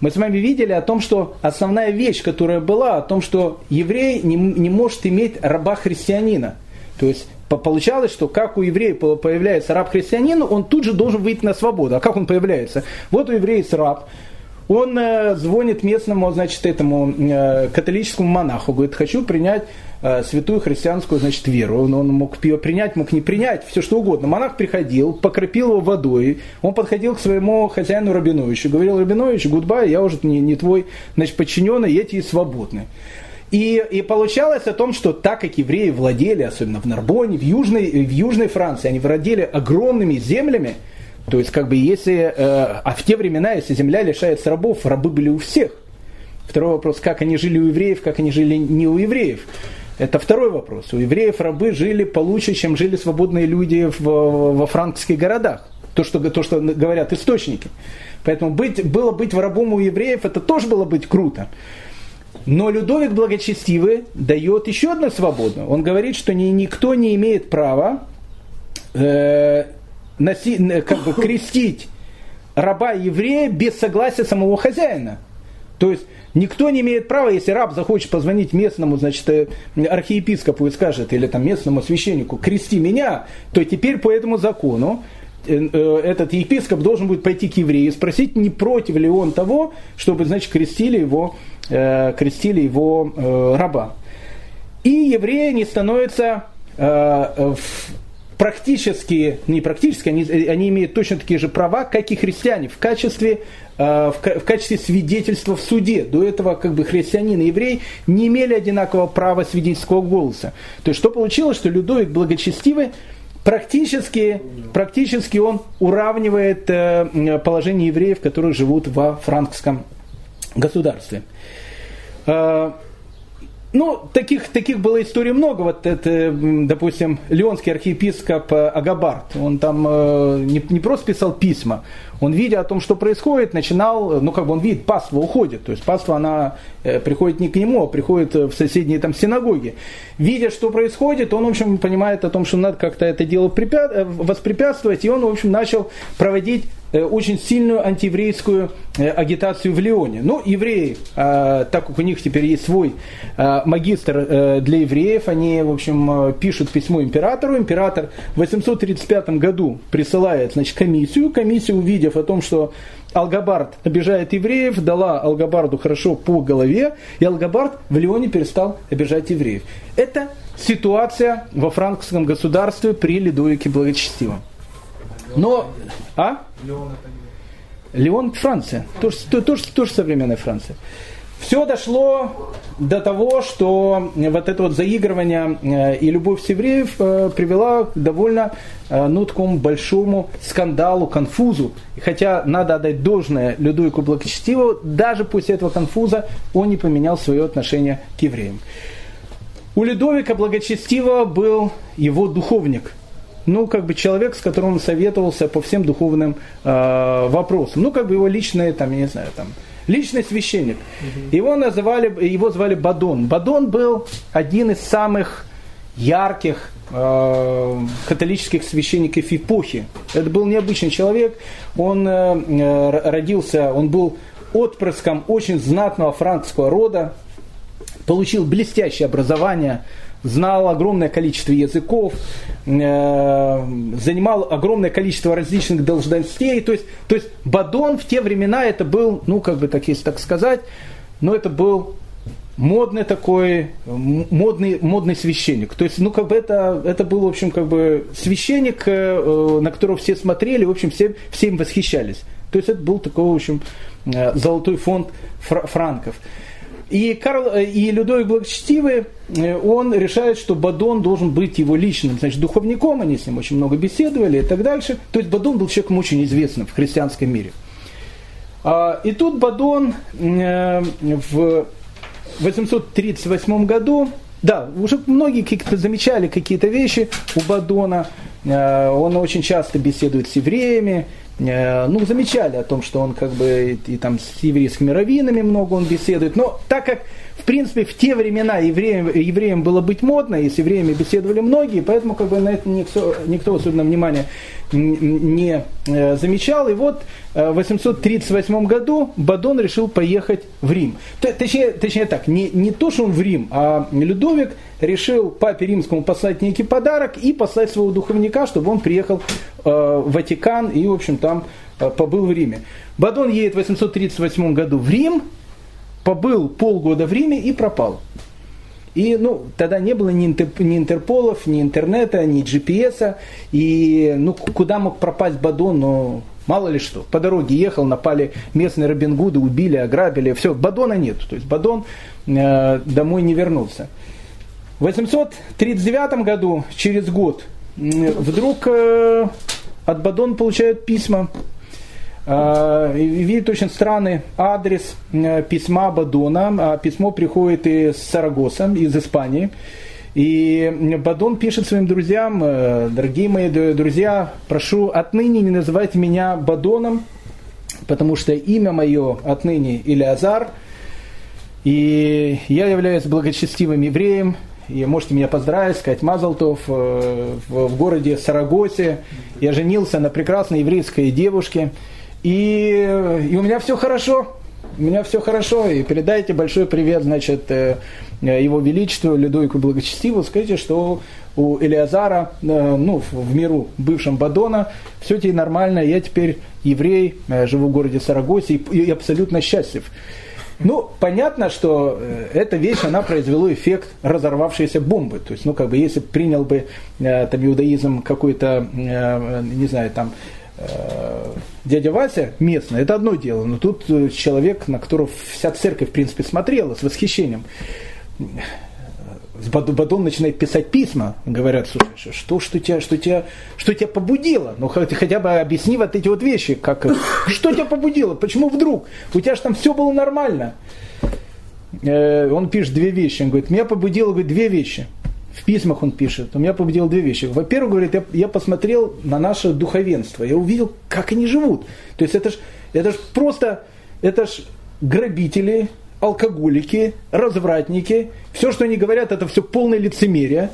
Мы 0.00 0.10
с 0.10 0.16
вами 0.16 0.38
видели 0.38 0.72
о 0.72 0.82
том, 0.82 1.00
что 1.00 1.36
основная 1.42 1.90
вещь, 1.90 2.22
которая 2.22 2.60
была, 2.60 2.98
о 2.98 3.02
том, 3.02 3.22
что 3.22 3.60
еврей 3.70 4.20
не, 4.22 4.36
не 4.36 4.68
может 4.68 5.06
иметь 5.06 5.36
раба-христианина. 5.40 6.56
То 7.00 7.06
есть 7.06 7.26
получалось, 7.48 8.12
что 8.12 8.28
как 8.28 8.56
у 8.56 8.62
еврея 8.62 8.94
появляется 8.94 9.74
раб-христианин, 9.74 10.42
он 10.42 10.64
тут 10.64 10.84
же 10.84 10.92
должен 10.92 11.22
выйти 11.22 11.44
на 11.44 11.54
свободу. 11.54 11.96
А 11.96 12.00
как 12.00 12.16
он 12.16 12.26
появляется? 12.26 12.84
Вот 13.10 13.30
у 13.30 13.32
еврея 13.32 13.58
есть 13.58 13.72
раб, 13.72 14.08
он 14.68 14.98
э, 14.98 15.36
звонит 15.36 15.82
местному, 15.82 16.30
значит, 16.32 16.66
этому 16.66 17.12
э, 17.16 17.68
католическому 17.68 18.28
монаху, 18.28 18.72
говорит, 18.72 18.94
хочу 18.94 19.24
принять 19.24 19.64
э, 20.02 20.22
святую 20.24 20.60
христианскую, 20.60 21.20
значит, 21.20 21.46
веру. 21.46 21.82
Он, 21.82 21.94
он 21.94 22.08
мог 22.08 22.44
ее 22.44 22.58
принять, 22.58 22.96
мог 22.96 23.12
не 23.12 23.20
принять, 23.20 23.64
все 23.66 23.80
что 23.80 24.00
угодно. 24.00 24.26
Монах 24.26 24.56
приходил, 24.56 25.12
покропил 25.12 25.70
его 25.70 25.80
водой, 25.80 26.40
он 26.62 26.74
подходил 26.74 27.14
к 27.14 27.20
своему 27.20 27.68
хозяину 27.68 28.12
Рабиновичу, 28.12 28.68
говорил, 28.68 28.98
Рабинович, 28.98 29.46
гудбай, 29.46 29.90
я 29.90 30.02
уже 30.02 30.18
не, 30.22 30.40
не 30.40 30.56
твой, 30.56 30.86
значит, 31.14 31.36
подчиненный, 31.36 31.94
эти 31.96 32.20
свободны. 32.20 32.86
И, 33.52 33.84
и 33.90 34.02
получалось 34.02 34.66
о 34.66 34.72
том, 34.72 34.92
что 34.92 35.12
так 35.12 35.40
как 35.40 35.56
евреи 35.56 35.90
владели, 35.90 36.42
особенно 36.42 36.80
в 36.80 36.84
Нарбоне, 36.84 37.38
в 37.38 37.42
Южной, 37.42 38.04
в 38.04 38.10
Южной 38.10 38.48
Франции, 38.48 38.88
они 38.88 38.98
владели 38.98 39.42
огромными 39.42 40.16
землями, 40.16 40.74
то 41.30 41.38
есть, 41.38 41.50
как 41.50 41.68
бы, 41.68 41.76
если, 41.76 42.32
э, 42.36 42.80
а 42.84 42.94
в 42.96 43.02
те 43.02 43.16
времена, 43.16 43.52
если 43.52 43.74
земля 43.74 44.02
лишается 44.02 44.50
рабов, 44.50 44.86
рабы 44.86 45.10
были 45.10 45.28
у 45.28 45.38
всех. 45.38 45.72
Второй 46.46 46.72
вопрос, 46.72 47.00
как 47.00 47.22
они 47.22 47.36
жили 47.36 47.58
у 47.58 47.66
евреев, 47.66 48.00
как 48.02 48.20
они 48.20 48.30
жили 48.30 48.54
не 48.54 48.86
у 48.86 48.96
евреев. 48.96 49.46
Это 49.98 50.18
второй 50.18 50.50
вопрос. 50.50 50.92
У 50.92 50.98
евреев 50.98 51.40
рабы 51.40 51.72
жили 51.72 52.04
получше, 52.04 52.54
чем 52.54 52.76
жили 52.76 52.96
свободные 52.96 53.46
люди 53.46 53.90
в, 53.98 54.02
во 54.02 54.66
франкских 54.66 55.18
городах. 55.18 55.68
То 55.94 56.04
что, 56.04 56.20
то, 56.30 56.42
что 56.42 56.60
говорят 56.60 57.12
источники. 57.12 57.68
Поэтому 58.22 58.50
быть, 58.52 58.84
было 58.86 59.10
быть 59.10 59.34
рабом 59.34 59.72
у 59.72 59.80
евреев, 59.80 60.24
это 60.24 60.40
тоже 60.40 60.68
было 60.68 60.84
быть 60.84 61.06
круто. 61.06 61.48
Но 62.44 62.70
Людовик 62.70 63.12
Благочестивый 63.12 64.04
дает 64.14 64.68
еще 64.68 64.92
одну 64.92 65.10
свободу. 65.10 65.64
Он 65.66 65.82
говорит, 65.82 66.14
что 66.14 66.34
ни, 66.34 66.44
никто 66.44 66.94
не 66.94 67.14
имеет 67.16 67.50
права 67.50 68.04
э, 68.94 69.64
носи, 70.18 70.82
как 70.82 70.98
бы 71.04 71.12
крестить 71.12 71.88
раба 72.56 72.92
еврея 72.92 73.48
без 73.50 73.78
согласия 73.78 74.24
самого 74.24 74.56
хозяина. 74.56 75.18
То 75.78 75.90
есть 75.90 76.04
никто 76.34 76.70
не 76.70 76.80
имеет 76.80 77.06
права, 77.06 77.28
если 77.28 77.52
раб 77.52 77.74
захочет 77.74 78.10
позвонить 78.10 78.52
местному, 78.52 78.96
значит, 78.96 79.28
э, 79.28 79.46
архиепископу 79.76 80.66
и 80.66 80.70
скажет, 80.70 81.12
или 81.12 81.26
там 81.26 81.44
местному 81.44 81.82
священнику, 81.82 82.38
крести 82.38 82.78
меня, 82.78 83.26
то 83.52 83.62
теперь 83.64 83.98
по 83.98 84.10
этому 84.10 84.38
закону 84.38 85.04
э, 85.46 85.68
э, 85.70 86.00
этот 86.02 86.32
епископ 86.32 86.80
должен 86.80 87.08
будет 87.08 87.22
пойти 87.22 87.48
к 87.48 87.58
еврею 87.58 87.88
и 87.88 87.90
спросить, 87.90 88.36
не 88.36 88.48
против 88.48 88.96
ли 88.96 89.08
он 89.08 89.32
того, 89.32 89.74
чтобы, 89.98 90.24
значит, 90.24 90.50
крестили 90.50 90.98
его, 90.98 91.36
крестили 91.68 92.60
его 92.60 93.12
раба. 93.58 93.94
И 94.84 94.90
евреи 94.90 95.50
не 95.50 95.64
становятся 95.64 96.44
в 96.76 97.58
практически, 98.38 99.40
не 99.46 99.60
практически, 99.60 100.08
они, 100.08 100.22
они 100.22 100.68
имеют 100.68 100.94
точно 100.94 101.16
такие 101.16 101.38
же 101.38 101.48
права, 101.48 101.84
как 101.84 102.10
и 102.10 102.16
христиане 102.16 102.68
в 102.68 102.78
качестве, 102.78 103.40
э, 103.78 104.12
в, 104.12 104.40
в 104.40 104.44
качестве 104.44 104.78
свидетельства 104.78 105.56
в 105.56 105.60
суде. 105.60 106.04
До 106.04 106.22
этого 106.22 106.54
как 106.54 106.74
бы 106.74 106.84
христианин 106.84 107.40
и 107.40 107.46
еврей 107.46 107.82
не 108.06 108.28
имели 108.28 108.54
одинакового 108.54 109.06
права 109.06 109.44
свидетельского 109.44 110.02
голоса. 110.02 110.52
То 110.82 110.90
есть 110.90 110.98
что 110.98 111.10
получилось, 111.10 111.56
что 111.56 111.68
Людовик 111.68 112.08
благочестивый 112.08 112.90
практически, 113.44 114.42
практически 114.72 115.38
он 115.38 115.62
уравнивает 115.80 116.68
э, 116.68 117.40
положение 117.44 117.88
евреев, 117.88 118.20
которые 118.20 118.52
живут 118.52 118.88
во 118.88 119.16
франкском 119.16 119.84
государстве. 120.54 121.22
Э, 122.26 122.72
ну, 123.76 124.08
таких, 124.12 124.48
таких 124.48 124.78
было 124.78 125.02
историй 125.02 125.32
много. 125.32 125.62
Вот 125.62 125.86
это, 125.86 126.32
допустим, 126.32 127.18
леонский 127.28 127.72
архиепископ 127.72 128.52
э, 128.52 128.68
Агабард, 128.68 129.36
он 129.36 129.58
там 129.58 129.86
э, 129.88 130.38
не, 130.44 130.62
не 130.68 130.80
просто 130.80 131.06
писал 131.06 131.32
письма, 131.32 131.84
он, 132.20 132.32
видя 132.32 132.60
о 132.60 132.64
том, 132.64 132.80
что 132.80 132.96
происходит, 132.96 133.52
начинал, 133.52 134.20
ну, 134.20 134.32
как 134.32 134.46
бы 134.46 134.54
он 134.54 134.60
видит, 134.60 134.86
паства 134.86 135.18
уходит. 135.18 135.64
То 135.64 135.72
есть 135.72 135.84
паства, 135.84 136.16
она 136.16 136.56
э, 136.82 136.98
приходит 137.00 137.40
не 137.40 137.48
к 137.48 137.56
нему, 137.56 137.82
а 137.82 137.86
приходит 137.86 138.34
в 138.34 138.52
соседние 138.52 138.98
там 138.98 139.14
синагоги. 139.14 139.74
Видя, 140.18 140.50
что 140.50 140.70
происходит, 140.70 141.34
он, 141.34 141.44
в 141.44 141.48
общем, 141.48 141.78
понимает 141.78 142.24
о 142.24 142.30
том, 142.30 142.44
что 142.44 142.56
надо 142.56 142.78
как-то 142.78 143.04
это 143.04 143.24
дело 143.24 143.48
воспрепятствовать, 143.48 145.04
и 145.04 145.10
он, 145.10 145.20
в 145.20 145.28
общем, 145.28 145.50
начал 145.50 145.90
проводить 146.16 146.64
Э, 146.85 146.85
очень 147.04 147.38
сильную 147.38 147.86
антиеврейскую 147.86 148.70
э, 148.98 149.08
агитацию 149.08 149.74
в 149.74 149.78
Лионе. 149.78 150.20
Ну, 150.22 150.42
евреи, 150.44 150.96
э, 151.16 151.66
так 151.70 151.86
как 151.86 151.98
у 151.98 152.02
них 152.02 152.22
теперь 152.22 152.46
есть 152.46 152.64
свой 152.64 152.94
магистр 153.36 154.60
для 154.62 154.78
евреев, 154.78 155.28
они, 155.28 155.62
в 155.62 155.70
общем, 155.70 156.34
пишут 156.40 156.70
письмо 156.70 157.02
императору. 157.02 157.56
Император 157.56 158.10
в 158.34 158.38
835 158.38 159.30
году 159.30 159.78
присылает 159.90 160.54
значит, 160.54 160.76
комиссию. 160.76 161.30
Комиссия, 161.30 161.74
увидев 161.74 162.16
о 162.16 162.22
том, 162.22 162.40
что 162.40 162.72
Алгабард 163.16 163.74
обижает 163.84 164.32
евреев, 164.32 164.80
дала 164.82 165.20
Алгабарду 165.20 165.78
хорошо 165.78 166.14
по 166.14 166.40
голове, 166.40 166.94
и 167.18 167.24
Алгабард 167.24 167.78
в 167.88 167.96
Лионе 167.96 168.28
перестал 168.28 168.78
обижать 168.90 169.30
евреев. 169.30 169.62
Это 169.96 170.28
ситуация 170.56 171.46
во 171.52 171.70
франкском 171.70 172.24
государстве 172.24 172.92
при 172.92 173.18
Ледовике 173.18 173.70
Благочестивом. 173.70 174.40
Но, 175.36 175.70
а? 176.16 176.38
Леон 176.64 176.92
это 176.92 177.10
Леон 177.92 178.32
Франция, 178.32 178.86
тоже, 179.00 179.18
тоже, 179.42 179.64
тоже 179.72 179.92
современная 179.92 180.36
Франция. 180.36 180.76
Все 181.38 181.66
дошло 181.66 182.52
до 182.78 183.00
того, 183.00 183.42
что 183.42 184.12
вот 184.14 184.48
это 184.48 184.62
вот 184.62 184.72
заигрывание 184.72 185.58
э, 185.62 185.98
и 185.98 186.10
любовь 186.10 186.42
с 186.42 186.48
евреев 186.48 186.94
э, 186.98 187.30
привела 187.34 187.84
к 187.84 187.92
довольно 187.94 188.52
э, 188.88 189.06
ну, 189.06 189.26
такому 189.26 189.58
большому 189.58 190.30
скандалу, 190.40 191.06
конфузу. 191.06 191.72
Хотя 192.02 192.42
надо 192.46 192.76
отдать 192.76 193.02
должное 193.02 193.54
Людовику 193.58 194.00
Благочестиву, 194.00 194.78
даже 194.82 195.24
после 195.24 195.56
этого 195.56 195.68
конфуза 195.68 196.26
он 196.54 196.70
не 196.70 196.78
поменял 196.78 197.18
свое 197.18 197.44
отношение 197.44 198.00
к 198.18 198.22
евреям. 198.22 198.58
У 199.74 199.84
Людовика 199.84 200.34
Благочестивого 200.34 201.26
был 201.26 201.70
его 201.98 202.28
духовник– 202.28 202.92
ну, 203.46 203.66
как 203.66 203.86
бы 203.86 203.94
человек, 203.94 204.34
с 204.34 204.40
которым 204.40 204.74
он 204.74 204.80
советовался 204.80 205.48
по 205.48 205.60
всем 205.62 205.84
духовным 205.84 206.36
э, 206.64 207.28
вопросам. 207.28 207.82
Ну, 207.82 207.92
как 207.92 208.08
бы 208.08 208.14
его 208.14 208.26
личный, 208.26 208.72
там, 208.72 208.90
я 208.92 208.98
не 208.98 209.06
знаю, 209.06 209.28
там, 209.34 209.46
личный 209.86 210.24
священник. 210.24 210.76
Угу. 210.76 211.36
Его 211.36 211.56
называли, 211.56 212.24
его 212.26 212.50
звали 212.50 212.74
Бадон. 212.74 213.26
Бадон 213.26 213.70
был 213.70 214.06
один 214.32 214.70
из 214.70 214.80
самых 214.80 215.46
ярких 215.96 216.70
э, 216.90 217.80
католических 218.08 218.64
священников 218.64 219.32
эпохи. 219.32 219.86
Это 220.12 220.28
был 220.28 220.44
необычный 220.46 220.90
человек. 220.90 221.38
Он 221.76 222.06
э 222.06 223.10
родился, 223.10 223.72
он 223.72 223.88
был 223.88 224.16
отпрыском 224.52 225.24
очень 225.28 225.58
знатного 225.58 226.12
франкского 226.12 226.70
рода, 226.70 227.14
получил 228.06 228.44
блестящее 228.44 229.06
образование 229.06 229.84
знал 230.22 230.68
огромное 230.68 231.08
количество 231.08 231.52
языков, 231.52 232.14
э, 232.66 233.66
занимал 234.00 234.48
огромное 234.50 234.90
количество 234.90 235.34
различных 235.36 235.84
должностей. 235.84 236.60
То 236.60 236.72
есть, 236.72 236.84
то 237.08 237.14
есть 237.14 237.28
Бадон 237.44 237.98
в 237.98 238.04
те 238.04 238.20
времена 238.20 238.64
это 238.64 238.84
был, 238.84 239.22
ну 239.26 239.40
как 239.40 239.58
бы 239.58 239.68
так 239.68 239.86
если 239.88 240.04
так 240.04 240.18
сказать, 240.18 240.60
но 241.20 241.34
это 241.34 241.48
был 241.48 241.96
модный 242.56 243.04
такой, 243.04 243.70
модный, 243.86 244.78
модный 244.80 245.14
священник. 245.14 245.74
То 245.74 245.84
есть, 245.84 245.98
ну, 245.98 246.10
как 246.10 246.28
бы 246.28 246.36
это, 246.36 246.82
это 246.84 247.04
был, 247.04 247.20
в 247.20 247.26
общем, 247.26 247.50
как 247.50 247.66
бы 247.66 248.06
священник, 248.14 248.84
э, 248.86 249.58
на 249.60 249.70
которого 249.70 249.96
все 249.96 250.16
смотрели, 250.16 250.64
в 250.64 250.70
общем, 250.70 250.90
все, 250.90 251.14
все 251.30 251.48
им 251.48 251.56
восхищались. 251.56 252.22
То 252.50 252.58
есть, 252.58 252.68
это 252.68 252.80
был 252.80 252.98
такой, 252.98 253.24
в 253.24 253.34
общем, 253.34 253.60
э, 254.06 254.34
золотой 254.34 254.76
фонд 254.76 255.08
франков. 255.40 256.16
И, 256.90 257.14
Карл, 257.14 257.48
э, 257.54 257.64
и 257.64 257.90
Людовик 257.90 258.28
Благочестивый, 258.28 259.04
он 259.64 259.92
решает, 259.92 260.38
что 260.38 260.54
Бадон 260.54 261.02
должен 261.02 261.30
быть 261.30 261.58
его 261.58 261.74
личным, 261.74 262.18
значит, 262.18 262.40
духовником, 262.40 263.02
они 263.02 263.18
с 263.18 263.26
ним 263.26 263.38
очень 263.38 263.56
много 263.56 263.76
беседовали 263.76 264.38
и 264.38 264.42
так 264.42 264.62
дальше. 264.62 264.98
То 265.10 265.18
есть 265.18 265.30
Бадон 265.30 265.58
был 265.58 265.68
человеком 265.68 265.98
очень 265.98 266.22
известным 266.24 266.66
в 266.66 266.72
христианском 266.72 267.28
мире. 267.28 267.52
А, 268.62 269.00
и 269.04 269.12
тут 269.12 269.38
Бадон 269.38 269.94
в 270.12 271.66
838 272.40 273.66
году, 273.66 274.08
да, 274.42 274.68
уже 274.78 275.00
многие 275.06 275.42
как-то 275.42 275.76
замечали 275.76 276.28
какие-то 276.28 276.68
вещи 276.68 277.08
у 277.34 277.40
Бадона. 277.40 278.06
Э, 278.44 278.90
он 278.90 279.16
очень 279.16 279.42
часто 279.42 279.78
беседует 279.78 280.28
с 280.28 280.36
евреями. 280.36 281.06
Э, 281.38 281.86
ну, 281.86 282.04
замечали 282.06 282.56
о 282.56 282.62
том, 282.62 282.82
что 282.82 283.00
он 283.00 283.12
как 283.12 283.30
бы 283.30 283.78
и, 283.86 283.92
и 283.92 283.96
там 283.98 284.18
с 284.18 284.42
еврейскими 284.42 284.90
раввинами 284.90 285.42
много 285.42 285.74
он 285.74 285.84
беседует. 285.84 286.34
Но 286.34 286.60
так 286.68 286.86
как 286.86 287.02
в 287.38 287.44
принципе, 287.44 287.84
в 287.84 287.94
те 287.94 288.14
времена 288.14 288.58
евреям, 288.58 289.08
евреям 289.08 289.62
было 289.62 289.80
быть 289.80 290.02
модно, 290.02 290.36
и 290.36 290.48
с 290.48 290.58
евреями 290.58 290.94
беседовали 290.94 291.40
многие, 291.40 291.80
поэтому 291.80 292.14
как 292.14 292.28
бы 292.28 292.38
на 292.40 292.50
это 292.50 292.68
никто, 292.68 293.14
никто 293.26 293.54
особенно 293.54 293.84
внимания 293.84 294.26
не 294.72 295.62
э, 295.86 296.16
замечал. 296.16 296.68
И 296.68 296.74
вот 296.74 297.02
э, 297.34 297.50
в 297.50 297.54
838 297.54 298.64
году 298.64 299.12
Бадон 299.16 299.60
решил 299.60 299.86
поехать 299.86 300.44
в 300.62 300.72
Рим. 300.72 300.96
Точнее, 301.20 301.72
точнее 301.72 302.06
так, 302.06 302.26
не, 302.26 302.48
не 302.50 302.70
то, 302.70 302.90
что 302.90 303.04
он 303.04 303.12
в 303.12 303.20
Рим, 303.20 303.48
а 303.50 303.86
Людовик 303.92 304.52
решил 304.80 305.30
папе 305.30 305.66
римскому 305.66 306.02
послать 306.02 306.42
некий 306.42 306.62
подарок 306.62 307.16
и 307.18 307.32
послать 307.32 307.70
своего 307.70 307.92
духовника, 307.92 308.46
чтобы 308.46 308.70
он 308.72 308.80
приехал 308.80 309.20
э, 309.64 309.70
в 309.70 310.10
Ватикан 310.10 310.70
и, 310.70 310.86
в 310.86 310.92
общем, 310.92 311.18
там 311.18 311.44
побыл 311.78 312.24
в 312.24 312.32
Риме. 312.32 312.62
Бадон 312.96 313.30
едет 313.30 313.52
в 313.52 313.56
838 313.56 314.54
году 314.54 314.78
в 314.78 314.88
Рим, 314.88 315.22
побыл 316.06 316.48
полгода 316.48 317.04
в 317.04 317.12
Риме 317.12 317.40
и 317.40 317.52
пропал. 317.52 318.00
И 318.94 319.16
ну, 319.16 319.46
тогда 319.56 319.80
не 319.80 319.92
было 319.92 320.10
ни, 320.10 320.26
Интерполов, 320.26 321.48
ни 321.48 321.60
интернета, 321.60 322.24
ни 322.24 322.44
GPS. 322.44 323.16
И 323.50 324.14
ну, 324.16 324.32
куда 324.32 324.78
мог 324.78 324.98
пропасть 324.98 325.40
Бадон, 325.40 325.80
ну, 325.80 326.22
мало 326.46 326.68
ли 326.68 326.78
что. 326.78 327.04
По 327.10 327.18
дороге 327.18 327.56
ехал, 327.56 327.84
напали 327.84 328.32
местные 328.54 328.86
Робин 328.86 329.16
Гуды, 329.16 329.40
убили, 329.40 329.76
ограбили. 329.76 330.32
Все, 330.32 330.54
Бадона 330.54 330.92
нет. 330.92 331.16
То 331.28 331.34
есть 331.34 331.46
Бадон 331.46 331.84
э, 332.28 332.80
домой 332.86 333.22
не 333.22 333.34
вернулся. 333.34 333.88
В 334.78 334.84
839 334.84 336.24
году, 336.24 336.64
через 336.76 337.10
год, 337.10 337.42
вдруг 337.76 338.68
э, 338.68 339.26
от 339.86 340.02
Бадон 340.02 340.36
получают 340.36 340.86
письма 340.86 341.28
видит 342.26 343.48
очень 343.48 343.70
странный 343.70 344.22
адрес 344.36 344.96
э, 345.12 345.42
письма 345.42 345.90
Бадона. 345.92 346.72
А 346.72 346.76
письмо 346.76 347.12
приходит 347.12 347.66
из 347.66 347.98
Сарагоса, 347.98 348.66
из 348.74 348.96
Испании. 348.96 349.50
И 350.16 350.96
Бадон 351.04 351.36
пишет 351.36 351.66
своим 351.66 351.86
друзьям, 351.86 352.42
э, 352.42 352.88
дорогие 352.90 353.28
мои 353.28 353.50
друзья, 353.50 354.32
прошу 354.48 354.88
отныне 354.88 355.40
не 355.42 355.50
называть 355.50 355.94
меня 355.94 356.36
Бадоном, 356.36 357.04
потому 357.86 358.16
что 358.16 358.32
имя 358.32 358.72
мое 358.72 359.18
отныне 359.24 359.76
Илиазар, 359.76 360.48
и 361.64 362.40
я 362.48 362.66
являюсь 362.66 363.04
благочестивым 363.04 363.82
евреем, 363.82 364.36
и 364.68 364.86
можете 364.86 365.12
меня 365.14 365.28
поздравить, 365.28 365.76
сказать 365.76 366.00
Мазалтов 366.00 366.60
в 366.66 367.76
городе 367.76 368.16
Сарагосе. 368.16 369.00
Я 369.40 369.52
женился 369.52 370.00
на 370.00 370.08
прекрасной 370.08 370.60
еврейской 370.60 371.10
девушке, 371.10 371.72
и, 372.26 373.28
и 373.30 373.36
у 373.36 373.42
меня 373.42 373.60
все 373.60 373.76
хорошо. 373.76 374.34
У 374.76 374.82
меня 374.82 375.04
все 375.04 375.20
хорошо. 375.20 375.70
И 375.70 375.84
передайте 375.84 376.32
большой 376.32 376.66
привет, 376.66 377.04
значит, 377.04 377.48
э, 377.52 377.76
его 378.20 378.58
величеству, 378.58 379.14
Людовику 379.14 379.58
Благочестиву. 379.58 380.24
Скажите, 380.24 380.56
что 380.56 381.02
у 381.36 381.60
Элиазара, 381.60 382.32
э, 382.42 382.46
ну, 382.46 383.00
в 383.12 383.32
миру 383.32 383.68
бывшем 383.78 384.16
Бадона, 384.16 384.72
все 385.00 385.18
теперь 385.18 385.34
нормально. 385.34 385.78
Я 385.78 386.00
теперь 386.00 386.38
еврей, 386.64 387.14
э, 387.28 387.46
живу 387.46 387.68
в 387.68 387.70
городе 387.70 388.00
Сарагосе 388.00 388.54
и, 388.54 388.76
и 388.76 388.90
абсолютно 388.90 389.40
счастлив. 389.40 389.84
Ну, 390.58 390.90
понятно, 390.98 391.48
что 391.48 392.00
эта 392.34 392.56
вещь, 392.56 392.82
она 392.82 393.02
произвела 393.02 393.52
эффект 393.52 393.90
разорвавшейся 394.02 394.80
бомбы. 394.80 395.20
То 395.20 395.32
есть, 395.32 395.44
ну, 395.44 395.52
как 395.52 395.68
бы, 395.68 395.76
если 395.76 396.00
принял 396.00 396.44
бы 396.44 396.66
там 396.98 397.46
иудаизм 397.46 398.00
какой-то, 398.02 398.66
не 398.74 399.66
знаю, 399.66 399.90
там, 399.90 400.12
Э, 400.14 400.45
дядя 401.64 401.92
Вася 401.92 402.32
местный, 402.38 402.82
это 402.82 402.94
одно 402.94 403.14
дело, 403.14 403.44
но 403.44 403.58
тут 403.58 403.84
э, 403.88 404.08
человек, 404.08 404.68
на 404.68 404.78
которого 404.78 405.08
вся 405.32 405.50
церковь, 405.50 405.90
в 405.90 405.92
принципе, 405.92 406.22
смотрела 406.22 406.74
с 406.74 406.82
восхищением. 406.82 407.44
Бадон 409.52 410.04
начинает 410.04 410.38
писать 410.38 410.70
письма, 410.70 411.16
говорят, 411.26 411.68
слушай, 411.68 412.12
что, 412.12 412.40
что, 412.40 412.58
тебя, 412.58 412.80
что, 412.80 412.96
тебя, 412.96 413.26
что 413.58 413.74
тебя 413.74 413.88
побудило? 413.88 414.54
Ну, 414.56 414.68
ты 414.68 414.94
хотя 414.94 415.20
бы 415.20 415.38
объясни 415.38 415.76
вот 415.76 415.94
эти 415.94 416.08
вот 416.08 416.22
вещи, 416.22 416.54
как, 416.54 416.86
что 417.26 417.52
тебя 417.52 417.66
побудило, 417.66 418.14
почему 418.14 418.48
вдруг? 418.48 418.86
У 419.12 419.20
тебя 419.20 419.34
же 419.34 419.42
там 419.42 419.54
все 419.54 419.74
было 419.74 419.92
нормально. 419.92 420.54
Э, 421.82 422.30
он 422.30 422.48
пишет 422.48 422.72
две 422.72 422.90
вещи, 422.90 423.22
он 423.22 423.28
говорит, 423.28 423.50
меня 423.50 423.66
побудило 423.66 424.10
говорит, 424.10 424.28
две 424.28 424.48
вещи 424.48 424.86
в 425.36 425.44
письмах 425.44 425.82
он 425.82 425.92
пишет, 425.92 426.34
у 426.34 426.38
меня 426.38 426.54
побудило 426.54 426.88
две 426.88 427.00
вещи. 427.00 427.26
Во-первых, 427.26 427.70
говорит, 427.72 427.94
я, 427.94 428.04
я 428.12 428.28
посмотрел 428.28 428.96
на 429.04 429.18
наше 429.18 429.52
духовенство, 429.52 430.24
я 430.24 430.36
увидел, 430.36 430.72
как 430.88 431.12
они 431.12 431.26
живут. 431.26 431.66
То 431.96 432.04
есть 432.04 432.14
это 432.14 432.30
ж, 432.30 432.38
это 432.72 432.92
ж 432.92 432.94
просто, 433.12 433.64
это 434.00 434.26
ж 434.26 434.40
грабители, 434.80 435.68
алкоголики, 436.00 436.94
развратники. 437.10 438.10
Все, 438.32 438.50
что 438.50 438.64
они 438.64 438.76
говорят, 438.76 439.12
это 439.12 439.28
все 439.28 439.42
полное 439.42 439.78
лицемерие. 439.78 440.50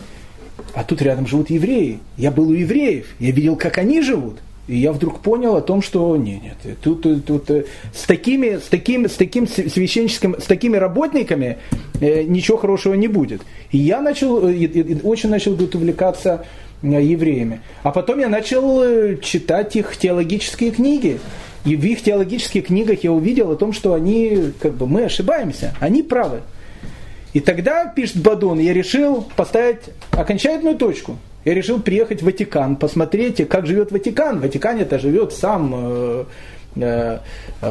А 0.74 0.82
тут 0.82 1.00
рядом 1.00 1.26
живут 1.26 1.50
евреи. 1.50 2.00
Я 2.16 2.32
был 2.32 2.50
у 2.50 2.54
евреев, 2.54 3.06
я 3.20 3.30
видел, 3.30 3.56
как 3.56 3.78
они 3.78 4.02
живут. 4.02 4.40
И 4.68 4.76
я 4.76 4.92
вдруг 4.92 5.20
понял 5.20 5.56
о 5.56 5.60
том, 5.60 5.82
что 5.82 6.16
нет, 6.16 6.40
нет, 6.42 6.78
тут, 6.80 7.02
тут, 7.02 7.24
тут 7.24 7.50
э, 7.50 7.64
с 7.92 8.04
такими, 8.04 8.58
с 8.58 8.68
таким, 8.68 9.08
с 9.08 9.14
таким 9.14 9.48
священническим, 9.48 10.36
с 10.40 10.44
такими 10.44 10.76
работниками 10.76 11.58
э, 12.00 12.22
ничего 12.22 12.58
хорошего 12.58 12.94
не 12.94 13.08
будет. 13.08 13.42
И 13.72 13.78
я 13.78 14.00
начал, 14.00 14.48
э, 14.48 14.54
и, 14.54 15.00
очень 15.02 15.30
начал 15.30 15.52
говорит, 15.52 15.74
увлекаться 15.74 16.46
э, 16.82 16.86
евреями. 16.86 17.60
А 17.82 17.90
потом 17.90 18.20
я 18.20 18.28
начал 18.28 18.82
э, 18.84 19.16
читать 19.20 19.74
их 19.74 19.96
теологические 19.96 20.70
книги. 20.70 21.18
И 21.64 21.74
в 21.74 21.84
их 21.84 22.02
теологических 22.02 22.66
книгах 22.66 23.02
я 23.02 23.12
увидел 23.12 23.50
о 23.50 23.56
том, 23.56 23.72
что 23.72 23.94
они, 23.94 24.52
как 24.60 24.74
бы, 24.74 24.86
мы 24.86 25.04
ошибаемся, 25.04 25.74
они 25.80 26.02
правы. 26.04 26.40
И 27.32 27.40
тогда, 27.40 27.86
пишет 27.86 28.18
Бадон, 28.18 28.58
я 28.58 28.72
решил 28.72 29.26
поставить 29.36 29.78
окончательную 30.12 30.76
точку. 30.76 31.18
Я 31.44 31.54
решил 31.54 31.80
приехать 31.80 32.22
в 32.22 32.24
Ватикан, 32.24 32.76
посмотреть, 32.76 33.46
как 33.48 33.66
живет 33.66 33.90
Ватикан. 33.90 34.38
В 34.38 34.42
Ватикане 34.42 34.82
это 34.82 34.98
живет 34.98 35.32
сам 35.32 35.74
э, 35.74 36.24
э, 36.76 37.18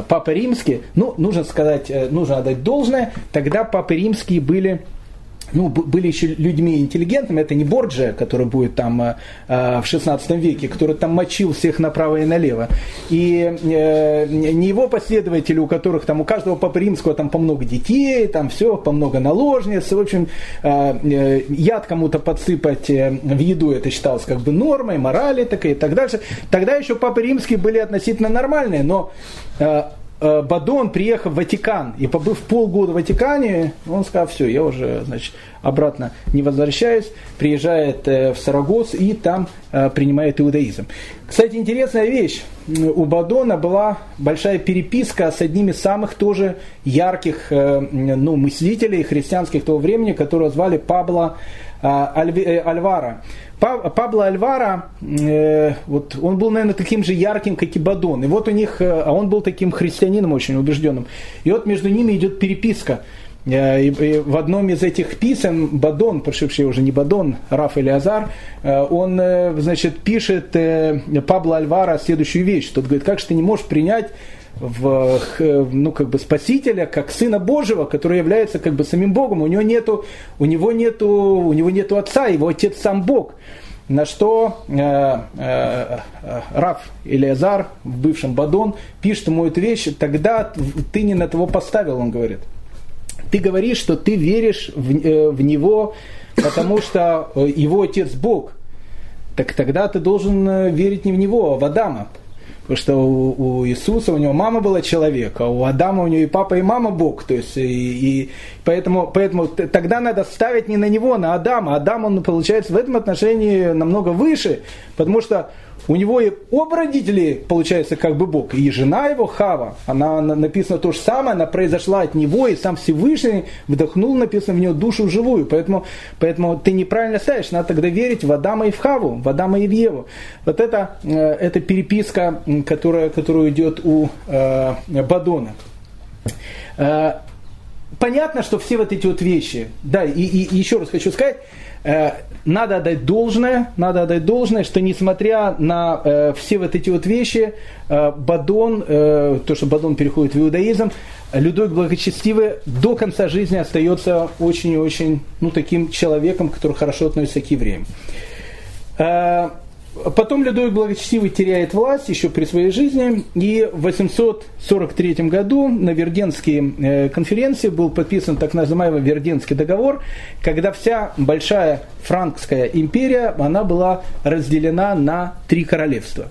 Папа 0.08 0.30
Римский. 0.30 0.82
Ну, 0.94 1.14
нужно 1.16 1.44
сказать, 1.44 1.90
э, 1.90 2.08
нужно 2.10 2.38
отдать 2.38 2.62
должное. 2.62 3.12
Тогда 3.32 3.64
Папы 3.64 3.96
Римские 3.96 4.40
были 4.40 4.82
ну, 5.52 5.68
были 5.68 6.08
еще 6.08 6.26
людьми 6.28 6.78
интеллигентными, 6.78 7.40
это 7.40 7.54
не 7.54 7.64
Борджия, 7.64 8.12
который 8.12 8.46
будет 8.46 8.74
там 8.74 9.02
э, 9.02 9.16
э 9.48 9.80
в 9.80 9.86
16 9.86 10.30
веке, 10.30 10.68
который 10.68 10.94
там 10.94 11.12
мочил 11.12 11.52
всех 11.52 11.78
направо 11.78 12.16
и 12.16 12.24
налево, 12.24 12.68
и 13.10 13.56
э, 13.62 14.26
не 14.26 14.68
его 14.68 14.88
последователи, 14.88 15.58
у 15.58 15.66
которых 15.66 16.04
там 16.04 16.20
у 16.20 16.24
каждого 16.24 16.56
папы 16.56 16.80
римского 16.80 17.14
там 17.14 17.30
по 17.30 17.38
много 17.38 17.64
детей, 17.64 18.26
там 18.26 18.48
все, 18.48 18.76
по 18.76 18.92
много 18.92 19.20
наложниц, 19.20 19.90
в 19.90 20.00
общем, 20.00 20.28
э, 20.62 20.98
э, 21.02 21.42
яд 21.48 21.86
кому-то 21.86 22.18
подсыпать 22.18 22.90
э, 22.90 23.18
в 23.22 23.38
еду, 23.38 23.72
это 23.72 23.90
считалось 23.90 24.24
как 24.24 24.40
бы 24.40 24.52
нормой, 24.52 24.98
морали 24.98 25.44
такой 25.44 25.72
и 25.72 25.74
так 25.74 25.94
дальше. 25.94 26.20
Тогда 26.50 26.76
еще 26.76 26.94
папы 26.94 27.22
римские 27.22 27.58
были 27.58 27.78
относительно 27.78 28.28
нормальные, 28.28 28.82
но 28.82 29.12
Бадон, 30.22 30.90
приехав 30.90 31.32
в 31.32 31.36
Ватикан 31.36 31.94
и 31.98 32.06
побыв 32.06 32.38
полгода 32.38 32.92
в 32.92 32.94
Ватикане, 32.94 33.72
он 33.90 34.04
сказал, 34.04 34.28
все, 34.28 34.46
я 34.46 34.62
уже, 34.62 35.02
значит, 35.04 35.34
обратно 35.62 36.12
не 36.32 36.42
возвращаюсь, 36.42 37.10
приезжает 37.38 38.06
э, 38.06 38.32
в 38.32 38.38
Сарагос 38.38 38.94
и 38.94 39.14
там 39.14 39.48
э, 39.72 39.90
принимает 39.90 40.40
иудаизм. 40.40 40.86
Кстати, 41.26 41.56
интересная 41.56 42.06
вещь. 42.06 42.42
У 42.68 43.04
Бадона 43.04 43.56
была 43.56 43.98
большая 44.18 44.58
переписка 44.58 45.32
с 45.32 45.40
одним 45.40 45.70
из 45.70 45.80
самых 45.80 46.14
тоже 46.14 46.58
ярких 46.84 47.48
ну, 47.50 48.36
мыслителей 48.36 49.02
христианских 49.02 49.64
того 49.64 49.78
времени, 49.78 50.12
которого 50.12 50.50
звали 50.50 50.76
Пабло 50.76 51.38
Альвара. 51.82 53.22
Пабло 53.58 54.26
Альвара, 54.26 54.86
вот 55.86 56.16
он 56.20 56.38
был, 56.38 56.50
наверное, 56.50 56.74
таким 56.74 57.04
же 57.04 57.12
ярким, 57.12 57.56
как 57.56 57.76
и 57.76 57.78
Бадон. 57.78 58.24
И 58.24 58.26
вот 58.26 58.48
у 58.48 58.50
них, 58.50 58.80
а 58.80 59.12
он 59.12 59.28
был 59.28 59.40
таким 59.40 59.70
христианином 59.70 60.32
очень 60.32 60.56
убежденным. 60.56 61.06
И 61.44 61.52
вот 61.52 61.66
между 61.66 61.88
ними 61.88 62.14
идет 62.14 62.38
переписка. 62.38 63.02
Э, 63.44 63.82
и 63.82 64.18
в 64.18 64.36
одном 64.36 64.68
из 64.68 64.82
этих 64.82 65.18
писем 65.18 65.78
Бадон, 65.78 66.20
прошивший 66.20 66.64
уже 66.64 66.82
не 66.82 66.92
Бадон, 66.92 67.36
Раф 67.50 67.76
или 67.76 67.88
Азар, 67.88 68.30
э, 68.62 68.80
он, 68.82 69.20
э, 69.20 69.54
значит, 69.58 69.98
пишет 70.00 70.56
Пабло 71.26 71.56
Альвара 71.56 71.98
следующую 71.98 72.44
вещь. 72.44 72.68
Тот 72.68 72.84
говорит, 72.84 73.04
как 73.04 73.18
же 73.18 73.26
ты 73.26 73.34
не 73.34 73.42
можешь 73.42 73.66
принять 73.66 74.10
в, 74.60 75.20
ну, 75.72 75.92
как 75.92 76.08
бы 76.08 76.18
спасителя, 76.18 76.86
как 76.86 77.10
сына 77.10 77.38
Божьего, 77.38 77.84
который 77.84 78.18
является 78.18 78.58
как 78.58 78.74
бы 78.74 78.84
самим 78.84 79.12
Богом. 79.12 79.42
У 79.42 79.46
него 79.46 79.62
нету, 79.62 80.04
у 80.38 80.44
него 80.44 80.72
нету, 80.72 81.08
у 81.08 81.52
него 81.52 81.70
нету 81.70 81.96
отца, 81.96 82.26
его 82.26 82.48
отец 82.48 82.78
сам 82.80 83.02
Бог. 83.02 83.34
На 83.88 84.06
что 84.06 84.64
э, 84.68 85.18
э, 85.36 85.98
Раф 86.54 86.90
или 87.04 87.26
Азар, 87.26 87.68
в 87.84 87.98
бывшем 87.98 88.34
Бадон, 88.34 88.74
пишет 89.00 89.26
ему 89.26 89.46
эту 89.46 89.60
вещь, 89.60 89.88
тогда 89.98 90.52
ты 90.92 91.02
не 91.02 91.14
на 91.14 91.28
того 91.28 91.46
поставил, 91.46 91.98
он 91.98 92.10
говорит 92.10 92.40
ты 93.32 93.38
говоришь, 93.38 93.78
что 93.78 93.96
ты 93.96 94.14
веришь 94.14 94.70
в, 94.76 94.94
э, 94.94 95.30
в 95.30 95.40
него, 95.40 95.94
потому 96.36 96.82
что 96.82 97.30
э, 97.34 97.48
его 97.56 97.82
отец 97.82 98.12
Бог. 98.12 98.52
Так 99.34 99.54
тогда 99.54 99.88
ты 99.88 100.00
должен 100.00 100.46
э, 100.46 100.70
верить 100.70 101.06
не 101.06 101.12
в 101.12 101.16
него, 101.16 101.54
а 101.54 101.58
в 101.58 101.64
Адама. 101.64 102.08
Потому 102.62 102.76
что 102.76 102.96
у, 102.96 103.58
у 103.60 103.66
Иисуса, 103.66 104.12
у 104.12 104.18
него 104.18 104.32
мама 104.32 104.60
была 104.60 104.82
человек, 104.82 105.40
а 105.40 105.48
у 105.48 105.64
Адама 105.64 106.04
у 106.04 106.06
него 106.06 106.22
и 106.22 106.26
папа, 106.26 106.54
и 106.54 106.62
мама 106.62 106.90
Бог. 106.90 107.24
То 107.24 107.34
есть, 107.34 107.56
и, 107.56 107.62
и 107.62 108.30
поэтому, 108.64 109.10
поэтому 109.12 109.48
тогда 109.48 109.98
надо 109.98 110.22
ставить 110.24 110.68
не 110.68 110.76
на 110.76 110.88
него, 110.88 111.14
а 111.14 111.18
на 111.18 111.34
Адама. 111.34 111.74
Адам, 111.74 112.04
он 112.04 112.22
получается 112.22 112.72
в 112.72 112.76
этом 112.76 112.96
отношении 112.96 113.66
намного 113.72 114.10
выше, 114.10 114.60
потому 114.96 115.20
что 115.20 115.50
у 115.88 115.96
него 115.96 116.20
и 116.20 116.32
оба 116.50 116.76
родителей, 116.76 117.34
получается, 117.34 117.96
как 117.96 118.16
бы 118.16 118.26
Бог. 118.26 118.54
И 118.54 118.70
жена 118.70 119.08
его, 119.08 119.26
Хава, 119.26 119.76
она 119.86 120.20
написано 120.20 120.78
то 120.78 120.92
же 120.92 120.98
самое, 120.98 121.34
она 121.34 121.46
произошла 121.46 122.02
от 122.02 122.14
него, 122.14 122.46
и 122.46 122.56
сам 122.56 122.76
Всевышний 122.76 123.44
вдохнул, 123.66 124.14
написано 124.14 124.56
в 124.56 124.60
нее 124.60 124.72
душу 124.72 125.08
живую. 125.08 125.46
Поэтому, 125.46 125.84
поэтому 126.18 126.58
ты 126.58 126.72
неправильно 126.72 127.18
ставишь, 127.18 127.50
надо 127.50 127.68
тогда 127.68 127.88
верить 127.88 128.24
в 128.24 128.32
Адама 128.32 128.66
и 128.68 128.70
в 128.70 128.78
Хаву, 128.78 129.16
в 129.16 129.28
Адама 129.28 129.58
и 129.58 129.66
в 129.66 129.72
Еву. 129.72 130.06
Вот 130.44 130.60
это, 130.60 130.96
э, 131.02 131.10
это 131.10 131.60
переписка, 131.60 132.42
которая, 132.66 133.10
которая 133.10 133.48
идет 133.50 133.80
у 133.84 134.08
э, 134.28 134.74
Бадона. 134.88 135.54
Э, 136.76 137.14
понятно, 137.98 138.42
что 138.42 138.58
все 138.58 138.76
вот 138.76 138.92
эти 138.92 139.06
вот 139.06 139.20
вещи, 139.20 139.68
да, 139.82 140.04
и, 140.04 140.22
и, 140.22 140.56
еще 140.56 140.78
раз 140.78 140.90
хочу 140.90 141.10
сказать, 141.10 141.38
надо 142.44 142.78
отдать 142.78 143.04
должное, 143.04 143.72
надо 143.76 144.02
отдать 144.02 144.24
должное, 144.24 144.64
что 144.64 144.80
несмотря 144.80 145.54
на 145.58 146.00
э, 146.04 146.32
все 146.36 146.58
вот 146.58 146.74
эти 146.74 146.90
вот 146.90 147.06
вещи, 147.06 147.54
э, 147.88 148.12
Бадон, 148.16 148.84
э, 148.86 149.38
то, 149.46 149.54
что 149.54 149.66
Бадон 149.66 149.94
переходит 149.94 150.34
в 150.34 150.40
иудаизм, 150.40 150.90
Людовик 151.32 151.72
Благочестивый 151.72 152.54
до 152.66 152.94
конца 152.94 153.28
жизни 153.28 153.56
остается 153.56 154.28
очень 154.38 154.72
и 154.72 154.76
очень 154.76 155.22
ну, 155.40 155.50
таким 155.50 155.90
человеком, 155.90 156.48
который 156.50 156.76
хорошо 156.76 157.06
относится 157.06 157.40
к 157.40 157.50
евреям. 157.50 157.86
Э, 158.98 159.50
Потом 160.16 160.42
Людовик 160.42 160.72
Благочестивый 160.72 161.28
теряет 161.28 161.74
власть 161.74 162.08
еще 162.08 162.30
при 162.30 162.46
своей 162.46 162.70
жизни, 162.70 163.24
и 163.34 163.68
в 163.70 163.82
843 163.82 165.14
году 165.28 165.68
на 165.68 165.90
Верденской 165.90 166.74
э, 166.78 167.08
конференции 167.10 167.68
был 167.68 167.90
подписан 167.90 168.38
так 168.38 168.54
называемый 168.54 169.02
Верденский 169.02 169.54
договор, 169.54 170.02
когда 170.42 170.72
вся 170.72 171.12
большая 171.18 171.82
франкская 172.02 172.64
империя, 172.64 173.34
она 173.38 173.64
была 173.64 174.02
разделена 174.24 174.94
на 174.94 175.34
три 175.46 175.64
королевства. 175.64 176.28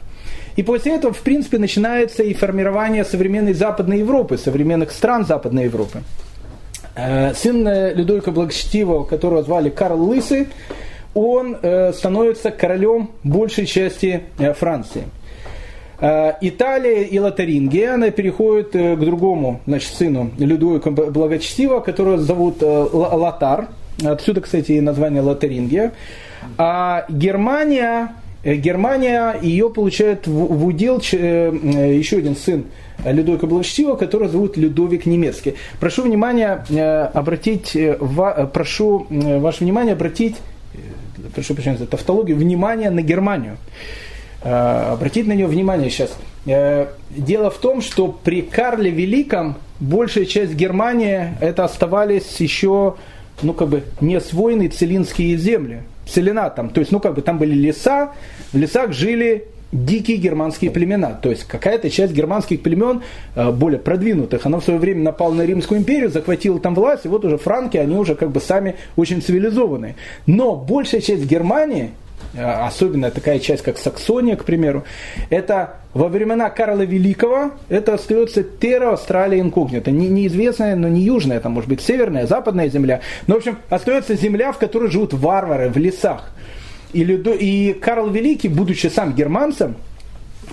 И 0.56 0.64
после 0.64 0.96
этого, 0.96 1.14
в 1.14 1.22
принципе, 1.22 1.60
начинается 1.60 2.24
и 2.24 2.34
формирование 2.34 3.06
современной 3.06 3.54
Западной 3.54 4.00
Европы, 4.00 4.40
современных 4.40 4.92
стран 4.92 5.24
Западной 5.24 5.66
Европы. 5.66 6.02
Э, 6.96 7.36
сын 7.36 7.68
Людовика 7.96 8.32
Благочестивого, 8.32 9.04
которого 9.04 9.44
звали 9.44 9.70
Карл 9.70 10.02
Лысый, 10.02 10.48
он 11.14 11.58
э, 11.62 11.94
становится 11.94 12.52
королем 12.52 13.12
большей 13.24 13.66
части 13.66 14.24
э, 14.38 14.54
Франции. 14.54 15.04
Э, 16.00 16.34
Италия 16.42 17.04
и 17.04 17.20
Лотарингия, 17.20 17.96
она 17.96 18.12
переходит 18.12 18.72
к 18.72 18.96
другому 18.98 19.62
значит, 19.66 19.94
сыну 19.94 20.32
Людовика 20.38 20.90
Благочестивого, 20.92 21.82
которого 21.82 22.18
зовут 22.18 22.62
Лотар. 22.62 23.70
Отсюда, 24.04 24.42
кстати, 24.42 24.74
и 24.74 24.82
название 24.82 25.22
Лотарингия. 25.22 25.92
А 26.58 27.06
Германия, 27.10 28.14
Германия 28.44 29.36
ее 29.42 29.70
получает 29.70 30.26
в 30.26 30.66
удел 30.66 31.00
еще 31.00 32.18
один 32.18 32.36
сын 32.36 32.66
Людовика 33.06 33.46
Благочестивого, 33.46 33.96
который 33.96 34.28
зовут 34.30 34.58
Людовик 34.58 35.06
Немецкий. 35.06 35.56
Прошу 35.80 36.04
внимания 36.04 36.66
обратить, 37.14 37.78
прошу 38.54 39.06
ваше 39.10 39.64
внимание 39.66 39.94
обратить 39.94 40.38
прошу 41.30 41.54
прощения 41.54 41.78
за 41.78 41.88
тавтологию, 41.88 42.38
внимание 42.38 42.90
на 42.90 43.02
Германию. 43.02 43.58
Э, 44.44 44.94
обратить 44.94 45.28
на 45.28 45.34
нее 45.34 45.48
внимание 45.48 45.90
сейчас. 45.90 46.18
Э, 46.46 46.88
дело 47.10 47.50
в 47.50 47.58
том, 47.58 47.82
что 47.82 48.08
при 48.08 48.42
Карле 48.42 48.92
Великом 48.92 49.58
большая 49.80 50.26
часть 50.26 50.54
Германии 50.54 51.36
это 51.42 51.64
оставались 51.64 52.40
еще 52.40 52.96
ну, 53.44 53.54
как 53.54 53.70
бы, 53.70 53.84
не 54.02 54.16
освоенные 54.16 54.70
целинские 54.70 55.38
земли. 55.38 55.84
Целина 56.08 56.50
там, 56.50 56.70
то 56.70 56.80
есть, 56.80 56.92
ну, 56.92 57.00
как 57.00 57.16
бы, 57.16 57.22
там 57.22 57.38
были 57.38 57.54
леса, 57.54 58.12
в 58.52 58.58
лесах 58.58 58.92
жили 58.92 59.46
дикие 59.72 60.18
германские 60.18 60.72
племена. 60.72 61.14
То 61.14 61.30
есть 61.30 61.46
какая-то 61.46 61.90
часть 61.90 62.14
германских 62.14 62.62
племен, 62.62 63.02
э, 63.36 63.52
более 63.52 63.80
продвинутых, 63.80 64.46
она 64.46 64.60
в 64.60 64.64
свое 64.64 64.80
время 64.80 65.02
напала 65.02 65.34
на 65.34 65.46
Римскую 65.46 65.80
империю, 65.80 66.10
захватила 66.10 66.60
там 66.60 66.76
власть, 66.76 67.06
и 67.06 67.08
вот 67.08 67.26
уже 67.26 67.38
франки, 67.38 67.78
они 67.78 67.96
уже 67.96 68.16
как 68.16 68.32
бы 68.32 68.40
сами 68.42 68.76
очень 68.96 69.22
цивилизованные. 69.22 69.96
Но 70.26 70.56
большая 70.56 71.02
часть 71.02 71.26
Германии, 71.26 71.92
э, 72.34 72.44
особенно 72.44 73.12
такая 73.12 73.40
часть, 73.40 73.64
как 73.64 73.78
Саксония, 73.78 74.36
к 74.36 74.44
примеру, 74.44 74.84
это 75.30 75.78
во 75.94 76.08
времена 76.08 76.50
Карла 76.50 76.84
Великого, 76.84 77.52
это 77.70 77.94
остается 77.94 78.44
Терра 78.44 78.94
Австралия 78.94 79.40
инкогнита. 79.40 79.92
Не, 79.92 80.08
неизвестная, 80.08 80.76
но 80.76 80.88
не 80.88 81.02
южная, 81.02 81.38
это 81.38 81.50
может 81.50 81.70
быть 81.70 81.82
северная, 81.82 82.28
западная 82.28 82.70
земля. 82.70 83.02
Но, 83.28 83.36
в 83.36 83.38
общем, 83.38 83.58
остается 83.70 84.16
земля, 84.16 84.52
в 84.52 84.58
которой 84.58 84.90
живут 84.90 85.14
варвары 85.14 85.70
в 85.70 85.78
лесах. 85.78 86.32
И, 86.94 87.04
Людо, 87.04 87.34
и 87.34 87.74
Карл 87.74 88.10
Великий, 88.10 88.50
будучи 88.50 88.88
сам 88.88 89.14
германцем, 89.14 89.76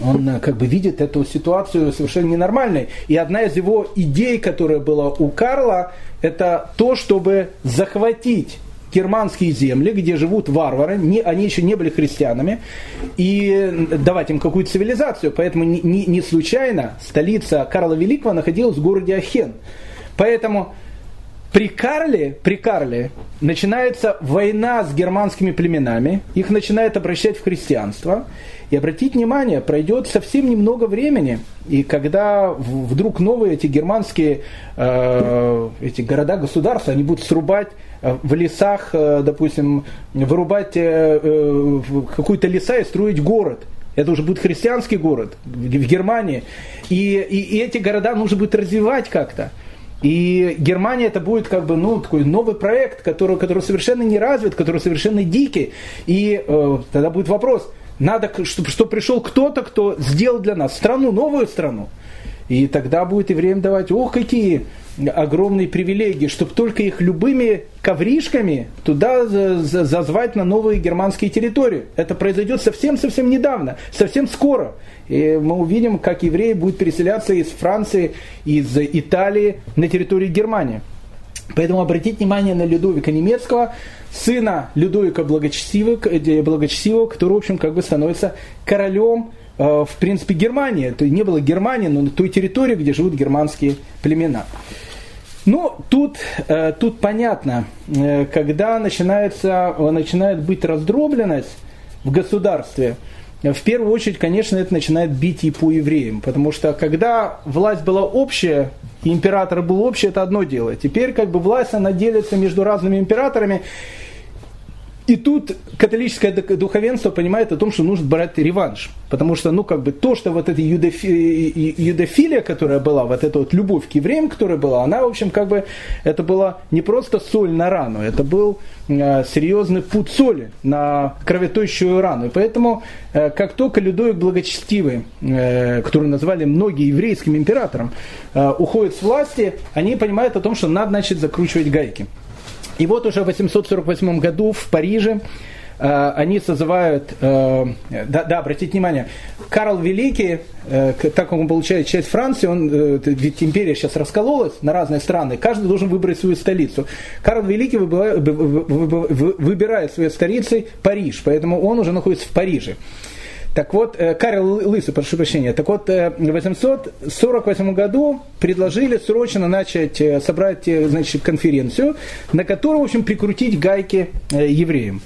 он 0.01 0.29
э, 0.29 0.41
как 0.41 0.57
бы 0.57 0.67
видит 0.67 1.01
эту 1.01 1.25
ситуацию 1.25 1.93
совершенно 1.93 2.27
ненормальной. 2.27 2.89
И 3.09 3.17
одна 3.17 3.43
из 3.43 3.57
его 3.57 3.91
идей, 3.97 4.39
которая 4.39 4.79
была 4.79 5.09
у 5.09 5.29
Карла, 5.29 5.93
это 6.23 6.71
то, 6.77 6.95
чтобы 6.95 7.51
захватить 7.65 8.59
германские 8.93 9.53
земли, 9.53 9.93
где 9.93 10.17
живут 10.17 10.49
варвары, 10.49 10.97
не, 10.97 11.21
они 11.21 11.45
еще 11.45 11.63
не 11.63 11.75
были 11.75 11.91
христианами, 11.91 12.61
и 13.17 13.87
давать 13.91 14.31
им 14.31 14.41
какую-то 14.41 14.71
цивилизацию. 14.71 15.33
Поэтому 15.33 15.65
не, 15.65 15.81
не, 15.83 16.07
не 16.07 16.23
случайно 16.23 16.95
столица 17.03 17.69
Карла 17.71 17.95
Великого 17.95 18.33
находилась 18.33 18.77
в 18.77 18.83
городе 18.83 19.17
Ахен. 19.17 19.53
Поэтому 20.17 20.75
при 21.53 21.69
Карле, 21.69 22.37
при 22.43 22.57
Карле 22.57 23.11
начинается 23.41 24.17
война 24.21 24.85
с 24.85 24.95
германскими 24.95 25.51
племенами, 25.53 26.21
их 26.35 26.51
начинают 26.51 26.97
обращать 26.97 27.39
в 27.39 27.45
христианство. 27.45 28.27
И 28.71 28.77
обратить 28.77 29.15
внимание, 29.15 29.63
пройдет 29.63 30.09
совсем 30.09 30.51
немного 30.51 30.85
времени, 30.85 31.39
и 31.71 31.83
когда 31.83 32.51
вдруг 32.51 33.19
новые 33.19 33.55
эти 33.55 33.67
германские 33.67 34.43
э, 34.77 35.69
эти 35.81 36.03
города-государства, 36.03 36.93
они 36.93 37.03
будут 37.03 37.25
срубать 37.25 37.69
э, 38.03 38.19
в 38.23 38.35
лесах, 38.35 38.91
э, 38.93 39.23
допустим, 39.25 39.87
вырубать 40.13 40.77
э, 40.77 41.19
э, 41.23 41.81
какую-то 42.15 42.47
леса 42.47 42.77
и 42.77 42.85
строить 42.85 43.23
город. 43.23 43.61
Это 43.97 44.11
уже 44.11 44.23
будет 44.23 44.39
христианский 44.39 44.99
город 44.99 45.39
в 45.47 45.67
Германии. 45.67 46.45
И, 46.91 47.19
и, 47.19 47.41
и 47.41 47.59
эти 47.61 47.79
города 47.79 48.15
нужно 48.15 48.37
будет 48.37 48.55
развивать 48.55 49.09
как-то. 49.09 49.51
И 50.03 50.55
Германия 50.59 51.07
это 51.07 51.21
будет 51.21 51.49
как 51.49 51.67
бы 51.67 51.77
ну, 51.77 52.01
такой 52.01 52.25
новый 52.25 52.55
проект, 52.55 53.03
который, 53.03 53.37
который 53.37 53.63
совершенно 53.63 54.03
не 54.03 54.19
развит, 54.19 54.55
который 54.55 54.81
совершенно 54.81 55.25
дикий. 55.25 55.73
И 56.07 56.43
э, 56.47 56.79
тогда 56.93 57.11
будет 57.11 57.29
вопрос, 57.29 57.69
надо, 57.99 58.31
чтобы, 58.45 58.69
чтобы 58.69 58.91
пришел 58.91 59.21
кто-то, 59.21 59.63
кто 59.63 59.97
сделал 59.99 60.39
для 60.39 60.55
нас 60.55 60.77
страну, 60.77 61.11
новую 61.11 61.47
страну. 61.49 61.89
И 62.49 62.67
тогда 62.67 63.05
будет 63.05 63.31
и 63.31 63.35
время 63.35 63.61
давать, 63.61 63.93
ох, 63.93 64.13
какие 64.13 64.67
огромные 65.15 65.69
привилегии, 65.69 66.27
чтобы 66.27 66.53
только 66.53 66.83
их 66.83 67.01
любыми 67.01 67.65
ковришками 67.83 68.69
туда 68.85 69.27
зазвать 69.27 70.35
на 70.35 70.45
новые 70.45 70.81
германские 70.81 71.31
территории. 71.31 71.85
Это 71.97 72.15
произойдет 72.15 72.63
совсем-совсем 72.63 73.31
недавно, 73.31 73.77
совсем 73.93 74.27
скоро. 74.27 74.73
И 75.09 75.39
мы 75.41 75.57
увидим, 75.57 75.99
как 75.99 76.23
евреи 76.23 76.53
будут 76.55 76.79
переселяться 76.79 77.33
из 77.33 77.49
Франции, 77.49 78.13
из 78.45 78.77
Италии 78.77 79.61
на 79.77 79.89
территорию 79.89 80.31
Германии. 80.31 80.81
Поэтому 81.55 81.81
обратите 81.81 82.19
внимание 82.19 82.55
на 82.55 82.65
Людовика 82.65 83.11
Немецкого, 83.11 83.75
сына 84.13 84.71
Людовика 84.75 85.25
Благочестивого, 85.25 85.99
э, 86.09 86.43
Благочестивого 86.43 87.07
который, 87.07 87.33
в 87.33 87.37
общем, 87.37 87.59
как 87.59 87.75
бы 87.75 87.83
становится 87.83 88.35
королем 88.65 89.31
в 89.59 89.91
принципе, 89.99 90.35
Германии. 90.35 90.91
То 90.91 91.09
не 91.09 91.23
было 91.23 91.41
Германии, 91.41 91.89
но 91.89 92.03
на 92.03 92.11
той 92.11 92.29
территории, 92.29 92.75
где 92.75 92.93
живут 92.93 93.15
германские 93.15 93.77
племена. 94.03 94.47
Ну, 95.45 95.77
тут, 95.89 96.19
э, 96.47 96.73
тут 96.79 97.01
понятно, 97.01 97.65
когда 98.33 98.79
начинается, 98.79 99.75
начинает 99.79 100.43
быть 100.43 100.65
раздробленность 100.65 101.57
в 102.05 102.11
государстве, 102.11 102.97
в 103.43 103.61
первую 103.63 103.93
очередь, 103.93 104.19
конечно, 104.19 104.57
это 104.57 104.75
начинает 104.75 105.13
бить 105.13 105.45
и 105.45 105.53
по 105.53 105.71
евреям, 105.71 106.21
потому 106.21 106.51
что 106.51 106.73
когда 106.73 107.39
власть 107.45 107.85
была 107.85 108.03
общая, 108.03 108.71
и 109.05 109.13
император 109.13 109.63
был 109.63 109.83
общий, 109.83 110.09
это 110.09 110.23
одно 110.23 110.43
дело. 110.43 110.75
Теперь 110.75 111.13
как 111.13 111.31
бы 111.31 111.39
власть, 111.39 111.73
она 111.73 111.93
делится 111.93 112.37
между 112.37 112.65
разными 112.65 112.99
императорами, 112.99 113.63
и 115.09 115.17
тут 115.17 115.57
католическое 115.79 116.33
духовенство 116.33 117.09
понимает 117.09 117.51
о 117.51 117.57
том, 117.57 117.73
что 117.73 117.83
нужно 117.83 118.07
брать 118.07 118.37
реванш. 118.37 118.91
Потому 119.09 119.37
что, 119.37 119.51
ну, 119.53 119.65
как 119.65 119.83
бы 119.83 119.91
то, 119.91 120.15
что 120.15 120.33
вот 120.33 120.51
эта 120.51 120.61
юдофи, 120.61 121.81
юдофилия, 121.81 122.43
которая 122.43 122.79
была, 122.79 123.05
вот 123.05 123.25
эта 123.25 123.39
вот 123.39 123.55
любовь 123.55 123.89
к 123.89 123.93
евреям, 123.93 124.29
которая 124.29 124.59
была, 124.59 124.85
она, 124.85 125.03
в 125.03 125.07
общем, 125.07 125.31
как 125.31 125.49
бы, 125.49 125.65
это 126.05 126.23
была 126.23 126.59
не 126.71 126.83
просто 126.83 127.21
соль 127.21 127.53
на 127.53 127.71
рану, 127.71 128.03
это 128.03 128.23
был 128.23 128.59
э, 128.89 129.25
серьезный 129.25 129.81
путь 129.81 130.11
соли 130.11 130.51
на 130.63 131.15
кровоточащую 131.25 132.03
рану. 132.03 132.27
И 132.27 132.29
поэтому, 132.29 132.83
э, 133.15 133.31
как 133.31 133.55
только 133.55 133.81
Людовик 133.81 134.17
Благочестивый, 134.17 135.07
э, 135.23 135.81
который 135.81 136.09
назвали 136.09 136.45
многие 136.45 136.89
еврейским 136.89 137.35
императором, 137.35 137.93
э, 138.35 138.53
уходит 138.59 138.95
с 138.95 139.01
власти, 139.01 139.55
они 139.73 139.97
понимают 139.97 140.37
о 140.37 140.41
том, 140.41 140.55
что 140.55 140.69
надо 140.69 140.93
начать 140.93 141.17
закручивать 141.17 141.71
гайки. 141.71 142.07
И 142.79 142.87
вот 142.87 143.07
уже 143.07 143.23
в 143.23 143.27
848 143.27 144.21
году 144.21 144.53
в 144.53 144.69
Париже 144.71 145.21
э, 145.79 146.13
они 146.17 146.39
созывают, 146.39 147.13
э, 147.21 147.67
да, 147.91 148.25
да, 148.25 148.39
обратите 148.39 148.73
внимание, 148.73 149.09
Карл 149.49 149.79
Великий, 149.79 150.39
э, 150.69 150.93
так 151.03 151.29
как 151.29 151.33
он 151.33 151.49
получает 151.49 151.89
часть 151.89 152.09
Франции, 152.09 152.47
он, 152.47 152.69
ведь 152.99 153.43
империя 153.43 153.75
сейчас 153.75 153.97
раскололась 153.97 154.55
на 154.63 154.73
разные 154.73 155.01
страны, 155.01 155.37
каждый 155.37 155.67
должен 155.67 155.89
выбрать 155.89 156.21
свою 156.21 156.37
столицу. 156.37 156.87
Карл 157.23 157.43
Великий 157.43 157.79
выбирает 159.39 159.93
своей 159.93 160.11
столицей 160.11 160.69
Париж, 160.83 161.21
поэтому 161.25 161.61
он 161.61 161.81
уже 161.81 161.93
находится 161.93 162.27
в 162.29 162.31
Париже. 162.31 162.77
Так 163.55 163.75
вот, 163.75 163.97
э, 163.99 164.15
Карл 164.15 164.69
Лысый, 164.69 164.95
прошу 164.95 165.17
прощения, 165.17 165.53
так 165.53 165.69
вот, 165.69 165.91
э, 165.91 166.11
в 166.11 166.31
848 166.31 167.75
году 167.75 168.21
предложили 168.39 168.99
срочно 168.99 169.49
начать 169.49 170.01
э, 170.01 170.21
собрать 170.21 170.65
значит, 170.67 171.23
конференцию, 171.23 171.97
на 172.33 172.45
которую, 172.45 172.81
в 172.81 172.85
общем, 172.85 173.03
прикрутить 173.03 173.59
гайки 173.59 174.11
евреям. 174.31 175.03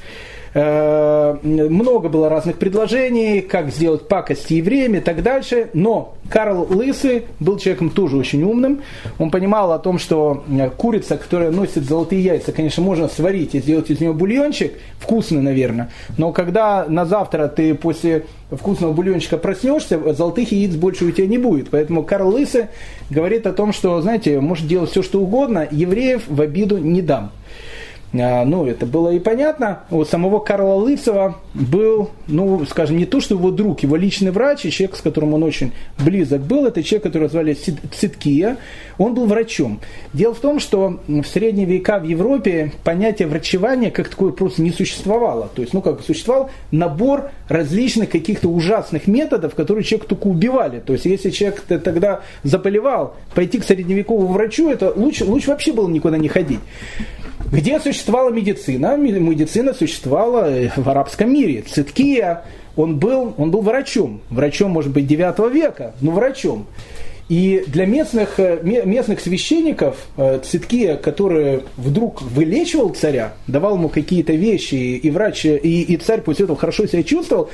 Э, 0.55 1.39
много 1.43 2.09
было 2.09 2.29
разных 2.29 2.59
предложений, 2.59 3.43
как 3.43 3.71
сделать 3.71 4.07
пакости 4.09 4.55
евреям 4.55 4.95
и 4.97 5.01
так 5.01 5.23
дальше. 5.23 5.71
Но 5.73 6.15
Карл 6.29 6.67
Лысый 6.69 7.25
был 7.41 7.59
человеком 7.59 7.91
тоже 7.91 8.17
очень 8.17 8.43
умным. 8.43 8.83
Он 9.19 9.31
понимал 9.31 9.73
о 9.73 9.79
том, 9.79 9.99
что 9.99 10.45
э, 10.49 10.71
курица, 10.71 11.17
которая 11.17 11.51
носит 11.51 11.85
золотые 11.85 12.23
яйца, 12.23 12.53
конечно, 12.53 12.83
можно 12.83 13.09
сварить 13.09 13.55
и 13.55 13.61
сделать 13.61 13.91
из 13.91 14.01
нее 14.01 14.13
бульончик, 14.13 14.75
вкусный, 14.99 15.41
наверное. 15.41 15.91
Но 16.19 16.33
когда 16.33 16.85
на 16.87 17.07
завтра 17.07 17.49
ты 17.49 17.75
после 17.75 18.27
вкусного 18.51 18.93
бульончика 18.93 19.39
проснешься, 19.39 19.99
золотых 20.13 20.53
яиц 20.53 20.75
больше 20.75 21.07
у 21.07 21.11
тебя 21.11 21.27
не 21.27 21.39
будет. 21.39 21.71
Поэтому 21.71 22.03
Карл 22.03 22.29
Лысый 22.29 22.67
говорит 23.09 23.47
о 23.47 23.53
том, 23.53 23.73
что, 23.73 24.01
знаете, 24.03 24.41
может 24.41 24.67
делать 24.67 24.91
все, 24.91 25.03
что 25.03 25.21
угодно, 25.21 25.67
евреев 25.71 26.25
в 26.29 26.41
обиду 26.41 26.77
не 26.77 27.01
дам. 27.01 27.33
А, 28.15 28.45
ну, 28.45 28.67
это 28.67 28.85
было 28.85 29.11
и 29.11 29.19
понятно. 29.19 29.81
У 29.91 30.05
самого 30.05 30.39
Карла 30.39 30.75
Лысого 30.75 31.37
был, 31.55 32.11
ну, 32.27 32.65
скажем, 32.67 32.99
не 32.99 33.07
то, 33.07 33.21
что 33.21 33.35
его 33.35 33.51
друг, 33.51 33.81
его 33.81 33.97
личный 33.97 34.31
врач, 34.31 34.67
и 34.67 34.71
человек, 34.71 34.97
с 34.97 35.01
которым 35.01 35.33
он 35.35 35.43
очень 35.43 35.73
близок 35.99 36.43
был, 36.43 36.67
это 36.67 36.83
человек, 36.83 37.05
которого 37.05 37.31
звали 37.31 37.55
Циткия, 37.55 38.59
он 38.99 39.15
был 39.15 39.27
врачом. 39.27 39.81
Дело 40.13 40.35
в 40.35 40.41
том, 40.41 40.61
что 40.61 41.01
в 41.09 41.25
средние 41.25 41.67
века 41.67 41.99
в 41.99 42.05
Европе 42.05 42.73
понятие 42.85 43.29
врачевания 43.29 43.91
как 43.91 44.11
такое 44.11 44.33
просто 44.33 44.61
не 44.61 44.73
существовало. 44.73 45.51
То 45.55 45.63
есть, 45.63 45.73
ну, 45.73 45.81
как 45.81 46.03
существовал 46.03 46.51
набор 46.71 47.31
различных 47.49 48.11
каких-то 48.11 48.49
ужасных 48.49 49.07
методов, 49.07 49.55
которые 49.55 49.85
человек 49.85 50.09
только 50.09 50.27
убивали. 50.27 50.81
То 50.81 50.93
есть, 50.93 51.07
если 51.07 51.31
человек 51.31 51.63
тогда 51.63 52.21
заболевал, 52.43 53.17
пойти 53.35 53.59
к 53.59 53.65
средневековому 53.65 54.35
врачу, 54.35 54.71
это 54.71 54.93
лучше, 54.95 55.25
лучше 55.25 55.49
вообще 55.49 55.73
было 55.73 55.89
никуда 55.89 56.19
не 56.19 56.29
ходить. 56.29 56.61
Где 57.53 57.79
существовала 57.79 58.31
медицина? 58.31 58.97
Медицина 58.97 59.75
существовала 59.75 60.51
э, 60.51 60.71
в 60.75 60.89
арабском 60.89 61.31
мире. 61.31 61.61
Циткия, 61.61 62.45
он 62.77 62.99
был, 62.99 63.35
он 63.37 63.51
был 63.51 63.61
врачом. 63.61 64.23
Врачом, 64.31 64.71
может 64.71 64.91
быть, 64.91 65.07
9 65.07 65.53
века, 65.53 65.95
но 66.01 66.13
врачом. 66.13 66.67
И 67.33 67.65
для 67.67 67.87
местных, 67.87 68.39
э, 68.39 68.61
местных 68.63 69.19
священников 69.19 69.97
э, 70.19 70.41
Циткия, 70.45 70.97
который 70.97 71.63
вдруг 71.79 72.21
вылечивал 72.21 72.91
царя, 72.91 73.33
давал 73.47 73.77
ему 73.77 73.89
какие-то 73.89 74.35
вещи, 74.35 74.75
и 74.75 75.11
врач, 75.11 75.47
и, 75.47 75.57
и 75.57 75.97
царь 75.97 76.21
после 76.21 76.45
этого 76.45 76.59
хорошо 76.59 76.87
себя 76.87 77.03
чувствовал, 77.03 77.49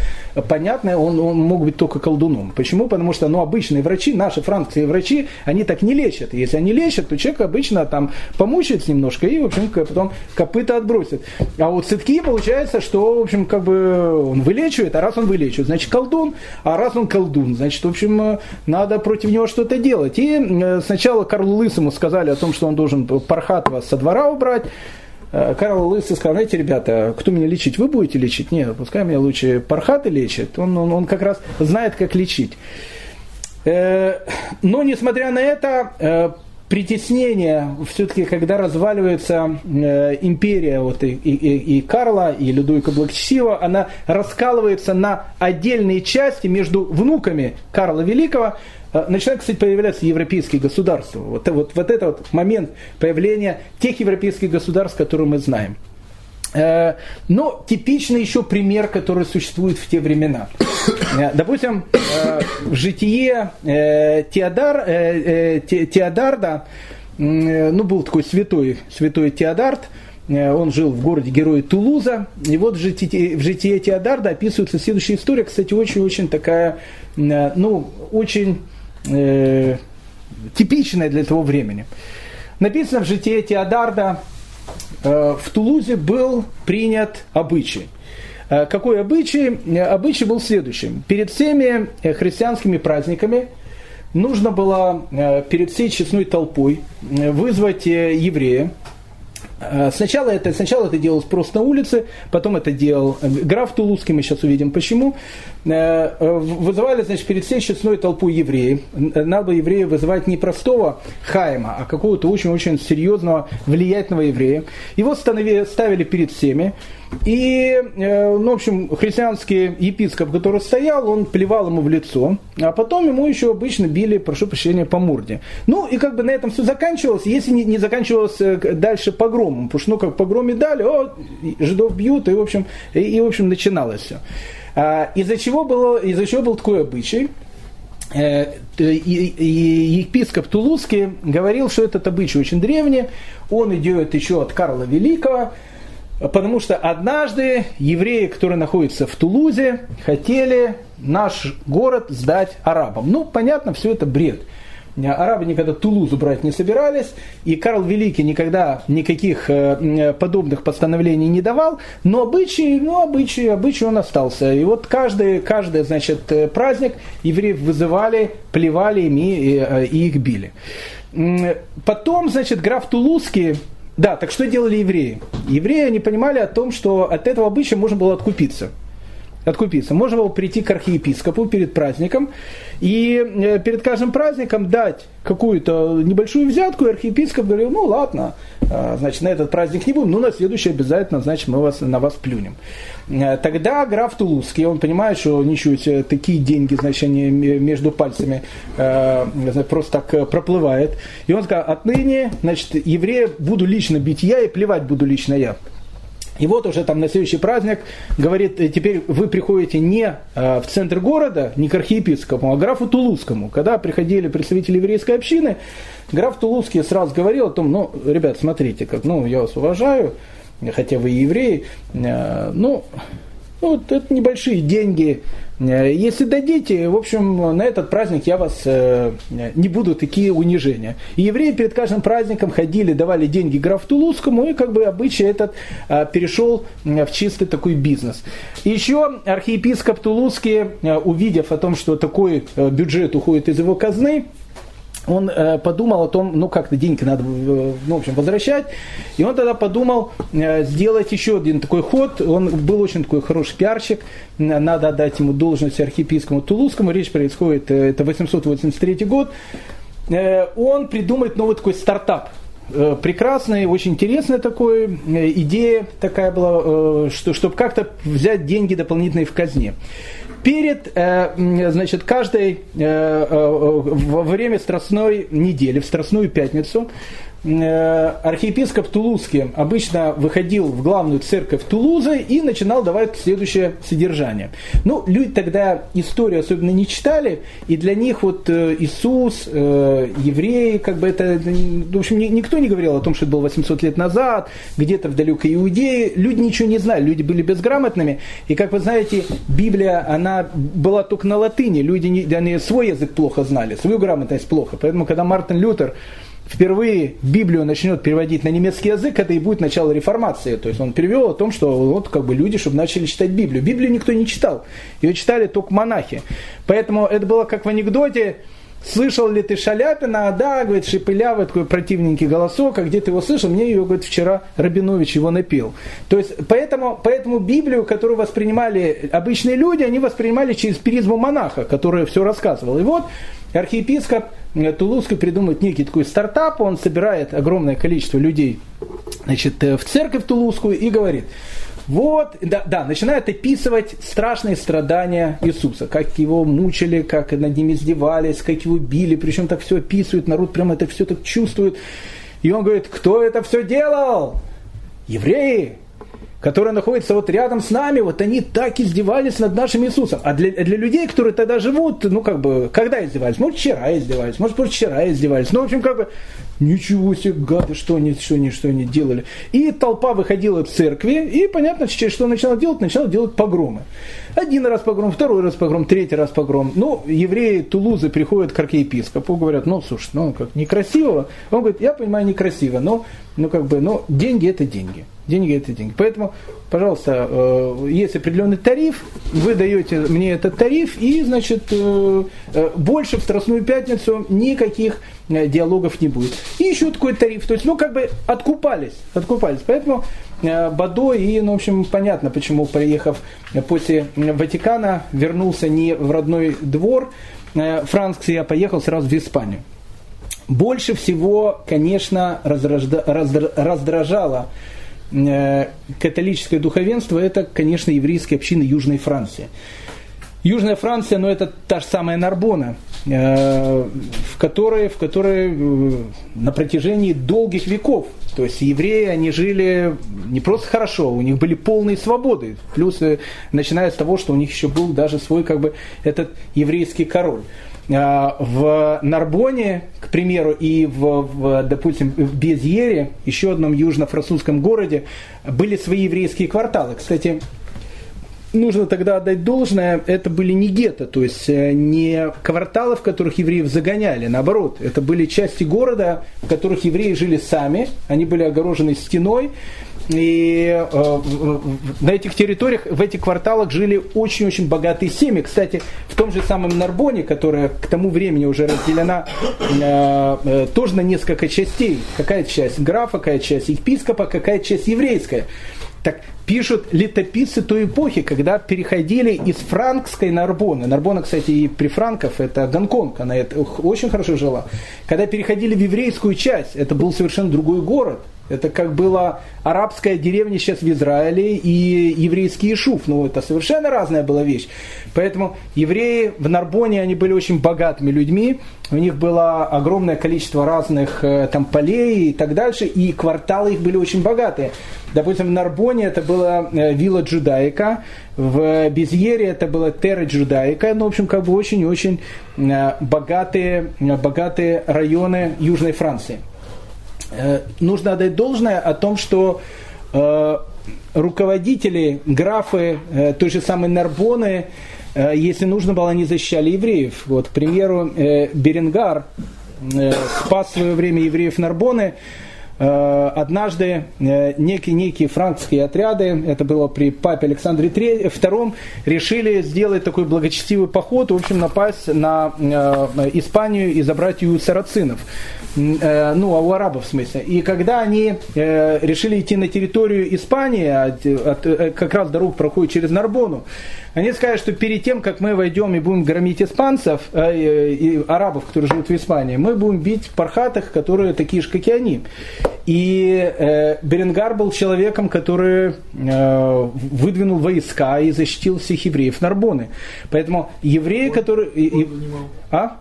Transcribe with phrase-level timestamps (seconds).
[0.48, 2.52] понятно, он, он мог быть только колдуном.
[2.56, 2.88] Почему?
[2.88, 6.34] Потому что ну, обычные врачи, наши франкские врачи, они так не лечат.
[6.34, 11.22] Если они лечат, то человек обычно там помучается немножко и, в общем, потом копыта отбросит.
[11.56, 15.68] А у Циткии получается, что, в общем, как бы он вылечивает, а раз он вылечивает,
[15.68, 19.78] значит колдун, а раз он колдун, значит, в общем, э, надо против него что-то это
[19.78, 20.18] делать.
[20.18, 24.64] И э, сначала Карлу Лысому сказали о том, что он должен Пархатова со двора убрать.
[25.32, 28.50] Э, Карл Лысый сказал, знаете, ребята, кто меня лечить, вы будете лечить?
[28.50, 30.58] Нет, пускай меня лучше Пархаты лечит.
[30.58, 32.56] Он, он, он как раз знает, как лечить.
[33.64, 34.20] Э,
[34.62, 36.38] но, несмотря на это,
[36.68, 39.58] притеснение, все-таки, когда разваливается
[40.20, 46.84] империя вот, и, и, и Карла, и Людовика Благочестивого, она раскалывается на отдельные части между
[46.84, 48.56] внуками Карла Великого,
[48.92, 51.20] Э, начинают, кстати, появляться европейские государства.
[51.20, 55.76] Вот, вот, вот это вот момент появления тех европейских государств, которые мы знаем.
[56.54, 56.94] Э,
[57.28, 60.48] но типичный еще пример, который существует в те времена.
[61.18, 61.84] Э, допустим,
[62.64, 64.84] в житие Теодар,
[65.66, 66.64] Теодарда,
[67.18, 69.88] ну, был такой святой, святой Теодард,
[70.28, 72.26] он жил в городе Героя Тулуза.
[72.44, 76.78] И вот в житие, в житие Теодарда описывается следующая история, кстати, очень-очень такая,
[77.16, 78.60] ну, очень
[79.10, 79.76] э,
[80.54, 81.86] типичное для того времени.
[82.60, 84.37] Написано в житии Теодарда, э,
[85.02, 87.88] в Тулузе был принят обычай.
[88.50, 89.58] Э, какой обычай?
[89.66, 91.02] Э, обычай был следующим.
[91.06, 93.48] Перед всеми э, христианскими праздниками
[94.14, 98.97] нужно было э, перед всей честной толпой вызвать еврея, Э,
[99.92, 104.22] сначала это, сначала это делалось просто на улице, потом это делал э, граф Тулузский, мы
[104.22, 105.16] сейчас увидим почему.
[105.64, 108.80] Э, вызывали, значит, перед всей честной толпой евреев.
[108.94, 114.64] Надо было еврея вызывать не простого хайма, а какого-то очень-очень серьезного, влиятельного еврея.
[114.96, 116.74] Его ставили перед всеми.
[117.24, 122.72] И, э, ну, в общем, христианский епископ, который стоял, он плевал ему в лицо, а
[122.72, 125.40] потом ему еще обычно били, прошу прощения, по морде.
[125.66, 129.68] Ну, и как бы на этом все заканчивалось, если не, не заканчивалось э, дальше погромом,
[129.68, 131.14] потому что, ну, как погроме дали, о,
[131.58, 134.20] жидов бьют, и, в общем, и, и в общем, начиналось все.
[134.74, 137.28] А, из-за чего, было, из-за чего был такой обычай?
[138.14, 143.04] Э, епископ Тулузский говорил, что этот обычай очень древний,
[143.50, 145.52] он идет еще от Карла Великого,
[146.18, 153.10] потому что однажды евреи, которые находятся в Тулузе, хотели наш город сдать арабам.
[153.10, 154.42] Ну, понятно, все это бред.
[154.96, 157.14] Арабы никогда Тулузу брать не собирались,
[157.44, 163.84] и Карл Великий никогда никаких э, подобных постановлений не давал, но обычай, ну, обычай, обычай
[163.84, 164.52] он остался.
[164.52, 170.16] И вот каждый, каждый значит, э, праздник евреев вызывали, плевали ими и, э, и их
[170.16, 170.52] били.
[171.84, 173.56] Потом, значит, граф Тулузский,
[173.98, 175.20] да, так что делали евреи?
[175.48, 178.70] Евреи, они понимали о том, что от этого обычая можно было откупиться
[179.48, 179.94] откупиться.
[179.94, 182.30] Можно было прийти к архиепископу перед праздником
[182.80, 188.96] и э, перед каждым праздником дать какую-то небольшую взятку, и архиепископ говорил, ну ладно, э,
[188.98, 192.14] значит, на этот праздник не будем, но на следующий обязательно, значит, мы вас, на вас
[192.14, 192.56] плюнем.
[193.08, 198.42] Э, тогда граф Тулузский, он понимает, что себе, такие деньги, значит, они между пальцами
[198.76, 200.98] просто так проплывает.
[201.26, 205.56] И он сказал, отныне, значит, еврея буду лично бить я и плевать буду лично я.
[206.38, 207.80] И вот уже там на следующий праздник
[208.16, 212.58] говорит, «Э, теперь вы приходите не э, в центр города, не к архиепископу, а к
[212.58, 213.48] графу Тулузскому.
[213.48, 215.56] Когда приходили представители еврейской общины,
[216.12, 220.14] граф Тулузский сразу говорил о том, ну, ребят, смотрите, как, ну, я вас уважаю,
[220.74, 221.64] хотя вы евреи,
[221.94, 222.84] э, ну,
[223.60, 225.22] ну, вот это небольшие деньги.
[225.60, 230.96] Э, если дадите, в общем, на этот праздник я вас э, не буду такие унижения.
[231.16, 235.54] И евреи перед каждым праздником ходили, давали деньги графу Тулузскому, и как бы обычай этот
[235.88, 238.22] э, перешел в чистый такой бизнес.
[238.64, 244.26] Еще архиепископ Тулузский, увидев о том, что такой бюджет уходит из его казны,
[245.08, 247.26] он э, подумал о том, ну как-то деньги надо, э,
[247.86, 248.66] ну, в общем, возвращать.
[249.16, 252.20] И он тогда подумал э, сделать еще один такой ход.
[252.20, 254.00] Он был очень такой хороший пиарщик.
[254.38, 256.90] Надо отдать ему должность архиепископу Тулузскому.
[256.90, 259.30] Речь происходит, это 883 год.
[260.56, 262.30] Он придумает новый такой стартап
[263.02, 269.72] прекрасная, очень интересная такая идея такая была, что, чтобы как-то взять деньги дополнительные в казне
[270.42, 276.90] перед, э, значит, каждой, э, э, во время Страстной недели, в Страстную пятницу,
[277.44, 284.50] архиепископ Тулузский обычно выходил в главную церковь Тулузы и начинал давать следующее содержание.
[284.84, 290.78] Ну, люди тогда историю особенно не читали, и для них вот э, Иисус, э, евреи,
[290.78, 293.96] как бы это, в общем, никто не говорил о том, что это было 800 лет
[293.96, 298.18] назад, где-то в далекой Иудее, люди ничего не знали, люди были безграмотными,
[298.48, 303.12] и, как вы знаете, Библия, она была только на латыни, люди не, они свой язык
[303.12, 305.94] плохо знали, свою грамотность плохо, поэтому, когда Мартин Лютер
[306.48, 310.56] впервые Библию начнет переводить на немецкий язык, это и будет начало реформации.
[310.56, 313.62] То есть он перевел о том, что вот как бы люди, чтобы начали читать Библию.
[313.62, 314.64] Библию никто не читал,
[315.02, 316.22] ее читали только монахи.
[316.66, 318.36] Поэтому это было как в анекдоте,
[318.84, 320.34] Слышал ли ты Шаляпина?
[320.38, 323.50] Да, говорит, шепелявый такой противненький голосок, а где ты его слышал?
[323.50, 325.74] Мне ее, говорит, вчера Рабинович его напил.
[326.08, 332.06] То есть, поэтому, поэтому Библию, которую воспринимали обычные люди, они воспринимали через призму монаха, который
[332.06, 332.78] все рассказывал.
[332.78, 333.04] И вот
[333.52, 334.24] архиепископ
[334.54, 338.60] Э, Тулузский придумывает некий такой стартап, он собирает огромное количество людей
[339.24, 341.24] значит, э, в церковь Тулузскую и говорит,
[341.86, 348.42] вот, да, да, начинает описывать страшные страдания Иисуса, как его мучили, как над ним издевались,
[348.42, 351.76] как его били, причем так все описывают, народ прямо это все так чувствует.
[352.42, 354.40] И он говорит, кто это все делал?
[355.08, 355.78] Евреи
[356.40, 360.20] которые находятся вот рядом с нами, вот они так издевались над нашим Иисусом.
[360.22, 363.38] А для, для людей, которые тогда живут, ну как бы, когда издевались?
[363.38, 365.52] Может, вчера издевались, может, позавчера издевались.
[365.52, 366.08] Ну, в общем, как бы,
[366.60, 369.24] ничего себе, гады, что они, что они, что они делали.
[369.52, 373.82] И толпа выходила в церкви, и понятно, что начала делать, начала делать погромы.
[374.36, 376.72] Один раз погром, второй раз погром, третий раз погром.
[376.76, 381.28] Ну, евреи Тулузы приходят к архиепископу, говорят, ну, слушай, ну, как некрасиво.
[381.50, 383.04] Он говорит, я понимаю, некрасиво, но,
[383.36, 385.04] ну, как бы, но деньги это деньги.
[385.28, 385.92] Деньги это деньги.
[385.94, 386.32] Поэтому,
[386.70, 392.24] пожалуйста, э, есть определенный тариф, вы даете мне этот тариф, и, значит, э,
[392.54, 396.32] э, больше в Страстную Пятницу никаких диалогов не будет.
[396.58, 397.46] И еще такой тариф.
[397.46, 398.94] То есть, ну, как бы откупались.
[399.12, 399.60] Откупались.
[399.66, 400.04] Поэтому
[400.40, 403.20] Бадо, и, ну, в общем, понятно, почему, приехав
[403.68, 407.12] после Ватикана, вернулся не в родной двор
[407.52, 409.60] Франции, а поехал сразу в Испанию.
[410.46, 414.48] Больше всего, конечно, раздражало
[415.10, 419.48] католическое духовенство– это, конечно, еврейская община Южной Франции.
[420.44, 422.76] Южная Франция, ну это та же самая Нарбона,
[423.06, 423.88] э,
[424.32, 426.02] в которой, в которой э,
[426.36, 428.06] на протяжении долгих веков,
[428.36, 429.96] то есть евреи, они жили
[430.30, 433.18] не просто хорошо, у них были полные свободы, плюс э,
[433.50, 435.74] начиная с того, что у них еще был даже свой как бы
[436.04, 437.42] этот еврейский король.
[437.88, 445.04] В Нарбоне, к примеру, и в, в допустим, в Безьере, еще одном южно-французском городе,
[445.46, 446.96] были свои еврейские кварталы.
[446.96, 447.40] Кстати,
[448.52, 453.38] нужно тогда отдать должное, это были не гетто, то есть э, не кварталы, в которых
[453.38, 458.94] евреев загоняли, наоборот, это были части города, в которых евреи жили сами, они были огорожены
[458.94, 459.50] стеной,
[460.08, 461.58] и э,
[462.00, 465.42] на этих территориях, в этих кварталах жили очень-очень богатые семьи.
[465.42, 469.26] Кстати, в том же самом Нарбоне, которая к тому времени уже разделена
[469.60, 472.00] э, э, тоже на несколько частей.
[472.16, 475.44] Какая часть графа, какая часть епископа, какая часть еврейская.
[476.02, 480.86] Так пишут летописцы той эпохи, когда переходили из франкской Нарбоны.
[480.86, 484.66] Нарбона, кстати, и при франков, это Гонконг, она это очень хорошо жила.
[485.06, 488.20] Когда переходили в еврейскую часть, это был совершенно другой город.
[488.48, 493.02] Это как была арабская деревня сейчас в Израиле и еврейский Ишуф.
[493.06, 494.68] Ну, это совершенно разная была вещь.
[495.14, 498.60] Поэтому евреи в Нарбоне, они были очень богатыми людьми.
[498.90, 502.86] У них было огромное количество разных э, там полей и так дальше.
[502.86, 504.70] И кварталы их были очень богатые.
[505.14, 508.04] Допустим, в Нарбоне это была э, вилла Джудаика,
[508.36, 510.94] в Безьере это была Терра Джудаика.
[510.94, 512.20] Ну, в общем, как бы очень-очень
[512.56, 516.38] э, богатые, богатые районы Южной Франции.
[517.30, 519.60] Э, нужно отдать должное о том, что
[520.12, 520.58] э,
[521.14, 524.66] руководители, графы э, той же самой Нарбоны,
[525.14, 527.24] если нужно было, они защищали евреев.
[527.26, 528.08] Вот, к примеру,
[528.54, 529.24] Беренгар
[530.44, 532.14] спас в свое время евреев Нарбоны,
[532.78, 538.72] однажды некие, некие франкские отряды, это было при папе Александре II,
[539.04, 542.52] решили сделать такой благочестивый поход, в общем, напасть на
[543.32, 545.18] Испанию и забрать у сарацинов.
[545.78, 547.42] Э, ну, а у арабов в смысле.
[547.42, 553.10] И когда они э, решили идти на территорию Испании, э, как раз дорога проходит через
[553.10, 553.64] Нарбону,
[554.14, 558.64] они сказали, что перед тем, как мы войдем и будем громить испанцев, э, и арабов,
[558.66, 562.22] которые живут в Испании, мы будем бить пархатых, которые такие же, как и они.
[562.88, 569.90] И э, Беренгар был человеком, который э, выдвинул войска и защитил всех евреев Нарбоны.
[570.30, 571.68] Поэтому евреи, которые...
[571.68, 572.08] И,
[572.70, 572.96] а?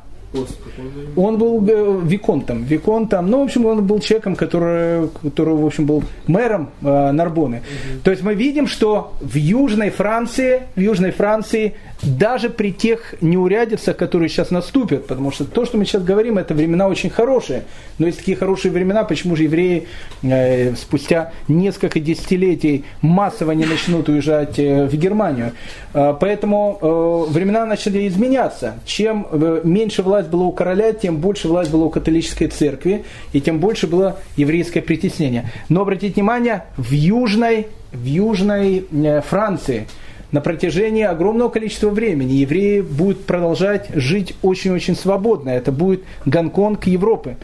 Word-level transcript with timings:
Он 1.16 1.38
был 1.38 1.66
э, 1.66 2.02
виконтом, 2.04 2.64
виконтом, 2.64 3.30
ну, 3.30 3.40
в 3.40 3.44
общем, 3.44 3.66
он 3.66 3.88
был 3.88 4.00
человеком, 4.02 4.36
который, 4.36 5.08
который 5.24 5.56
в 5.56 5.66
общем, 5.66 5.86
был 5.86 6.04
мэром 6.28 6.70
э, 6.82 7.12
Нарбоны. 7.12 7.58
Угу. 7.58 8.02
То 8.04 8.12
есть 8.12 8.24
мы 8.24 8.36
видим, 8.36 8.68
что 8.68 9.14
в 9.22 9.36
Южной 9.36 9.90
Франции, 9.90 10.64
в 10.76 10.82
Южной 10.82 11.12
Франции 11.12 11.76
даже 12.04 12.50
при 12.50 12.72
тех 12.72 13.16
неурядицах, 13.22 13.98
которые 13.98 14.30
сейчас 14.30 14.52
наступят, 14.52 15.08
потому 15.08 15.32
что 15.32 15.46
то, 15.46 15.66
что 15.66 15.78
мы 15.78 15.86
сейчас 15.86 16.04
говорим, 16.04 16.38
это 16.38 16.54
времена 16.54 16.88
очень 16.88 17.10
хорошие, 17.10 17.64
но 17.98 18.06
есть 18.06 18.20
такие 18.20 18.38
хорошие 18.38 18.72
времена, 18.72 19.04
почему 19.04 19.36
же 19.36 19.44
евреи 19.44 19.88
э, 20.22 20.76
спустя 20.76 21.32
несколько 21.48 22.00
десятилетий 22.00 22.86
массово 23.02 23.52
не 23.52 23.66
начнут 23.66 24.10
уезжать 24.10 24.60
э, 24.60 24.86
в 24.86 24.96
Германию. 24.96 25.54
Э, 25.94 26.14
поэтому 26.20 26.78
э, 26.82 27.32
времена 27.32 27.66
начали 27.66 28.08
изменяться. 28.08 28.76
Чем 28.86 29.28
э, 29.32 29.62
меньше 29.64 30.04
власть 30.04 30.30
была 30.30 30.46
у 30.46 30.52
короля, 30.52 30.94
тем 30.94 31.18
больше 31.18 31.48
власть 31.48 31.72
была 31.72 31.86
у 31.86 31.90
католической 31.90 32.48
церкви, 32.48 33.06
и 33.34 33.42
тем 33.42 33.60
больше 33.60 33.88
было 33.88 34.18
еврейское 34.36 34.82
притеснение. 34.82 35.52
Но 35.70 35.82
обратите 35.82 36.14
внимание, 36.14 36.66
в 36.78 36.92
южной, 36.92 37.68
в 37.92 38.06
южной 38.06 38.86
э, 38.92 39.22
Франции– 39.22 39.88
на 40.32 40.42
протяжении 40.42 41.04
огромного 41.04 41.50
количества 41.50 41.90
времени 41.90 42.34
евреи 42.34 42.82
будут 42.82 43.26
продолжать 43.26 43.90
жить 43.94 44.36
очень-очень 44.42 44.96
свободно. 44.96 45.50
Это 45.50 45.72
будет 45.72 46.04
Гонконг 46.26 46.86
Европы. 46.86 47.38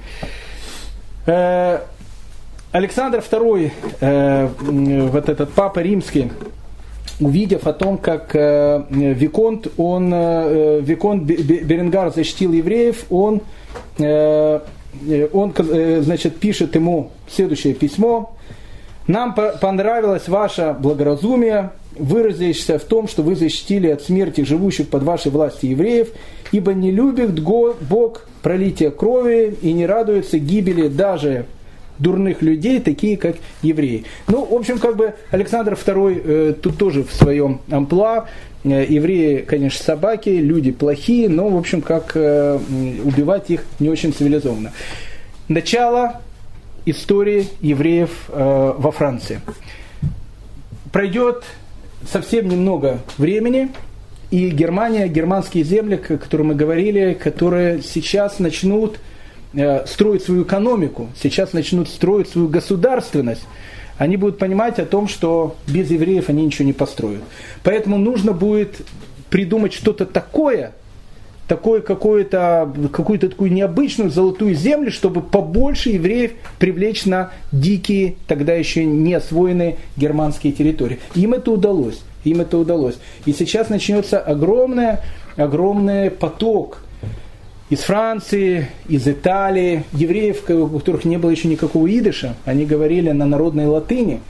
Э, 1.25 1.79
Александр 2.71 3.19
II, 3.19 3.71
э, 4.01 4.49
вот 5.11 5.29
этот 5.29 5.51
папа 5.53 5.79
римский, 5.79 6.31
увидев 7.19 7.67
о 7.67 7.73
том, 7.73 7.97
как 7.97 8.35
э, 8.35 8.83
Виконт, 8.89 9.67
он, 9.77 10.09
Виконт 10.81 11.23
Беренгар 11.23 12.11
защитил 12.11 12.51
евреев, 12.51 13.05
он, 13.09 13.41
он 13.99 15.53
значит, 16.01 16.39
пишет 16.39 16.75
ему 16.75 17.11
следующее 17.29 17.75
письмо. 17.75 18.35
Нам 19.05 19.35
понравилось 19.35 20.27
ваше 20.27 20.75
благоразумие, 20.79 21.71
выразившийся 21.97 22.79
в 22.79 22.83
том, 22.83 23.07
что 23.07 23.23
вы 23.23 23.35
защитили 23.35 23.87
от 23.87 24.01
смерти 24.01 24.41
живущих 24.41 24.89
под 24.89 25.03
вашей 25.03 25.31
властью 25.31 25.71
евреев, 25.71 26.09
ибо 26.51 26.73
не 26.73 26.91
любит 26.91 27.39
Бог 27.39 28.27
пролития 28.41 28.91
крови 28.91 29.55
и 29.61 29.73
не 29.73 29.85
радуется 29.85 30.37
гибели 30.37 30.87
даже 30.87 31.45
дурных 31.99 32.41
людей, 32.41 32.79
такие 32.79 33.17
как 33.17 33.35
евреи. 33.61 34.05
Ну, 34.27 34.45
в 34.45 34.53
общем, 34.53 34.79
как 34.79 34.95
бы 34.95 35.13
Александр 35.31 35.73
II 35.73 36.21
э, 36.23 36.53
тут 36.53 36.77
тоже 36.77 37.03
в 37.03 37.13
своем 37.13 37.61
амплуа. 37.69 38.25
Э, 38.63 38.85
евреи, 38.87 39.41
конечно, 39.41 39.83
собаки, 39.83 40.29
люди 40.29 40.71
плохие, 40.71 41.29
но, 41.29 41.49
в 41.49 41.57
общем, 41.57 41.81
как 41.81 42.11
э, 42.15 42.59
убивать 43.03 43.49
их 43.49 43.65
не 43.79 43.89
очень 43.89 44.13
цивилизованно. 44.13 44.71
Начало 45.47 46.21
истории 46.85 47.47
евреев 47.61 48.29
э, 48.29 48.73
во 48.77 48.91
Франции. 48.91 49.41
Пройдет 50.91 51.43
совсем 52.11 52.47
немного 52.49 52.99
времени, 53.17 53.69
и 54.31 54.49
Германия, 54.49 55.07
германские 55.07 55.63
земли, 55.63 55.95
о 55.95 56.17
которых 56.17 56.47
мы 56.47 56.55
говорили, 56.55 57.13
которые 57.13 57.83
сейчас 57.83 58.39
начнут 58.39 58.97
э, 59.53 59.85
строить 59.85 60.23
свою 60.23 60.43
экономику, 60.43 61.09
сейчас 61.21 61.53
начнут 61.53 61.87
строить 61.87 62.29
свою 62.29 62.47
государственность, 62.47 63.45
они 63.97 64.17
будут 64.17 64.39
понимать 64.39 64.79
о 64.79 64.85
том, 64.85 65.07
что 65.07 65.55
без 65.67 65.91
евреев 65.91 66.29
они 66.29 66.45
ничего 66.45 66.65
не 66.65 66.73
построят. 66.73 67.21
Поэтому 67.63 67.97
нужно 67.97 68.33
будет 68.33 68.81
придумать 69.29 69.73
что-то 69.73 70.05
такое, 70.05 70.73
такое 71.47 71.81
какое-то, 71.81 72.71
какую-то 72.91 73.29
такую 73.29 73.51
необычную 73.51 74.09
золотую 74.09 74.55
землю, 74.55 74.91
чтобы 74.91 75.21
побольше 75.21 75.89
евреев 75.89 76.31
привлечь 76.59 77.05
на 77.05 77.31
дикие, 77.51 78.15
тогда 78.27 78.53
еще 78.53 78.85
не 78.85 79.13
освоенные 79.13 79.77
германские 79.97 80.53
территории. 80.53 80.99
Им 81.15 81.33
это 81.33 81.51
удалось. 81.51 82.01
Им 82.23 82.41
это 82.41 82.57
удалось. 82.57 82.95
И 83.25 83.33
сейчас 83.33 83.69
начнется 83.69 84.19
огромный, 84.19 84.97
огромный 85.35 86.09
поток 86.09 86.83
из 87.69 87.79
Франции, 87.79 88.69
из 88.87 89.07
Италии, 89.07 89.83
евреев, 89.93 90.49
у 90.49 90.79
которых 90.79 91.05
не 91.05 91.17
было 91.17 91.31
еще 91.31 91.47
никакого 91.47 91.87
идыша, 91.87 92.35
они 92.45 92.65
говорили 92.65 93.11
на 93.11 93.25
народной 93.25 93.65
латыни. 93.65 94.21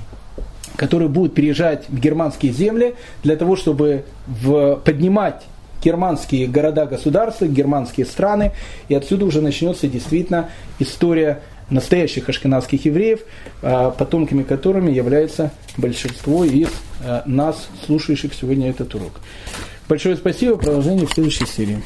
которые 0.75 1.07
будут 1.07 1.33
переезжать 1.33 1.85
в 1.87 1.99
германские 1.99 2.51
земли 2.51 2.95
для 3.23 3.35
того, 3.35 3.55
чтобы 3.55 4.05
в, 4.25 4.75
поднимать 4.83 5.43
германские 5.83 6.47
города-государства, 6.47 7.45
германские 7.45 8.05
страны, 8.05 8.51
и 8.87 8.95
отсюда 8.95 9.25
уже 9.25 9.41
начнется 9.41 9.87
действительно 9.87 10.49
история 10.79 11.41
настоящих 11.69 12.29
ашкенадских 12.29 12.85
евреев, 12.85 13.21
а, 13.61 13.91
потомками 13.91 14.43
которыми 14.43 14.91
является 14.91 15.51
большинство 15.77 16.43
из 16.45 16.69
а, 17.03 17.23
нас, 17.25 17.67
слушающих 17.85 18.33
сегодня 18.33 18.69
этот 18.69 18.93
урок. 18.95 19.13
Большое 19.87 20.15
спасибо. 20.15 20.55
Продолжение 20.55 21.05
в 21.05 21.13
следующей 21.13 21.45
серии. 21.45 21.83